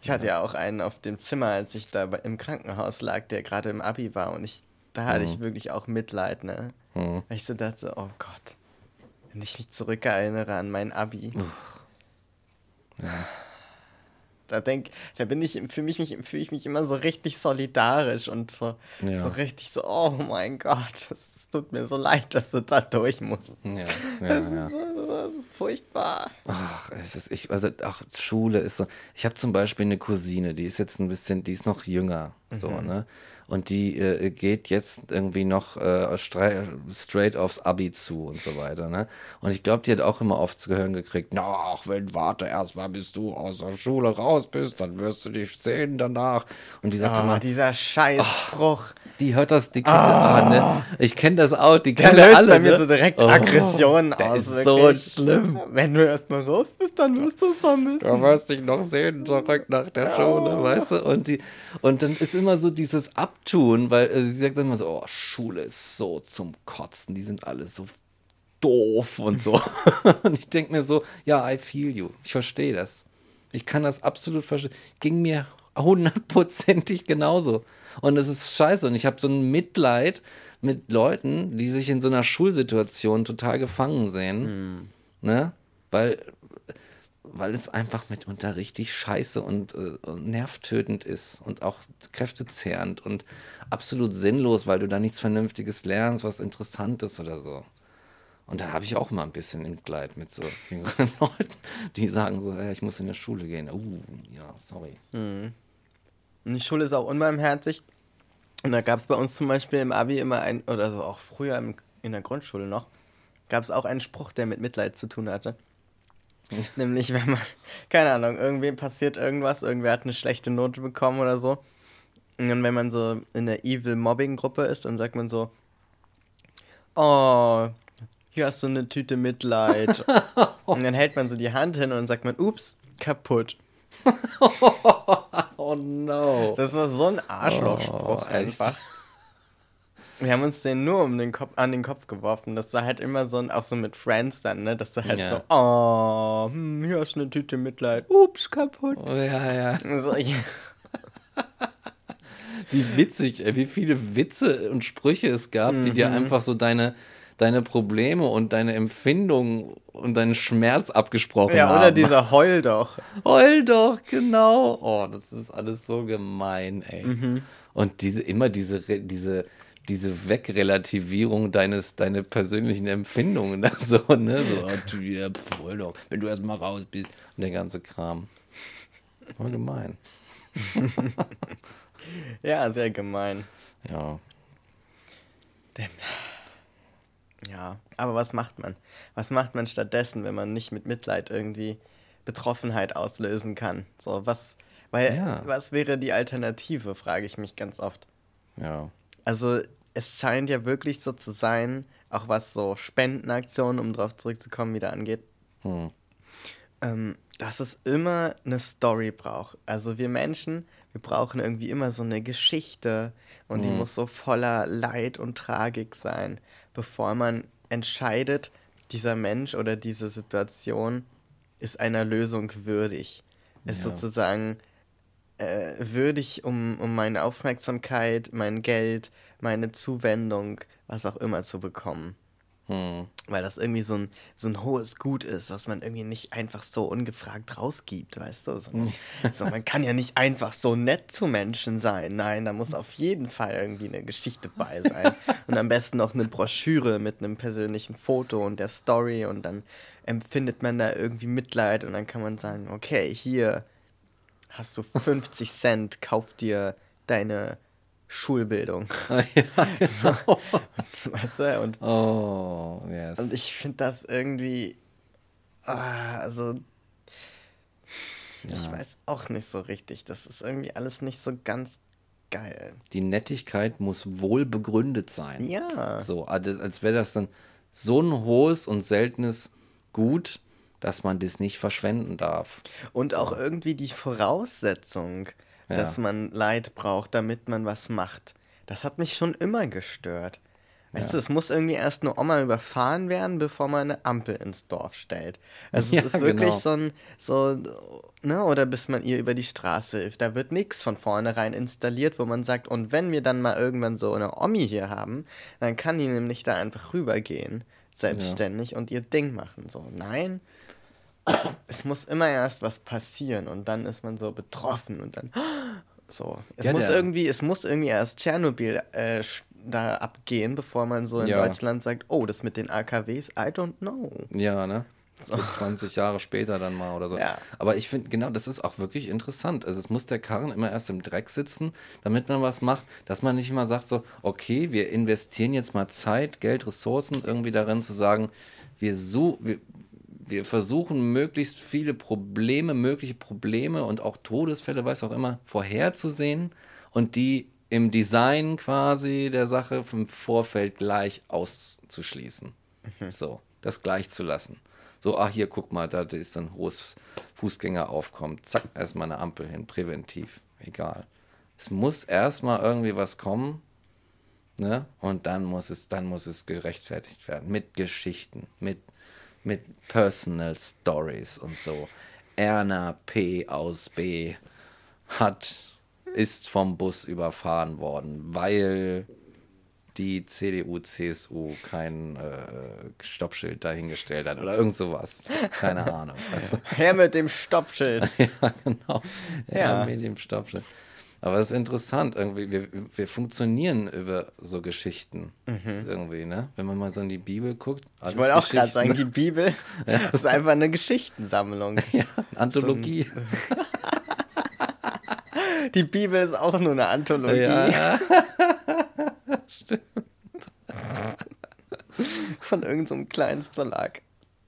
[0.00, 3.42] Ich hatte ja auch einen auf dem Zimmer, als ich da im Krankenhaus lag, der
[3.42, 4.62] gerade im Abi war und ich,
[4.92, 5.32] da hatte mhm.
[5.32, 6.70] ich wirklich auch Mitleid, ne?
[6.94, 7.22] Mhm.
[7.28, 8.56] Weil ich so dachte, oh Gott,
[9.32, 11.32] wenn ich mich zurückerinnere an mein Abi.
[12.98, 13.26] Ja.
[14.48, 18.28] Da denk, da bin ich, fühle mich, mich, fühl ich mich immer so richtig solidarisch
[18.28, 19.22] und so, ja.
[19.22, 23.20] so richtig so, oh mein Gott, es tut mir so leid, dass du da durch
[23.20, 23.52] musst.
[23.62, 23.86] Ja, ja,
[24.20, 24.66] das, ja.
[24.66, 26.30] Ist, das ist furchtbar.
[26.46, 28.86] Ach, es ist, ich, also, ach, Schule ist so.
[29.14, 32.34] Ich habe zum Beispiel eine Cousine, die ist jetzt ein bisschen, die ist noch jünger,
[32.50, 32.86] so, mhm.
[32.86, 33.06] ne?
[33.46, 38.88] Und die äh, geht jetzt irgendwie noch äh, straight, aufs Abi zu und so weiter.
[38.88, 39.06] Ne?
[39.40, 42.46] Und ich glaube, die hat auch immer oft zu hören gekriegt, na, ach, wenn, warte
[42.46, 46.46] erst mal, bis du aus der Schule raus bist, dann wirst du dich sehen danach.
[46.82, 48.82] Und die sagt oh, immer, dieser Scheißspruch.
[48.90, 50.00] Oh, die hört das, die kennt oh.
[50.00, 50.82] das, ne?
[50.98, 52.30] Ich kenne das auch, die kennen alle.
[52.30, 52.78] löst bei mir ne?
[52.78, 54.38] so direkt oh, Aggressionen aus.
[54.38, 55.60] Ist so schlimm.
[55.70, 58.00] Wenn du erst mal raus bist, dann wirst du es vermissen.
[58.00, 61.04] Du wirst dich noch sehen, zurück nach der Schule, weißt du?
[61.04, 61.40] Und, die,
[61.80, 65.62] und dann ist immer so dieses Abtun, weil äh, sie sagt immer so, oh, Schule
[65.62, 67.86] ist so zum Kotzen, die sind alle so
[68.60, 69.60] doof und so.
[70.22, 72.10] und ich denke mir so, ja, I feel you.
[72.24, 73.04] Ich verstehe das.
[73.52, 74.72] Ich kann das absolut verstehen.
[75.00, 77.64] Ging mir hundertprozentig genauso.
[78.00, 78.86] Und es ist scheiße.
[78.86, 80.22] Und ich habe so ein Mitleid
[80.60, 84.44] mit Leuten, die sich in so einer Schulsituation total gefangen sehen.
[84.44, 84.88] Mhm.
[85.22, 85.52] Ne?
[85.90, 86.18] Weil,
[87.24, 91.78] weil es einfach mitunter richtig scheiße und, äh, nervtötend ist und auch
[92.12, 93.24] kräftezehrend und
[93.70, 97.64] absolut sinnlos, weil du da nichts Vernünftiges lernst, was interessant ist oder so.
[98.46, 101.54] Und dann habe ich auch mal ein bisschen Mitleid mit so jüngeren Leuten,
[101.96, 103.70] die sagen so, ja, ich muss in der Schule gehen.
[103.70, 104.98] Uh, ja, sorry.
[105.12, 105.52] Mhm.
[106.44, 107.82] Und die Schule ist auch unbarmherzig.
[108.62, 111.18] Und da gab es bei uns zum Beispiel im Abi immer ein, oder so auch
[111.18, 112.86] früher im, in der Grundschule noch,
[113.48, 115.56] gab es auch einen Spruch, der mit Mitleid zu tun hatte.
[116.76, 117.40] Nämlich, wenn man,
[117.90, 121.58] keine Ahnung, irgendwem passiert irgendwas, irgendwer hat eine schlechte Note bekommen oder so.
[122.38, 125.50] Und dann, wenn man so in der Evil Mobbing Gruppe ist, dann sagt man so,
[126.96, 127.68] oh,
[128.30, 130.04] hier hast du eine Tüte Mitleid.
[130.64, 133.56] und dann hält man so die Hand hin und sagt man, ups, kaputt.
[135.56, 136.54] oh no.
[136.56, 138.76] Das war so ein Arschlochspruch oh, einfach.
[140.20, 142.56] Wir haben uns den nur um den Kopf, an den Kopf geworfen.
[142.56, 144.76] Das war halt immer so, auch so mit Friends dann, ne?
[144.76, 145.30] Dass du halt ja.
[145.30, 148.08] so, oh, hm, hier hast du eine Tüte Mitleid.
[148.08, 148.98] Ups, kaputt.
[149.00, 149.78] Oh, ja, ja.
[150.00, 150.36] So, ja.
[152.70, 155.84] wie witzig, wie viele Witze und Sprüche es gab, mhm.
[155.84, 156.16] die dir mhm.
[156.16, 156.94] einfach so deine,
[157.36, 161.74] deine Probleme und deine Empfindungen und deinen Schmerz abgesprochen ja, haben.
[161.74, 162.98] Ja, oder dieser Heul doch.
[163.24, 164.78] Heul doch, genau.
[164.80, 167.04] Oh, das ist alles so gemein, ey.
[167.04, 167.42] Mhm.
[167.72, 169.46] Und diese, immer diese, diese,
[169.88, 174.38] diese Wegrelativierung deines, deine persönlichen Empfindungen, das so, ne?
[174.38, 175.28] So, oh, ja,
[175.62, 177.08] heul doch, wenn du erstmal raus bist.
[177.36, 178.28] Und der ganze Kram.
[179.36, 179.96] Voll gemein.
[182.42, 183.44] ja, sehr gemein.
[183.90, 184.18] Ja.
[187.50, 188.76] Ja, aber was macht man?
[189.14, 191.78] Was macht man stattdessen, wenn man nicht mit Mitleid irgendwie
[192.24, 193.84] Betroffenheit auslösen kann?
[193.98, 194.56] So, was,
[194.90, 195.42] weil, ja.
[195.44, 198.06] was wäre die Alternative, frage ich mich ganz oft.
[198.56, 198.90] Ja.
[199.24, 199.60] Also,
[199.94, 204.92] es scheint ja wirklich so zu sein, auch was so Spendenaktionen, um darauf zurückzukommen, wieder
[204.92, 205.22] angeht,
[205.62, 205.90] hm.
[206.80, 209.58] ähm, dass es immer eine Story braucht.
[209.66, 213.12] Also, wir Menschen, wir brauchen irgendwie immer so eine Geschichte
[213.48, 213.70] und hm.
[213.70, 216.40] die muss so voller Leid und Tragik sein
[216.74, 218.52] bevor man entscheidet,
[218.90, 221.06] dieser Mensch oder diese Situation
[221.58, 223.22] ist einer Lösung würdig.
[223.64, 223.90] Ist ja.
[223.90, 224.58] sozusagen
[225.38, 229.10] äh, würdig, um, um meine Aufmerksamkeit, mein Geld,
[229.40, 232.16] meine Zuwendung, was auch immer zu bekommen.
[233.26, 236.62] Weil das irgendwie so ein, so ein hohes Gut ist, was man irgendwie nicht einfach
[236.62, 238.58] so ungefragt rausgibt, weißt du?
[238.58, 238.70] So,
[239.32, 242.16] so, man kann ja nicht einfach so nett zu Menschen sein.
[242.16, 245.14] Nein, da muss auf jeden Fall irgendwie eine Geschichte bei sein.
[245.46, 249.62] Und am besten noch eine Broschüre mit einem persönlichen Foto und der Story und dann
[250.06, 253.64] empfindet man da irgendwie Mitleid und dann kann man sagen, okay, hier
[254.54, 256.76] hast du 50 Cent, kauf dir
[257.06, 257.58] deine
[258.08, 258.86] Schulbildung.
[259.08, 260.40] ja, genau.
[261.12, 261.60] weißt du?
[261.60, 263.18] Und, Oh, yes.
[263.18, 264.76] und ich finde das irgendwie,
[265.64, 266.54] ah, also,
[268.44, 270.04] ich weiß auch nicht so richtig.
[270.04, 271.78] Das ist irgendwie alles nicht so ganz
[272.30, 272.74] geil.
[272.92, 275.48] Die Nettigkeit muss wohl begründet sein.
[275.48, 276.00] Ja.
[276.02, 277.28] So, als als wäre das dann
[277.70, 279.50] so ein hohes und seltenes
[279.92, 280.40] Gut,
[280.84, 282.60] dass man das nicht verschwenden darf.
[282.92, 285.30] Und auch irgendwie die Voraussetzung,
[285.70, 285.76] Ja.
[285.76, 288.34] dass man Leid braucht, damit man was macht.
[288.66, 290.40] Das hat mich schon immer gestört.
[290.92, 294.68] Weißt du, es muss irgendwie erst eine Oma überfahren werden, bevor man eine Ampel ins
[294.68, 295.40] Dorf stellt.
[295.72, 296.58] Also Ja, es ist wirklich genau.
[296.60, 297.58] so ein, so,
[298.22, 300.20] ne, oder bis man ihr über die Straße hilft.
[300.20, 303.96] Da wird nichts von vornherein installiert, wo man sagt, und wenn wir dann mal irgendwann
[303.98, 305.24] so eine Omi hier haben,
[305.58, 309.68] dann kann die nämlich da einfach rübergehen, selbstständig, und ihr Ding machen.
[309.70, 310.40] So, nein,
[311.66, 315.30] es muss immer erst was passieren und dann ist man so betroffen und dann
[316.08, 316.38] so.
[316.56, 319.22] Es Ja, muss der- irgendwie, es muss irgendwie erst Tschernobyl äh,
[319.66, 321.44] da abgehen, bevor man so in Ja.
[321.46, 324.10] Deutschland sagt, oh, das mit den AKWs, I don't know.
[324.30, 324.84] Ja, ne?
[325.24, 327.16] So 20 Jahre später dann mal oder so.
[327.16, 327.38] Ja.
[327.58, 329.64] Aber ich finde, genau, das ist auch wirklich interessant.
[329.64, 331.72] Also es muss der Karren immer erst im Dreck sitzen,
[332.02, 335.86] damit man was macht, dass man nicht immer sagt so, okay, wir investieren jetzt mal
[335.88, 338.28] Zeit, Geld, Ressourcen irgendwie darin zu sagen,
[338.80, 339.58] wir, su wir,
[340.26, 346.52] wir versuchen möglichst viele Probleme, mögliche Probleme und auch Todesfälle, weiß auch immer, vorherzusehen
[346.90, 352.52] und die im Design quasi der Sache vom Vorfeld gleich auszuschließen.
[353.08, 354.58] So, das gleich zu lassen.
[355.00, 356.96] So, ach hier, guck mal, da ist ein hohes
[357.34, 358.42] Fußgängeraufkommen.
[358.44, 360.40] Zack, erstmal eine Ampel hin, präventiv.
[360.60, 361.06] Egal.
[361.58, 363.62] Es muss erstmal irgendwie was kommen,
[364.56, 364.86] ne?
[365.00, 367.50] Und dann muss es, dann muss es gerechtfertigt werden.
[367.50, 368.78] Mit Geschichten, mit,
[369.44, 371.88] mit Personal Stories und so.
[372.36, 373.46] Erna P.
[373.48, 374.34] aus B.
[375.20, 375.54] hat,
[376.14, 379.06] ist vom Bus überfahren worden, weil
[379.96, 382.46] die CDU, CSU kein äh,
[383.00, 385.22] Stoppschild dahingestellt hat oder irgend sowas.
[385.52, 386.16] Keine Ahnung.
[386.34, 388.10] Also, Her mit dem Stoppschild.
[388.18, 389.02] ja, genau.
[389.46, 389.84] Ja, Ja.
[389.84, 390.64] mit dem Stoppschild.
[391.24, 395.32] Aber es ist interessant, irgendwie, wir, wir funktionieren über so Geschichten.
[395.46, 396.50] Irgendwie, ne?
[396.54, 397.86] Wenn man mal so in die Bibel guckt.
[398.02, 398.10] Mhm.
[398.10, 399.54] Ich wollte auch gerade sagen, die Bibel
[400.12, 401.80] ist einfach eine Geschichtensammlung.
[401.92, 402.04] ja,
[402.34, 403.06] Anthologie.
[405.74, 407.40] Die Bibel ist auch nur eine Anthologie.
[407.40, 407.98] ja,
[409.48, 409.80] stimmt.
[412.38, 414.02] Von irgendeinem so Kleinstverlag.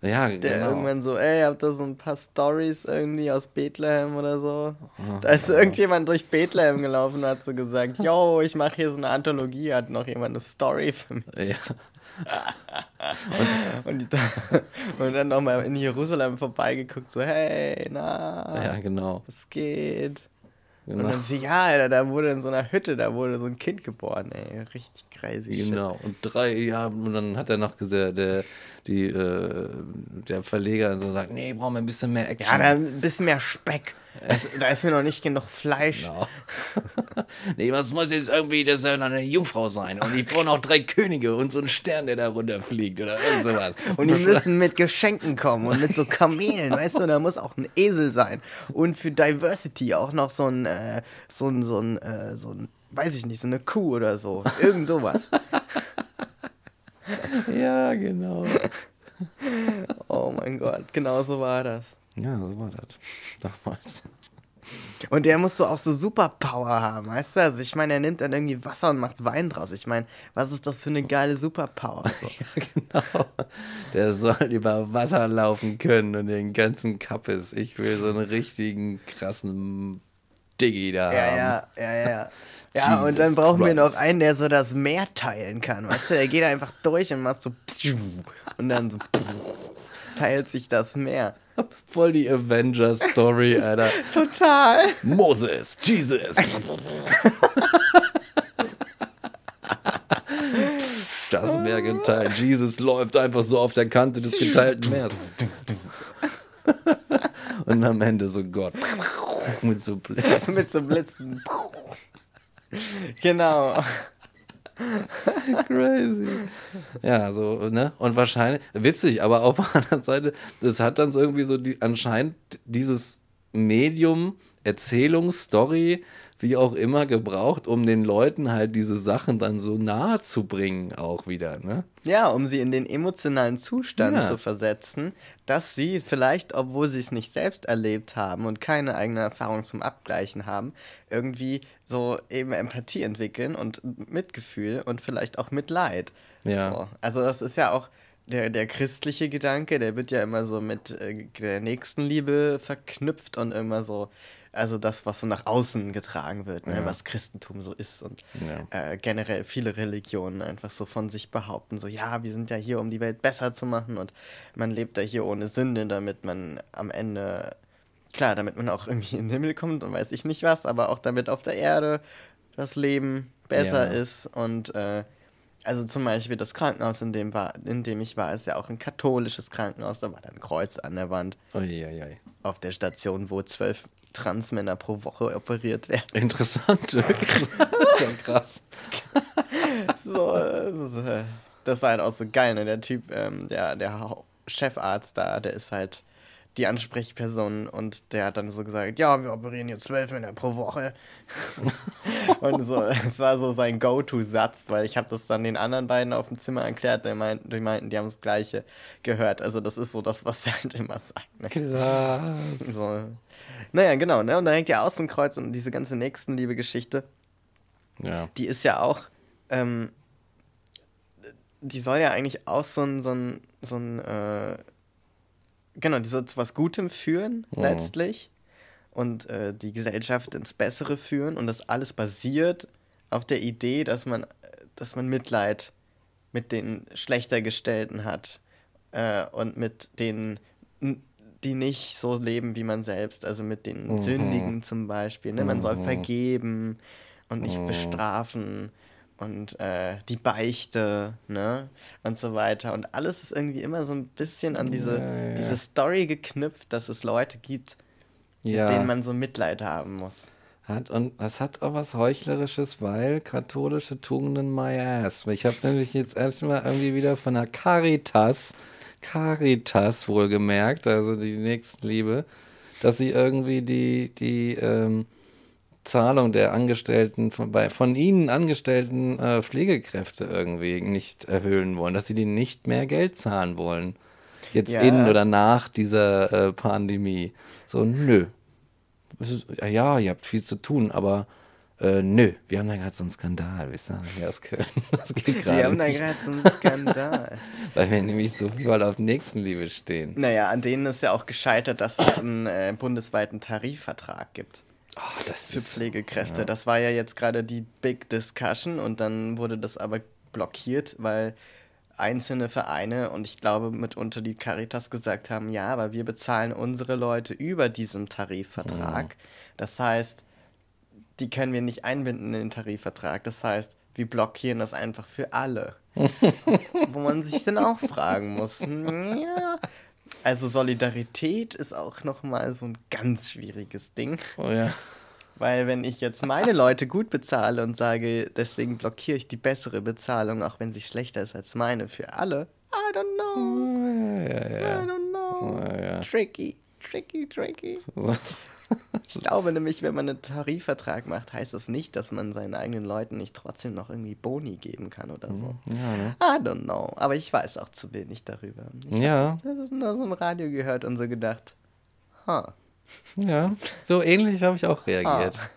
[0.06, 0.68] Ja, Der genau.
[0.70, 4.74] irgendwann so, ey, habt ihr so ein paar Stories irgendwie aus Bethlehem oder so?
[5.20, 8.96] Da ist irgendjemand durch Bethlehem gelaufen und hat so gesagt, yo, ich mache hier so
[8.96, 11.50] eine Anthologie, hat noch jemand eine Story für mich.
[11.50, 11.56] Ja.
[13.84, 14.06] Und, die,
[14.98, 19.22] und dann nochmal in Jerusalem vorbeigeguckt, so, hey, na, ja, genau.
[19.26, 20.22] was geht?
[20.86, 21.10] Und genau.
[21.10, 23.82] dann sie, ja, Alter, da wurde in so einer Hütte, da wurde so ein Kind
[23.82, 25.54] geboren, ey, richtig crazy.
[25.54, 25.70] shit.
[25.70, 28.44] Genau, und drei Jahre, und dann hat er noch gesagt, der, der,
[28.86, 29.68] die, äh,
[30.28, 32.52] der Verleger so sagt, nee, brauchen wir ein bisschen mehr Action.
[32.52, 33.96] Ja, da ein bisschen mehr Speck.
[34.26, 36.02] Das, da ist mir noch nicht genug Fleisch.
[36.02, 36.28] Genau.
[37.56, 40.00] nee, was muss jetzt irgendwie, das soll eine Jungfrau sein.
[40.00, 43.44] Und ich brauche noch drei Könige und so einen Stern, der da runterfliegt oder irgend
[43.44, 43.74] sowas.
[43.96, 47.56] Und die müssen mit Geschenken kommen und mit so Kamelen, weißt du, da muss auch
[47.56, 48.40] ein Esel sein.
[48.72, 52.68] Und für Diversity auch noch so ein, äh, so ein, so ein, äh, so ein,
[52.90, 54.44] weiß ich nicht, so eine Kuh oder so.
[54.60, 55.30] Irgend sowas.
[57.56, 58.44] Ja, genau.
[60.08, 61.96] Oh mein Gott, genau so war das.
[62.16, 62.98] Ja, so war das.
[63.64, 64.02] Damals.
[65.10, 67.40] Und der muss so auch so Superpower haben, weißt du?
[67.40, 69.70] Also ich meine, er nimmt dann irgendwie Wasser und macht Wein draus.
[69.70, 72.02] Ich meine, was ist das für eine geile Superpower?
[72.20, 72.28] So.
[72.56, 73.26] genau.
[73.94, 77.52] Der soll über Wasser laufen können und den ganzen Kappes.
[77.52, 80.00] Ich will so einen richtigen krassen
[80.60, 81.36] Diggi da Ja, haben.
[81.76, 82.28] ja, ja, ja.
[82.74, 83.96] Ja, und dann Jesus brauchen wir noch Christ.
[83.98, 85.88] einen, der so das Meer teilen kann.
[85.88, 87.50] Weißt du, der geht einfach durch und macht so
[88.58, 88.98] und dann so
[90.16, 91.34] teilt sich das Meer.
[91.88, 93.90] Voll die Avengers-Story, Alter.
[94.12, 94.86] Total.
[95.02, 96.36] Moses, Jesus.
[101.30, 102.38] Das Meer geteilt.
[102.38, 105.14] Jesus läuft einfach so auf der Kante des geteilten Meers.
[107.64, 108.74] Und am Ende so Gott.
[109.62, 110.54] Mit so Blitzen.
[110.54, 111.42] Mit so Blitzen.
[113.22, 113.82] Genau.
[115.66, 116.28] Crazy.
[117.02, 117.92] Ja, so, ne?
[117.98, 122.36] Und wahrscheinlich, witzig, aber auf der anderen Seite, das hat dann irgendwie so die, anscheinend
[122.64, 123.20] dieses
[123.52, 126.04] Medium, Erzählung, Story,
[126.38, 130.92] wie auch immer, gebraucht, um den Leuten halt diese Sachen dann so nahe zu bringen,
[130.92, 131.84] auch wieder, ne?
[132.04, 134.28] Ja, um sie in den emotionalen Zustand Ja.
[134.28, 135.12] zu versetzen,
[135.46, 139.80] dass sie vielleicht, obwohl sie es nicht selbst erlebt haben und keine eigene Erfahrung zum
[139.82, 140.72] Abgleichen haben,
[141.10, 143.80] irgendwie so eben Empathie entwickeln und
[144.10, 146.12] Mitgefühl und vielleicht auch Mitleid.
[146.44, 146.70] Ja.
[146.70, 146.88] So.
[147.00, 147.88] Also das ist ja auch
[148.26, 153.52] der, der christliche Gedanke, der wird ja immer so mit äh, der Nächstenliebe verknüpft und
[153.52, 154.10] immer so,
[154.56, 156.76] also das, was so nach außen getragen wird, ne?
[156.76, 156.84] Ja.
[156.84, 158.66] was Christentum so ist und Ja.
[158.70, 162.80] äh, generell viele Religionen einfach so von sich behaupten, so ja, wir sind ja hier,
[162.80, 164.12] um die Welt besser zu machen und
[164.54, 167.56] man lebt ja hier ohne Sünde, damit man am Ende,
[168.12, 170.88] klar, damit man auch irgendwie in den Himmel kommt und weiß ich nicht was, aber
[170.88, 172.00] auch damit auf der Erde
[172.56, 173.92] das Leben besser Ja.
[174.00, 175.04] ist und äh,
[175.64, 178.68] also zum Beispiel das Krankenhaus, in dem, war, in dem ich war, ist ja auch
[178.70, 182.18] ein katholisches Krankenhaus, da war dann ein Kreuz an der Wand Uiuiui.
[182.44, 183.82] auf der Station, wo zwölf
[184.16, 186.04] Transmänner pro Woche operiert werden.
[186.14, 186.96] Interessant.
[187.98, 188.62] Das ist krass.
[190.04, 191.24] so, äh,
[191.64, 192.64] das, war halt auch so geil, ne?
[192.64, 196.04] Der Typ, ähm, der, der Chefarzt da, der ist halt
[196.56, 200.56] die Ansprechperson und der hat dann so gesagt, ja, wir operieren hier zwölf Männer pro
[200.56, 200.94] Woche.
[202.40, 206.12] und so, es war so sein Go-To-Satz, weil ich habe das dann den anderen beiden
[206.12, 208.64] auf dem Zimmer erklärt, die meinten, die, meinten, die haben das Gleiche
[209.02, 209.42] gehört.
[209.42, 211.40] Also das ist so das, was er halt immer sagt.
[211.40, 211.48] Ne?
[211.50, 212.74] Krass.
[212.74, 213.04] So.
[213.72, 214.36] Naja, genau, ne?
[214.38, 217.04] Und da hängt ja Außenkreuz und diese ganze Nächstenliebe-Geschichte
[218.02, 218.28] Ja.
[218.36, 219.00] die ist ja auch,
[219.50, 219.90] ähm,
[221.60, 224.58] die soll ja eigentlich auch so ein, so ein, so ein, äh,
[225.74, 227.62] genau, die soll zu was Gutem führen, Mhm.
[227.62, 228.30] letztlich.
[228.90, 231.36] Und äh, die Gesellschaft ins Bessere führen.
[231.36, 232.66] Und das alles basiert
[233.10, 234.26] auf der Idee, dass man,
[234.74, 235.72] dass man Mitleid
[236.32, 238.40] mit den Schlechtergestellten hat.
[238.92, 240.40] Äh, und mit den,
[241.44, 243.24] die nicht so leben wie man selbst.
[243.24, 243.98] Also mit den Mhm.
[243.98, 245.32] Sündigen zum Beispiel.
[245.32, 245.44] Ne?
[245.44, 245.82] Man soll Mhm.
[245.84, 246.78] vergeben
[247.28, 247.66] und nicht Mhm.
[247.66, 248.70] bestrafen
[249.18, 251.68] und äh, die Beichte, ne?
[252.02, 252.72] Und so weiter.
[252.74, 255.34] Und alles ist irgendwie immer so ein bisschen an diese, Ja, ja.
[255.34, 257.76] diese Story geknüpft, dass es Leute gibt,
[258.42, 258.62] Ja.
[258.66, 260.14] mit denen man so Mitleid haben muss.
[260.64, 265.24] Hat, und das hat auch was Heuchlerisches, weil katholische Tugenden my ass.
[265.28, 268.52] Ich habe nämlich jetzt erstmal irgendwie wieder von der Caritas,
[269.10, 272.24] Caritas wohlgemerkt, also die Nächstenliebe,
[272.82, 275.06] dass sie irgendwie die, die ähm,
[275.84, 282.06] Zahlung der Angestellten, von, bei, von ihnen angestellten äh, Pflegekräfte irgendwie nicht erhöhen wollen, dass
[282.06, 283.96] sie denen nicht mehr Geld zahlen wollen.
[284.52, 284.80] Jetzt Ja.
[284.80, 287.32] in oder nach dieser äh, Pandemie.
[287.66, 288.26] So, nö,
[289.18, 291.26] ist, ja, ihr habt viel zu tun, aber
[291.80, 294.64] äh, nö, wir haben da gerade so einen Skandal, wisst ihr, hier aus Köln.
[294.92, 297.38] Das geht Wir haben gerade da nicht, gerade so einen Skandal.
[297.74, 300.14] weil wir nämlich so viel auf Nächstenliebe stehen.
[300.16, 304.62] naja, an denen ist ja auch gescheitert, dass es einen äh, bundesweiten Tarifvertrag gibt
[304.98, 306.40] Oh, das für ist, Pflegekräfte.
[306.40, 306.44] ja.
[306.46, 310.00] Das war ja jetzt gerade die Big Discussion und dann wurde das aber
[310.32, 311.34] blockiert, weil
[311.98, 316.94] einzelne Vereine und ich glaube mitunter die Caritas gesagt haben, ja, aber wir bezahlen unsere
[316.94, 319.16] Leute über diesem Tarifvertrag.
[319.58, 320.24] Das heißt,
[321.20, 323.24] die können wir nicht einbinden in den Tarifvertrag.
[323.24, 325.76] Das heißt, wir blockieren das einfach für alle.
[326.92, 329.58] Wo man sich dann auch fragen muss, ja.
[330.22, 334.18] Also Solidarität ist auch nochmal so ein ganz schwieriges Ding.
[334.36, 334.72] Oh ja.
[335.36, 339.82] Weil wenn ich jetzt meine Leute gut bezahle und sage, deswegen blockiere ich die bessere
[339.82, 344.82] Bezahlung, auch wenn sie schlechter ist als meine, für alle, I don't know, Ja, ja,
[344.82, 346.00] I don't know.
[346.02, 347.78] Tricky, tricky, tricky.
[349.08, 352.84] Ich glaube nämlich, wenn man einen Tarifvertrag macht, heißt das nicht, dass man seinen eigenen
[352.84, 355.54] Leuten nicht trotzdem noch irgendwie Boni geben kann oder so.
[355.66, 356.16] Ja, ne?
[356.20, 356.92] I don't know.
[356.96, 358.64] Aber ich weiß auch zu wenig darüber.
[358.90, 361.54] Ich Ja, habe das nur so im Radio gehört und so gedacht,
[362.26, 362.52] ha.
[363.14, 363.54] ja.
[363.86, 365.38] So ähnlich habe ich auch reagiert.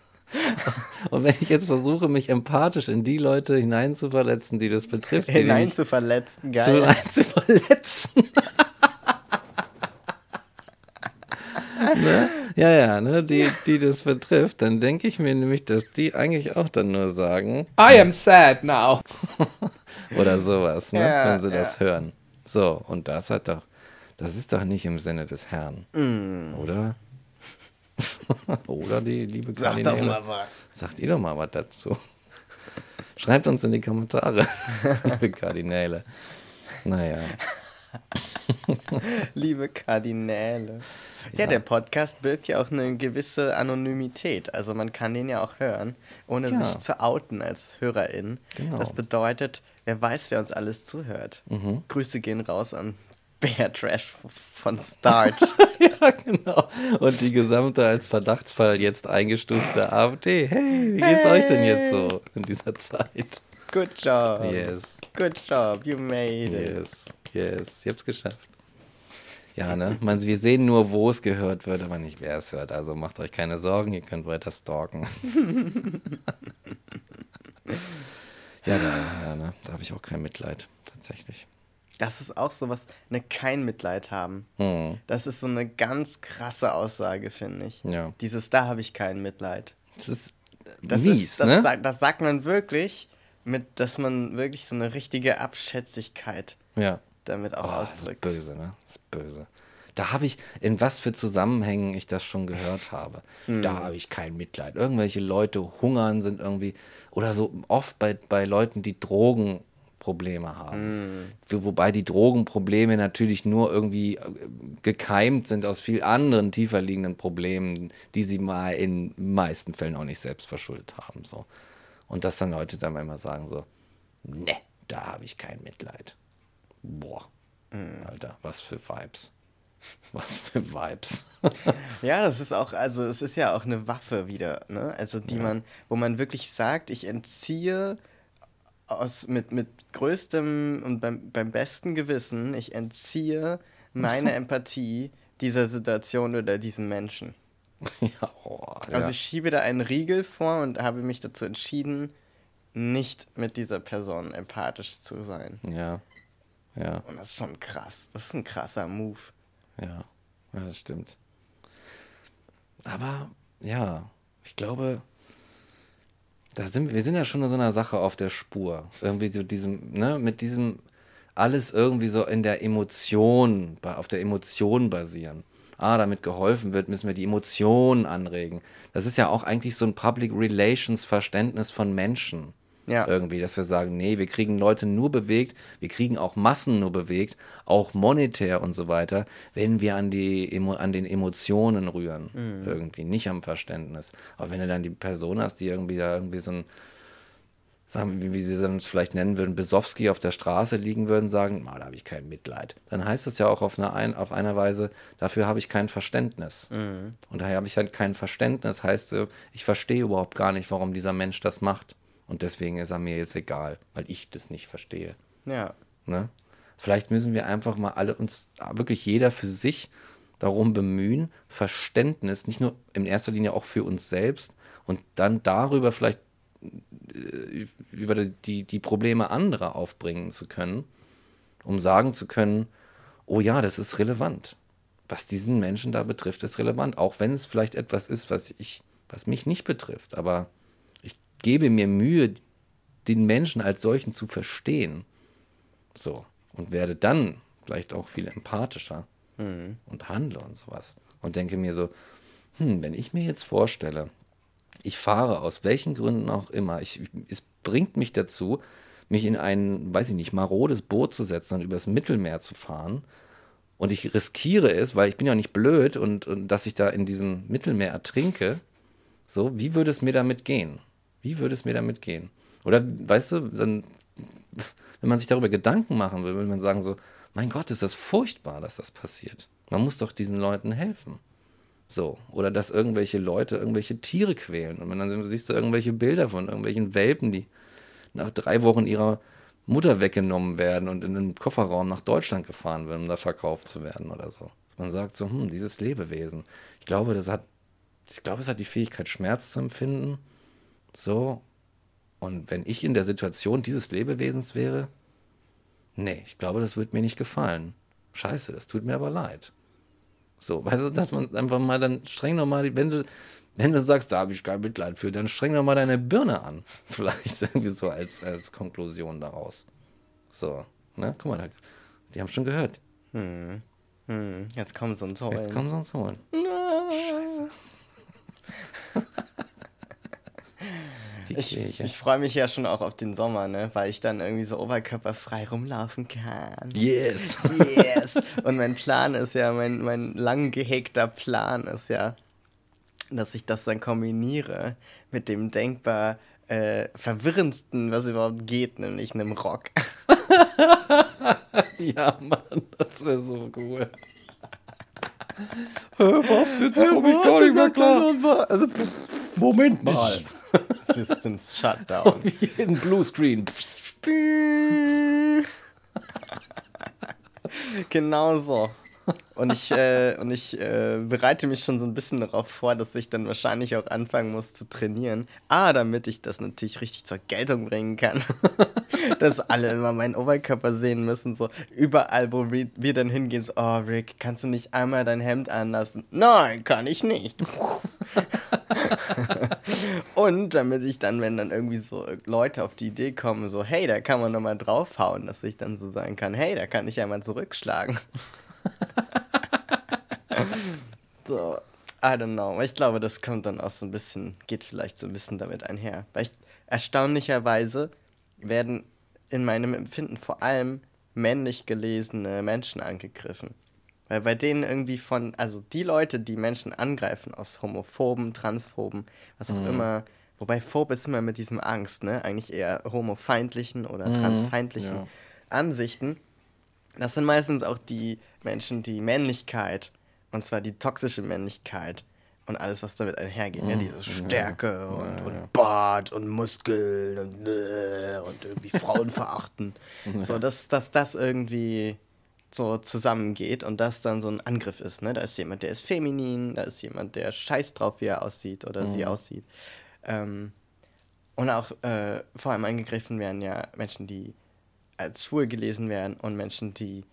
[1.09, 5.33] Und wenn ich jetzt versuche, mich empathisch in die Leute hineinzuverletzen, die das betrifft, die
[5.33, 6.83] Hinein mich zu verletzen, zu, geil.
[6.83, 8.11] rein zu verletzen.
[11.95, 12.29] ne?
[12.55, 16.55] Ja, ja, ne, die, die das betrifft, dann denke ich mir nämlich, dass die eigentlich
[16.55, 19.01] auch dann nur sagen, I am sad now.
[20.17, 21.85] oder sowas, ne, Ja, wenn sie das ja.
[21.85, 22.13] hören.
[22.45, 23.61] So, und das hat doch,
[24.17, 26.55] das ist doch nicht im Sinne des Herrn, Mm.
[26.55, 26.95] oder?
[28.67, 30.07] oder die liebe Sag doch Kardinäle.
[30.07, 30.55] mal was.
[30.73, 31.97] Sagt ihr doch mal was dazu.
[33.17, 34.47] Schreibt uns in die Kommentare,
[35.03, 36.03] liebe Kardinäle.
[36.85, 37.17] Naja.
[39.33, 40.79] Liebe Kardinäle.
[41.33, 44.53] Ja, der Podcast birgt ja auch eine gewisse Anonymität.
[44.53, 45.95] Also man kann den ja auch hören,
[46.27, 46.63] ohne Ja.
[46.65, 48.39] sich zu outen als Hörerin.
[48.55, 48.77] Genau.
[48.77, 51.43] Das bedeutet, wer weiß, wer uns alles zuhört.
[51.47, 51.83] Mhm.
[51.87, 52.95] Grüße gehen raus an
[53.39, 55.35] Bear Trash von Starch.
[55.79, 56.67] ja, genau.
[56.99, 60.47] Und die gesamte als Verdachtsfall jetzt eingestufte AfD.
[60.47, 63.41] Hey, wie geht's euch denn jetzt so in dieser Zeit?
[63.71, 64.43] Good job.
[64.51, 64.97] Yes.
[65.15, 65.85] Good job.
[65.85, 66.77] You made it.
[66.79, 68.49] Yes, yes, ich hab's geschafft.
[69.55, 69.97] Ja, ne?
[69.99, 72.71] Man, wir sehen nur, wo es gehört wird, aber nicht, wer es hört.
[72.71, 75.05] Also macht euch keine Sorgen, ihr könnt weiter stalken.
[78.65, 79.53] ja, da, ja, ne?
[79.65, 81.45] da habe ich auch kein Mitleid, tatsächlich.
[81.97, 84.45] Das ist auch sowas, ne, kein Mitleid haben.
[84.57, 84.97] Hm.
[85.07, 87.83] Das ist so eine ganz krasse Aussage, finde ich.
[87.83, 88.13] Ja.
[88.21, 89.75] Dieses, da habe ich kein Mitleid.
[89.97, 91.61] Das ist äh, Das, mies, ist, das, ne?
[91.61, 93.09] sagt, das sagt man wirklich,
[93.43, 97.01] mit, dass man wirklich so eine richtige Abschätzigkeit ja.
[97.25, 98.21] Damit auch Oh, das ist ausdrückt.
[98.21, 98.73] böse, ne?
[98.85, 99.47] Das ist böse.
[99.95, 103.21] Da habe ich, in was für Zusammenhängen ich das schon gehört habe.
[103.47, 103.61] Hm.
[103.61, 104.75] Da habe ich kein Mitleid.
[104.75, 106.73] Irgendwelche Leute hungern, sind irgendwie,
[107.11, 111.33] oder so oft bei, bei Leuten, die Drogenprobleme haben.
[111.49, 114.21] Wo- Wobei die Drogenprobleme natürlich nur irgendwie äh,
[114.83, 120.05] gekeimt sind aus viel anderen tiefer liegenden Problemen, die sie mal in meisten Fällen auch
[120.05, 121.25] nicht selbst verschuldet haben.
[121.25, 121.45] So.
[122.07, 123.65] Und dass dann Leute dann immer sagen so,
[124.23, 124.53] ne,
[124.87, 126.15] da habe ich kein Mitleid.
[126.83, 127.27] Boah,
[128.05, 129.31] Alter, was für Vibes.
[130.11, 131.23] Was für Vibes.
[132.01, 134.93] Ja, das ist auch, also es ist ja auch eine Waffe wieder, ne?
[134.97, 137.97] Also die man, wo man wirklich sagt, ich entziehe
[138.87, 143.59] aus mit, mit größtem und beim, beim besten Gewissen, ich entziehe
[143.93, 145.11] meine Empathie
[145.41, 147.35] dieser Situation oder diesem Menschen.
[148.01, 149.09] ja, oh, Also ja.
[149.09, 152.13] ich schiebe da einen Riegel vor und habe mich dazu entschieden,
[152.73, 155.59] nicht mit dieser Person empathisch zu sein.
[155.63, 156.01] ja,
[156.75, 158.09] ja, Und das ist schon krass.
[158.13, 159.19] Das ist ein krasser Move.
[159.81, 160.03] ja,
[160.53, 161.17] ja, das stimmt.
[162.83, 164.09] Aber ja,
[164.43, 165.01] ich glaube,
[166.55, 168.89] da sind, wir sind ja schon in so einer Sache auf der Spur.
[169.01, 170.79] Irgendwie so diesem, ne, mit diesem
[171.35, 175.43] alles irgendwie so in der Emotion, auf der Emotion basieren.
[175.77, 178.61] Ah, damit geholfen wird, müssen wir die Emotionen anregen.
[178.91, 182.53] Das ist ja auch eigentlich so ein Public Relations Verständnis von Menschen.
[182.89, 183.07] Ja.
[183.07, 186.91] Irgendwie, dass wir sagen, nee, wir kriegen Leute nur bewegt, wir kriegen auch Massen nur
[186.91, 192.29] bewegt, auch monetär und so weiter, wenn wir an, die, an den Emotionen rühren.
[192.65, 194.11] Irgendwie, nicht am Verständnis.
[194.37, 196.65] Aber wenn du dann die Person hast, die irgendwie da irgendwie so ein,
[197.89, 201.63] sagen wir, wie sie es vielleicht nennen würden, Besowski auf der Straße liegen würden, sagen,
[201.63, 202.75] "Ma, da habe ich kein Mitleid.
[202.89, 205.89] Dann heißt es ja auch auf einer, ein, auf einer Weise, dafür habe ich kein
[205.89, 206.69] Verständnis.
[207.31, 210.93] Und daher habe ich halt kein Verständnis, heißt, äh, ich verstehe überhaupt gar nicht, warum
[210.93, 211.95] dieser Mensch das macht.
[212.29, 215.15] Und deswegen ist er mir jetzt egal, weil ich das nicht verstehe.
[215.45, 215.73] Ja.
[216.05, 216.29] Ne?
[216.77, 219.89] Vielleicht müssen wir einfach mal alle uns, wirklich jeder für sich
[220.37, 224.53] darum bemühen, Verständnis, nicht nur in erster Linie auch für uns selbst
[224.85, 226.19] und dann darüber vielleicht
[226.61, 230.85] äh, über die, die Probleme anderer aufbringen zu können,
[231.63, 232.67] um sagen zu können,
[233.25, 234.55] oh ja, das ist relevant.
[235.09, 236.99] Was diesen Menschen da betrifft, ist relevant.
[236.99, 240.15] Auch wenn es vielleicht etwas ist, was ich, was mich nicht betrifft.
[240.15, 240.47] Aber
[241.41, 242.33] gebe mir Mühe,
[243.07, 245.05] den Menschen als solchen zu verstehen.
[245.95, 246.25] So.
[246.53, 247.35] Und werde dann
[247.65, 249.07] vielleicht auch viel empathischer
[249.85, 250.95] und handle und sowas.
[251.21, 251.89] Und denke mir so,
[252.57, 254.09] hm, wenn ich mir jetzt vorstelle,
[254.83, 258.59] ich fahre aus welchen Gründen auch immer, ich, es bringt mich dazu,
[259.09, 263.03] mich in ein, weiß ich nicht, marodes Boot zu setzen und übers Mittelmeer zu fahren.
[263.77, 266.89] Und ich riskiere es, weil ich bin ja nicht blöd und, und dass ich da
[266.89, 268.59] in diesem Mittelmeer ertrinke.
[269.25, 270.79] So, wie würde es mir damit gehen?
[271.21, 272.29] Wie würde es mir damit gehen?
[272.63, 273.83] Oder, weißt du, dann,
[275.01, 276.97] wenn man sich darüber Gedanken machen will, will man sagen so,
[277.33, 279.47] mein Gott, ist das furchtbar, dass das passiert.
[279.69, 281.19] Man muss doch diesen Leuten helfen.
[281.87, 282.17] So.
[282.31, 284.77] Oder dass irgendwelche Leute irgendwelche Tiere quälen.
[284.77, 287.47] Und dann siehst du irgendwelche Bilder von irgendwelchen Welpen, die
[288.13, 289.19] nach drei Wochen ihrer
[289.65, 293.83] Mutter weggenommen werden und in einen Kofferraum nach Deutschland gefahren werden, um da verkauft zu
[293.83, 294.51] werden oder so.
[294.77, 296.45] Man sagt so, hm, dieses Lebewesen.
[296.79, 297.43] Ich glaube, das hat,
[298.09, 300.17] ich glaube, es hat die Fähigkeit, Schmerz zu empfinden.
[300.95, 301.41] So.
[302.19, 304.89] Und wenn ich in der Situation dieses Lebewesens wäre,
[305.95, 307.73] nee, ich glaube, das wird mir nicht gefallen.
[308.13, 309.53] Scheiße, das tut mir aber leid.
[310.39, 313.05] So, weißt du, dass man einfach mal dann streng nochmal, wenn du,
[313.55, 316.41] wenn du sagst, da habe ich kein Mitleid für, dann streng doch mal deine Birne
[316.41, 316.63] an.
[316.85, 319.65] Vielleicht irgendwie so als, als Konklusion daraus.
[320.29, 320.65] So,
[320.95, 321.15] ne?
[321.17, 321.49] Guck mal,
[322.13, 322.79] die haben schon gehört.
[323.13, 323.61] Hm,
[324.55, 325.37] jetzt kommen sie uns holen.
[325.37, 326.17] Jetzt kommen sie uns holen.
[326.31, 327.49] Scheiße.
[331.37, 333.69] Ich, ich freue mich ja schon auch auf den Sommer, ne?
[333.73, 336.69] Weil ich dann irgendwie so oberkörperfrei rumlaufen kann.
[336.73, 337.37] yes.
[337.75, 338.19] Yes!
[338.43, 342.15] Und mein Plan ist ja, mein, mein lang gehegter Plan ist ja,
[343.11, 344.75] dass ich das dann kombiniere
[345.11, 346.17] mit dem denkbar
[346.47, 349.65] äh, verwirrendsten, was überhaupt geht, nämlich einem Rock.
[351.77, 353.89] ja, Mann, das wäre so cool.
[355.97, 356.59] Was?
[356.59, 358.13] Jetzt komme ich gar nicht mehr klar.
[359.37, 360.19] Moment mal.
[360.93, 362.21] Systems Shutdown.
[362.57, 363.45] Jeden Bluescreen.
[367.89, 368.69] genau so.
[369.35, 372.95] Und ich, äh, und ich äh, bereite mich schon so ein bisschen darauf vor, dass
[372.95, 375.27] ich dann wahrscheinlich auch anfangen muss zu trainieren.
[375.47, 378.23] Ah, damit ich das natürlich richtig zur Geltung bringen kann.
[379.19, 381.35] dass alle immer meinen Oberkörper sehen müssen.
[381.35, 385.49] So überall, wo wir, dann hingehen, so, oh Rick, kannst du nicht einmal dein Hemd
[385.49, 386.05] anlassen?
[386.11, 387.41] Nein, kann ich nicht.
[390.15, 393.87] Und damit ich dann, wenn dann irgendwie so Leute auf die Idee kommen, so, hey,
[393.87, 396.97] da kann man nochmal draufhauen, dass ich dann so sagen kann, hey, da kann ich
[396.97, 397.99] ja mal zurückschlagen.
[401.27, 401.57] So,
[402.01, 402.61] I don't know.
[402.61, 405.63] Ich glaube, das kommt dann auch so ein bisschen, geht vielleicht so ein bisschen damit
[405.63, 406.05] einher.
[406.13, 406.31] Weil ich,
[406.67, 407.91] erstaunlicherweise
[408.37, 408.83] werden
[409.29, 410.81] in meinem Empfinden vor allem
[411.13, 413.53] männlich gelesene Menschen angegriffen.
[414.07, 419.05] Weil bei denen irgendwie von, also die Leute, die Menschen angreifen aus Homophoben, Transphoben,
[419.37, 420.03] was auch immer,
[420.39, 422.25] wobei Phob ist immer mit diesem Angst, ne?
[422.25, 425.07] Eigentlich eher homofeindlichen oder transfeindlichen ja.
[425.49, 426.17] Ansichten.
[426.97, 429.91] Das sind meistens auch die Menschen, die Männlichkeit,
[430.31, 432.03] und zwar die toxische Männlichkeit
[432.45, 433.63] und alles, was damit einhergeht.
[433.63, 433.77] Ne?
[433.77, 439.73] Diese Stärke und, und Bart und Muskeln und, äh, und irgendwie Frauen verachten.
[440.21, 441.97] So, dass, dass das irgendwie
[442.51, 445.03] so zusammengeht und das dann so ein Angriff ist.
[445.03, 445.13] Ne?
[445.13, 448.65] Da ist jemand, der ist feminin, da ist jemand, der scheiß drauf, wie er aussieht
[448.65, 449.45] oder sie aussieht.
[450.03, 450.51] Ähm,
[451.35, 454.33] und auch äh, vor allem angegriffen werden ja Menschen, die
[454.99, 457.05] als schwul gelesen werden und Menschen, die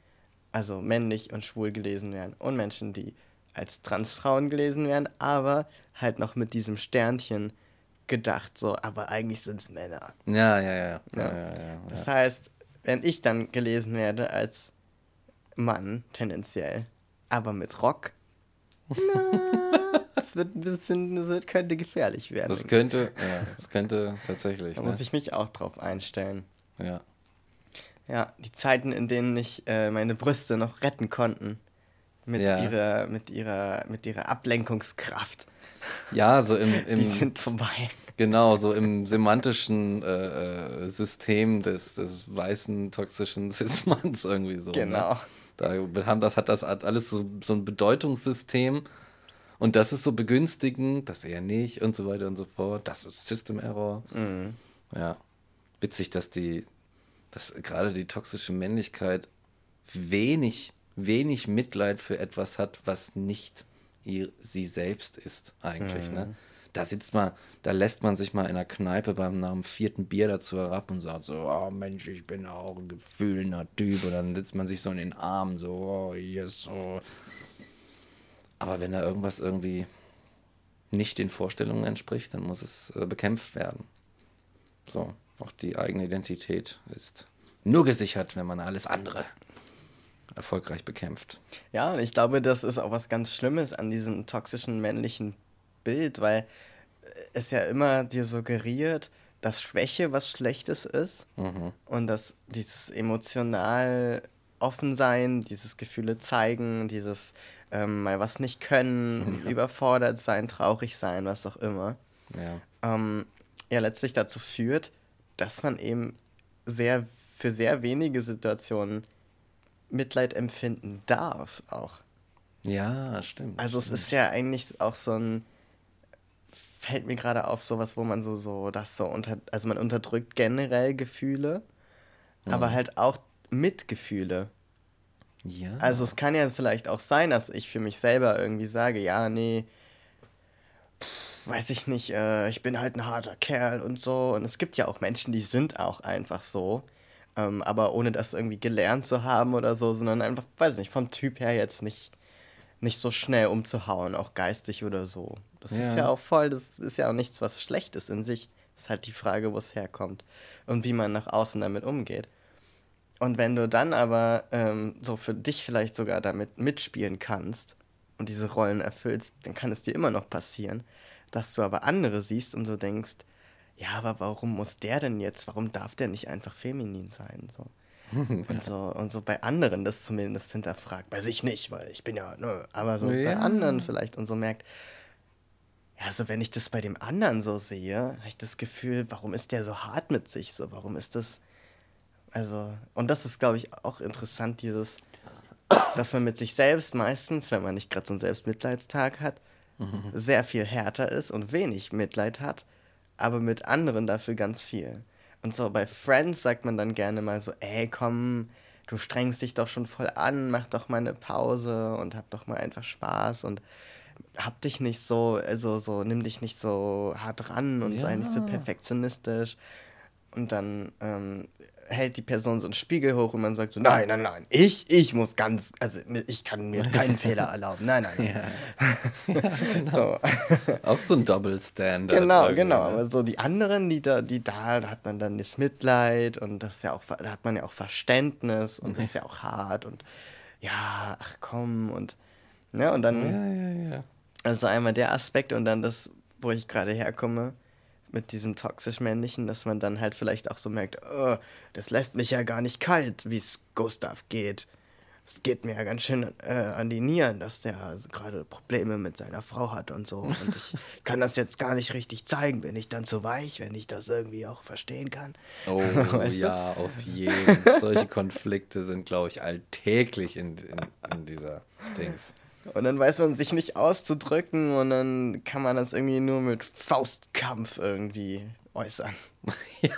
[0.53, 3.15] also männlich und schwul gelesen werden und Menschen, die
[3.55, 7.53] als Transfrauen gelesen werden, aber halt noch mit diesem Sternchen
[8.07, 10.15] gedacht, so, aber eigentlich sind es Männer.
[10.27, 11.01] Ja, ja, ja.
[11.15, 11.49] ja, Ja.
[11.49, 11.81] ja.
[11.89, 12.51] Das heißt,
[12.83, 14.73] wenn ich dann gelesen werde als
[15.57, 16.87] Mann, tendenziell,
[17.29, 18.13] aber mit Rock,
[18.89, 22.51] na, das wird ein bisschen, das wird, könnte gefährlich werden.
[22.51, 24.77] Das könnte, ja, das könnte tatsächlich.
[24.77, 24.89] da Ne?
[24.91, 26.45] muss ich mich auch drauf einstellen.
[26.79, 27.01] Ja.
[28.09, 31.59] Ja, die Zeiten, in denen ich äh, meine Brüste noch retten konnten.
[32.25, 32.63] Mit Ja.
[32.63, 35.47] ihrer, mit ihrer, mit ihrer Ablenkungskraft.
[36.13, 37.91] ja, so im, Die im sind vorbei.
[38.17, 44.73] genau, so im semantischen äh, äh, System des, des weißen toxischen Cis-Manns irgendwie so.
[44.73, 45.15] Genau.
[45.15, 45.21] Ne?
[45.57, 48.83] Da haben das, hat das alles so, so ein Bedeutungssystem
[49.59, 52.87] und das ist so begünstigend, das eher nicht und so weiter und so fort.
[52.89, 54.03] Das ist System Error.
[54.13, 54.55] Mhm.
[54.95, 55.17] Ja.
[55.81, 56.67] Witzig, dass die,
[57.37, 59.29] dass gerade die toxische Männlichkeit
[59.93, 63.67] wenig, wenig Mitleid für etwas hat, was nicht
[64.05, 66.11] ihr, sie selbst ist, eigentlich.
[66.11, 66.35] Ne?
[66.73, 67.33] Da sitzt man,
[67.63, 70.91] da lässt man sich mal in der Kneipe beim nach dem vierten Bier dazu herab
[70.91, 74.05] und sagt so, oh Mensch, ich bin auch ein gefühlender Typ.
[74.05, 77.03] Und dann sitzt man sich so in den Armen, so, oh yes, oh.
[78.59, 79.85] Aber wenn da irgendwas irgendwie
[80.91, 83.85] nicht den Vorstellungen entspricht, dann muss es äh, bekämpft werden.
[84.89, 87.27] So, auch die eigene Identität ist
[87.65, 89.25] nur gesichert, wenn man alles andere
[90.35, 91.41] erfolgreich bekämpft.
[91.73, 95.35] Ja, und ich glaube, das ist auch was ganz Schlimmes an diesem toxischen männlichen
[95.85, 96.47] Bild, weil
[97.33, 99.11] es ja immer dir suggeriert,
[99.41, 101.27] dass Schwäche was Schlechtes ist
[101.87, 104.23] und dass dieses emotional
[104.59, 107.33] offen sein, dieses Gefühle zeigen, dieses
[107.71, 111.97] ähm, mal was nicht können, überfordert sein, traurig sein, was auch immer,
[112.35, 112.61] Ja.
[112.83, 113.27] ähm,
[113.71, 114.91] ja letztlich dazu führt,
[115.37, 116.19] dass man eben
[116.65, 117.07] sehr
[117.37, 119.07] für sehr wenige Situationen
[119.91, 122.01] Mitleid empfinden darf auch.
[122.63, 123.61] Ja, stimmt.
[123.61, 125.45] Also es ist ja eigentlich auch so ein
[126.53, 130.35] fällt mir gerade auf sowas, wo man so so das so unter also man unterdrückt
[130.37, 131.63] generell Gefühle,
[132.47, 133.19] aber halt auch
[133.51, 134.51] Mitgefühle.
[135.45, 135.77] ja.
[135.79, 139.29] Also es kann ja vielleicht auch sein, dass ich für mich selber irgendwie sage, ja,
[139.29, 139.67] nee,
[141.49, 144.33] weiß ich nicht, äh, ich bin halt ein harter Kerl und so.
[144.35, 146.83] Und es gibt ja auch Menschen, die sind auch einfach so.
[147.37, 151.11] Ähm, aber ohne das irgendwie gelernt zu haben oder so, sondern einfach, weiß nicht, vom
[151.11, 152.11] Typ her jetzt nicht,
[152.81, 155.37] nicht so schnell umzuhauen, auch geistig oder so.
[155.61, 155.91] Das Ja.
[155.91, 158.49] ist ja auch voll, das ist ja auch nichts, was Schlechtes in sich.
[158.79, 160.25] Ist halt die Frage, wo es herkommt
[160.67, 162.29] und wie man nach außen damit umgeht.
[163.19, 167.77] Und wenn du dann aber ähm, so für dich vielleicht sogar damit mitspielen kannst
[168.19, 170.85] und diese Rollen erfüllst, dann kann es dir immer noch passieren,
[171.31, 173.17] dass du aber andere siehst und du denkst,
[173.77, 177.49] ja, aber warum muss der denn jetzt, warum darf der nicht einfach feminin sein?
[177.55, 177.67] So.
[178.49, 181.11] und, so, und so bei anderen das zumindest hinterfragt.
[181.11, 183.25] Bei sich nicht, weil ich bin ja, ne, aber so Ja.
[183.35, 184.65] bei anderen vielleicht und so merkt,
[185.99, 189.35] ja, so wenn ich das bei dem anderen so sehe, habe ich das Gefühl, warum
[189.35, 190.53] ist der so hart mit sich?
[190.53, 191.41] So, warum ist das.
[192.31, 194.99] Also, und das ist, glaube ich, auch interessant, dieses,
[195.97, 199.41] dass man mit sich selbst meistens, wenn man nicht gerade so einen Selbstmitleidstag hat,
[200.13, 202.65] sehr viel härter ist und wenig Mitleid hat,
[203.17, 205.03] aber mit anderen dafür ganz viel.
[205.43, 208.49] Und so bei Friends sagt man dann gerne mal so, ey, komm,
[208.87, 212.47] du strengst dich doch schon voll an, mach doch mal eine Pause und hab doch
[212.47, 213.61] mal einfach Spaß und
[214.37, 218.33] hab dich nicht so, also so, nimm dich nicht so hart ran und sei nicht
[218.33, 218.47] so Ja.
[218.47, 219.57] perfektionistisch.
[220.35, 221.49] Und dann ähm,
[221.89, 224.91] hält die Person so einen Spiegel hoch und man sagt so, nein, nein, nein, ich,
[224.91, 227.87] ich muss ganz, also ich kann mir keinen Fehler erlauben.
[227.87, 228.35] Nein, nein.
[228.35, 229.43] nein.
[229.91, 230.19] So.
[230.83, 232.19] Auch so ein Double Standard.
[232.19, 232.91] Genau, genau.
[232.91, 232.95] ne?
[232.95, 236.61] Aber so die anderen, die da, die da, da hat man dann das Mitleid und
[236.61, 239.39] das ist ja auch, da hat man ja auch Verständnis und das ist ja auch
[239.39, 240.05] hart und
[240.61, 242.17] ja, ach komm und
[242.73, 244.05] ne, und dann, Ja, ja, ja.
[244.43, 246.11] also einmal der Aspekt und dann das,
[246.41, 247.55] wo ich gerade herkomme,
[248.11, 251.37] mit diesem toxisch-männlichen, dass man dann halt vielleicht auch so merkt, oh,
[251.73, 254.67] das lässt mich ja gar nicht kalt, wie es Gustav geht.
[255.27, 258.97] Es geht mir ja ganz schön äh, an die Nieren, dass der also gerade Probleme
[258.97, 260.21] mit seiner Frau hat und so.
[260.21, 260.75] Und ich
[261.05, 262.61] kann das jetzt gar nicht richtig zeigen.
[262.61, 265.35] Bin ich dann zu weich, wenn ich das irgendwie auch verstehen kann?
[265.67, 266.39] Oh Weißt du?
[266.39, 267.59] ja, auf jeden.
[267.81, 270.79] Solche Konflikte sind, glaube ich, alltäglich in, in,
[271.13, 271.63] in dieser
[271.99, 272.33] Dings.
[272.75, 276.65] Und dann weiß man sich nicht auszudrücken und dann kann man das irgendwie nur mit
[276.65, 278.45] Faustkampf irgendwie
[278.75, 279.15] äußern.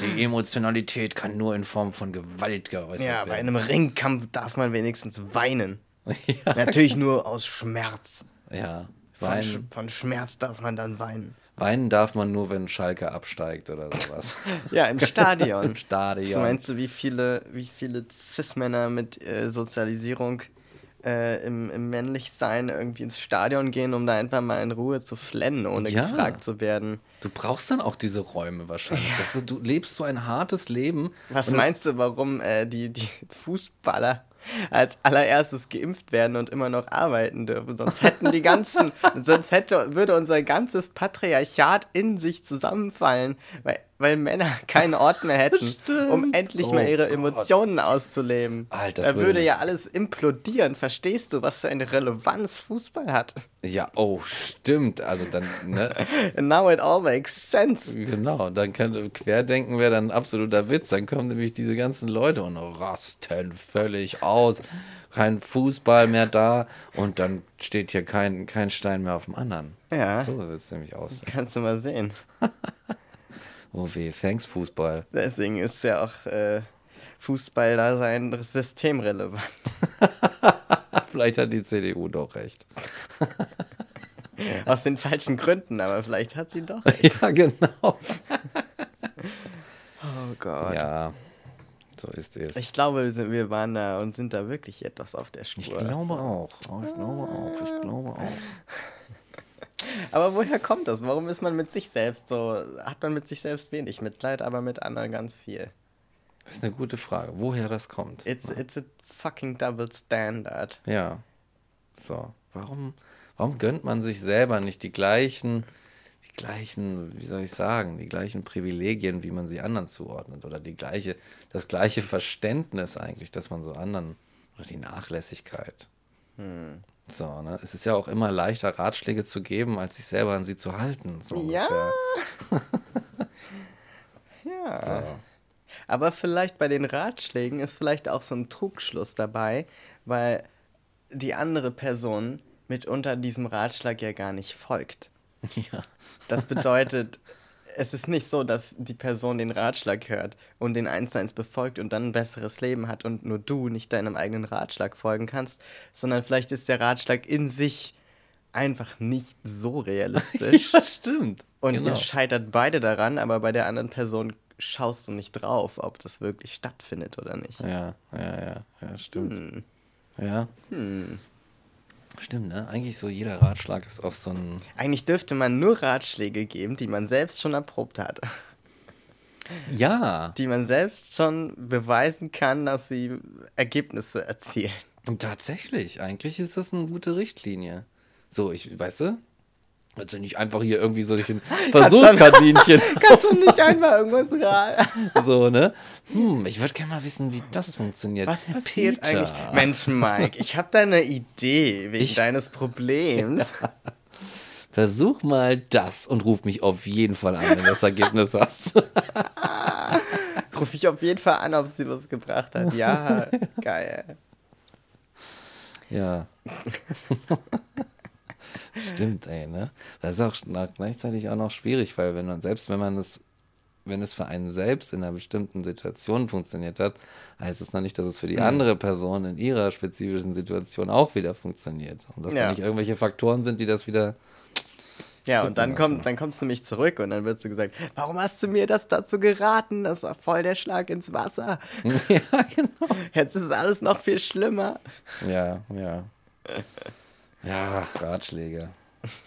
[0.00, 3.48] Die Emotionalität kann nur in Form von Gewalt geäußert Ja, bei werden.
[3.48, 5.78] einem Ringkampf darf man wenigstens weinen.
[6.44, 8.24] Natürlich nur aus Schmerz.
[8.50, 11.36] Ja, Von, Sch von Schmerz darf man dann weinen.
[11.56, 14.34] weinen darf man nur, wenn Schalke absteigt oder sowas.
[14.72, 15.64] Ja, im Stadion.
[15.64, 16.32] Im Stadion.
[16.32, 20.42] So meinst du, wie viele, wie viele Cis-Männer mit äh, Sozialisierung
[21.04, 25.16] äh, im, im Männlichsein irgendwie ins Stadion gehen, um da einfach mal in Ruhe zu
[25.16, 26.02] flennen, ohne Ja.
[26.02, 27.00] gefragt zu werden?
[27.20, 29.08] Du brauchst dann auch diese Räume wahrscheinlich.
[29.16, 31.12] Das, du lebst so ein hartes Leben.
[31.28, 34.24] Was meinst du, warum äh, die, die Fußballer
[34.70, 37.76] als allererstes geimpft werden und immer noch arbeiten dürfen?
[37.76, 38.90] Sonst hätten die ganzen,
[39.22, 45.38] sonst hätte, würde unser ganzes Patriarchat in sich zusammenfallen, weil, weil Männer keinen Ort mehr
[45.38, 45.74] hätten,
[46.10, 47.12] um endlich Oh mal ihre Gott.
[47.14, 48.66] Emotionen auszuleben.
[48.68, 50.74] Alter, das da würde würde- ja alles implodieren.
[50.74, 53.32] Verstehst du, was für eine Relevanz Fußball hat?
[53.64, 55.00] Ja, oh, stimmt.
[55.00, 55.90] Also dann, ne?
[56.36, 57.96] And now it all makes sense.
[57.96, 60.88] Genau, dann kann Querdenken wäre dann ein absoluter Witz.
[60.90, 64.60] Dann kommen nämlich diese ganzen Leute und rasten völlig aus.
[65.14, 66.66] Kein Fußball mehr da
[66.96, 69.74] und dann steht hier kein, kein Stein mehr auf dem anderen.
[69.90, 70.22] Ja.
[70.22, 71.28] So wird es nämlich aussehen.
[71.30, 72.12] Kannst du mal sehen.
[73.72, 75.06] Oh weh, thanks Fußball.
[75.12, 76.62] Deswegen ist ja auch äh,
[77.20, 79.42] Fußball da sein systemrelevant.
[81.10, 82.66] Vielleicht hat die CDU doch recht.
[84.66, 86.82] Aus den falschen Gründen, aber vielleicht hat sie doch.
[87.02, 87.52] ja, genau.
[87.82, 87.94] Oh
[90.38, 90.74] Gott.
[90.74, 91.12] Ja,
[92.00, 92.56] so ist es.
[92.56, 95.62] Ich glaube, wir sind- wir waren da und sind da wirklich etwas auf der Spur.
[95.62, 96.48] Ich glaube auch.
[96.68, 97.52] Oh, ich glaube auch.
[97.62, 98.18] Ich glaube auch.
[100.10, 101.02] Aber woher kommt das?
[101.04, 104.60] Warum ist man mit sich selbst so, hat man mit sich selbst wenig Mitleid, aber
[104.60, 105.70] mit anderen ganz viel?
[106.44, 108.26] Das ist eine gute Frage, woher das kommt.
[108.26, 110.80] It's, it's a fucking double standard.
[110.86, 111.18] Ja.
[112.06, 112.34] So.
[112.52, 112.94] Warum,
[113.36, 115.64] warum gönnt man sich selber nicht die gleichen,
[116.26, 120.44] die gleichen, wie soll ich sagen, die gleichen Privilegien, wie man sie anderen zuordnet?
[120.44, 121.16] Oder die gleiche,
[121.50, 124.16] das gleiche Verständnis eigentlich, dass man so anderen,
[124.56, 125.88] oder die Nachlässigkeit.
[127.08, 127.58] So, ne?
[127.62, 130.78] Es ist ja auch immer leichter, Ratschläge zu geben, als sich selber an sie zu
[130.78, 131.20] halten.
[131.22, 131.90] So Ja.
[134.44, 134.84] Ja.
[134.84, 135.02] So.
[135.86, 139.66] Aber vielleicht bei den Ratschlägen ist vielleicht auch so ein Trugschluss dabei,
[140.04, 140.44] weil
[141.10, 145.10] die andere Person mitunter diesem Ratschlag ja gar nicht folgt.
[145.54, 145.82] Ja.
[146.28, 147.18] Das bedeutet,
[147.76, 151.78] es ist nicht so, dass die Person den Ratschlag hört und den eins eins befolgt
[151.78, 155.60] und dann ein besseres Leben hat und nur du nicht deinem eigenen Ratschlag folgen kannst,
[155.92, 157.94] sondern vielleicht ist der Ratschlag in sich
[158.52, 160.72] einfach nicht so realistisch.
[160.72, 161.44] ja, stimmt.
[161.60, 161.90] Und genau.
[161.90, 166.20] ihr scheitert beide daran, aber bei der anderen Person schaust du nicht drauf, ob das
[166.20, 167.60] wirklich stattfindet oder nicht.
[167.60, 169.32] Ja, ja, ja, ja, stimmt.
[169.32, 169.64] Hm.
[170.18, 170.48] Ja.
[172.18, 172.68] Stimmt, ne?
[172.68, 174.60] Eigentlich so jeder Ratschlag ist auch so ein.
[174.76, 178.20] Eigentlich dürfte man nur Ratschläge geben, die man selbst schon erprobt hat.
[179.70, 183.18] Ja, Die man selbst schon beweisen kann, dass sie
[183.56, 184.72] Ergebnisse erzielen.
[185.06, 187.84] und tatsächlich, eigentlich ist das eine gute Richtlinie.
[188.30, 189.18] So, ich, weißt du,
[189.98, 192.80] Also nicht einfach hier irgendwie so durch ein Versuchskaninchen.
[192.98, 195.10] Kannst du nicht einfach irgendwas raten?
[195.26, 195.74] so, ne?
[196.12, 198.26] Hm, ich würde gerne mal wissen, wie das funktioniert.
[198.26, 199.18] Was passiert Peter.
[199.18, 199.30] eigentlich?
[199.52, 203.52] Mensch, Mike, ich habe da eine Idee wegen Ich- deines Problems.
[204.72, 208.74] Versuch mal das und ruf mich auf jeden Fall an, wenn du das Ergebnis hast.
[210.58, 212.72] Ruf mich auf jeden Fall an, ob sie was gebracht hat.
[212.72, 213.26] Ja,
[213.60, 214.16] geil.
[215.90, 216.26] ja.
[218.94, 219.70] Stimmt, ey, ne?
[220.00, 220.34] Das ist auch
[220.74, 223.20] gleichzeitig auch noch schwierig, weil wenn man, selbst wenn man es,
[223.84, 226.94] wenn es für einen selbst in einer bestimmten Situation funktioniert hat,
[227.40, 231.14] heißt es noch nicht, dass es für die andere Person in ihrer spezifischen Situation auch
[231.14, 232.06] wieder funktioniert.
[232.16, 232.42] Und dass Ja.
[232.44, 234.14] da nicht irgendwelche Faktoren sind, die das wieder.
[235.24, 238.20] Ja, und dann, kommt, dann kommst du nämlich zurück und dann wird so gesagt, warum
[238.20, 239.84] hast du mir das dazu geraten?
[239.84, 241.60] Das war voll der Schlag ins Wasser.
[242.08, 242.96] ja, genau.
[243.14, 244.80] Jetzt ist alles noch viel schlimmer.
[245.28, 246.04] Ja, ja.
[247.42, 248.68] Ja, Ratschläge.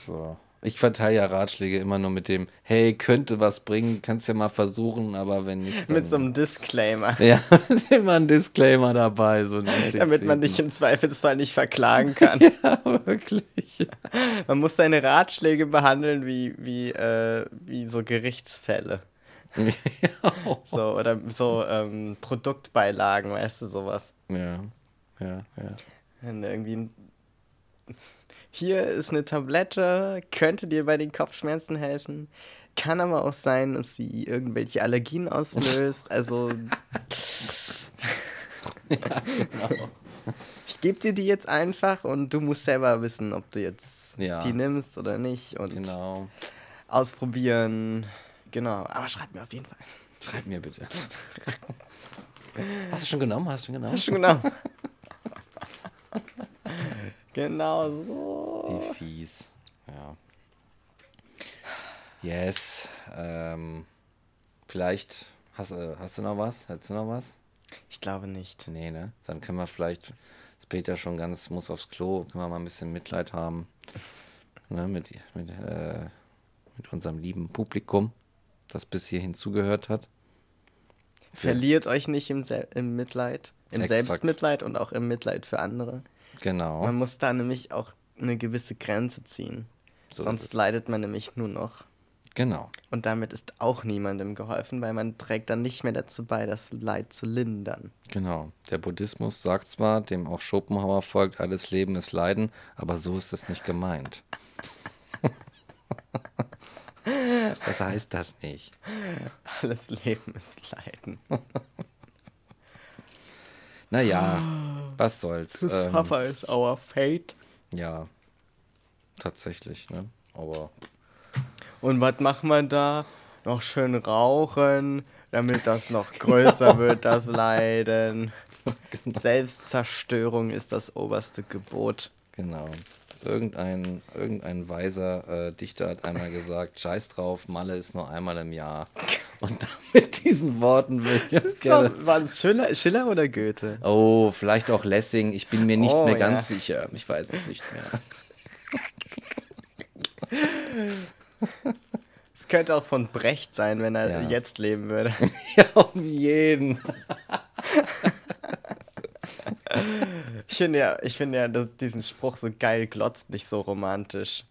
[0.05, 0.37] So.
[0.61, 4.49] Ich verteile ja Ratschläge immer nur mit dem, hey, könnte was bringen, kannst ja mal
[4.49, 5.89] versuchen, aber wenn nicht.
[5.89, 7.15] Mit so einem Disclaimer.
[7.19, 7.39] Ja,
[7.69, 12.39] mit immer ein Disclaimer dabei, so Damit man dich im Zweifelsfall nicht verklagen kann.
[12.39, 13.87] Ja, wirklich.
[14.47, 19.01] Man muss seine Ratschläge behandeln wie, wie, äh, wie so Gerichtsfälle.
[19.55, 20.33] ja,
[20.65, 24.15] So, oder so ähm, Produktbeilagen, weißt du, sowas.
[24.29, 24.63] ja,
[25.19, 25.75] ja, ja.
[26.21, 26.89] Wenn du irgendwie ein
[28.57, 32.29] hier ist eine Tablette, könnte dir bei den Kopfschmerzen helfen.
[32.77, 36.09] Kann aber auch sein, dass sie irgendwelche Allergien auslöst.
[36.11, 36.49] Also.
[40.67, 44.39] Ich gebe dir die jetzt einfach und du musst selber wissen, ob du jetzt Ja.
[44.41, 46.27] die nimmst oder nicht und Genau.
[46.87, 48.05] ausprobieren.
[48.51, 48.85] Genau.
[48.89, 49.77] Aber schreib mir auf jeden Fall.
[50.21, 50.87] Schreib mir bitte.
[52.91, 53.47] Hast du schon genommen?
[53.49, 53.97] Hast du schon genommen?
[53.97, 54.39] Schon genau.
[57.35, 58.65] genau so.
[58.89, 59.47] Wie fies.
[59.87, 60.17] Ja.
[62.23, 62.89] Yes.
[63.15, 63.85] Ähm,
[64.67, 66.67] vielleicht hast, du- hast du noch was?
[66.67, 67.25] Hättest du noch was?
[67.89, 68.67] Ich glaube nicht.
[68.67, 69.11] Nee, ne?
[69.27, 70.13] Dann können wir vielleicht,
[70.59, 73.67] ist Peter schon ganz, muss aufs Klo, können wir mal ein bisschen Mitleid haben.
[74.69, 74.87] Ne?
[74.87, 76.05] Mit, mit, äh,
[76.77, 78.11] mit unserem lieben Publikum,
[78.69, 80.07] das bis hierhin zugehört hat.
[81.33, 82.43] Verliert euch nicht im,
[82.73, 83.51] im Mitleid.
[83.71, 84.07] Im Exakt.
[84.07, 86.01] Selbstmitleid und auch im Mitleid für andere.
[86.41, 86.83] Genau.
[86.83, 89.65] Man muss da nämlich auch eine gewisse Grenze ziehen.
[90.13, 91.83] So Sonst leidet man nämlich nur noch.
[92.35, 92.69] Genau.
[92.91, 96.71] Und damit ist auch niemandem geholfen, weil man trägt dann nicht mehr dazu bei, das
[96.73, 97.91] Leid zu lindern.
[98.11, 98.51] Genau.
[98.69, 103.31] Der Buddhismus sagt zwar, dem auch Schopenhauer folgt, alles Leben ist Leiden, aber so ist
[103.31, 104.21] es nicht gemeint.
[107.65, 108.77] Was heißt das nicht?
[109.61, 111.19] Alles Leben ist Leiden.
[113.89, 114.41] Naja,
[114.97, 115.59] was soll's.
[115.59, 117.35] To Ähm, suffer is our fate.
[117.73, 118.07] ja,
[119.19, 120.05] tatsächlich, ne?
[120.33, 120.69] Aber
[121.81, 123.05] Und was machen wir da?
[123.45, 128.31] Noch schön rauchen, damit das noch größer wird, das Leiden.
[129.21, 132.09] Selbstzerstörung ist das oberste Gebot.
[132.31, 132.67] genau.
[133.25, 138.51] Irgendein, irgendein weiser äh, Dichter hat einmal gesagt, scheiß drauf, Malle ist nur einmal im
[138.53, 138.85] Jahr.
[139.41, 141.91] Und mit diesen Worten will ich jetzt gerne...
[141.99, 143.77] War, war das Schiller, Schiller oder Goethe?
[143.83, 146.29] Oh, vielleicht auch Lessing, ich bin mir nicht Oh, mehr ja.
[146.29, 146.87] ganz sicher.
[146.93, 147.83] Ich weiß es nicht mehr.
[152.33, 154.29] Es könnte auch von Brecht sein, wenn er Ja.
[154.29, 155.13] jetzt leben würde.
[155.55, 156.79] ja, auf jeden.
[160.47, 164.43] Ich finde ja, ich finde ja dass diesen Spruch so geil glotzt nicht so romantisch.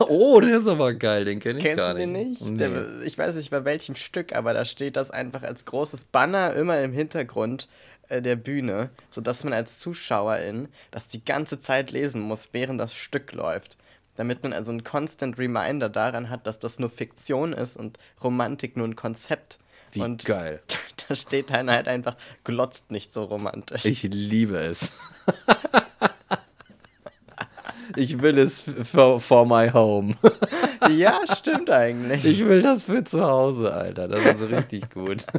[0.00, 2.40] Oh, der ist aber geil, den kenne ich Kennst gar du den nicht.
[2.40, 2.52] nicht?
[2.52, 2.56] Nee.
[2.58, 6.52] Der, ich weiß nicht bei welchem Stück, aber da steht das einfach als großes Banner
[6.54, 7.68] immer im Hintergrund
[8.08, 12.92] äh, der Bühne, sodass man als Zuschauerin das die ganze Zeit lesen muss, während das
[12.94, 13.76] Stück läuft.
[14.16, 18.76] Damit man also einen constant Reminder daran hat, dass das nur Fiktion ist und Romantik
[18.76, 19.58] nur ein Konzept.
[19.92, 20.60] Wie und geil.
[21.08, 23.84] da steht dann halt einfach, glotzt nicht so romantisch.
[23.84, 24.90] Ich liebe es.
[27.96, 30.14] ich will es for, for my home.
[30.90, 32.24] ja, stimmt eigentlich.
[32.24, 34.08] Ich will das für zu Hause, Alter.
[34.08, 35.24] Das ist richtig gut.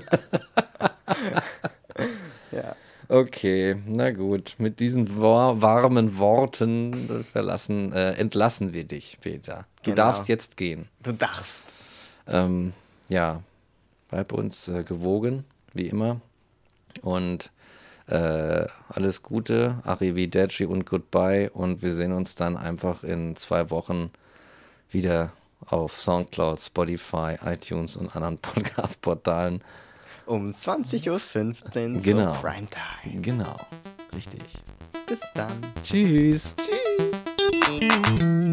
[2.51, 2.75] ja.
[3.07, 4.53] Okay, na gut.
[4.59, 9.65] Mit diesen war warmen Worten verlassen, äh, entlassen wir dich, Peter.
[9.81, 9.95] Du Genau.
[9.95, 10.89] darfst jetzt gehen.
[11.01, 11.63] Du darfst.
[12.27, 12.73] Ähm,
[13.07, 13.41] ja,
[14.09, 16.19] bleib uns äh, gewogen, wie immer.
[17.01, 17.51] Und
[18.07, 21.49] äh, alles Gute, Arrivederci und Goodbye.
[21.51, 24.09] Und wir sehen uns dann einfach in zwei Wochen
[24.89, 25.31] wieder
[25.67, 29.61] auf Soundcloud, Spotify, iTunes und anderen Podcast-Portalen.
[30.25, 32.33] Um 20.15 Uhr Genau.
[32.33, 33.21] zur Primetime.
[33.21, 33.55] Genau,
[34.15, 34.41] richtig.
[35.07, 35.51] Bis dann.
[35.83, 36.55] Tschüss.
[37.65, 38.48] Tschüss.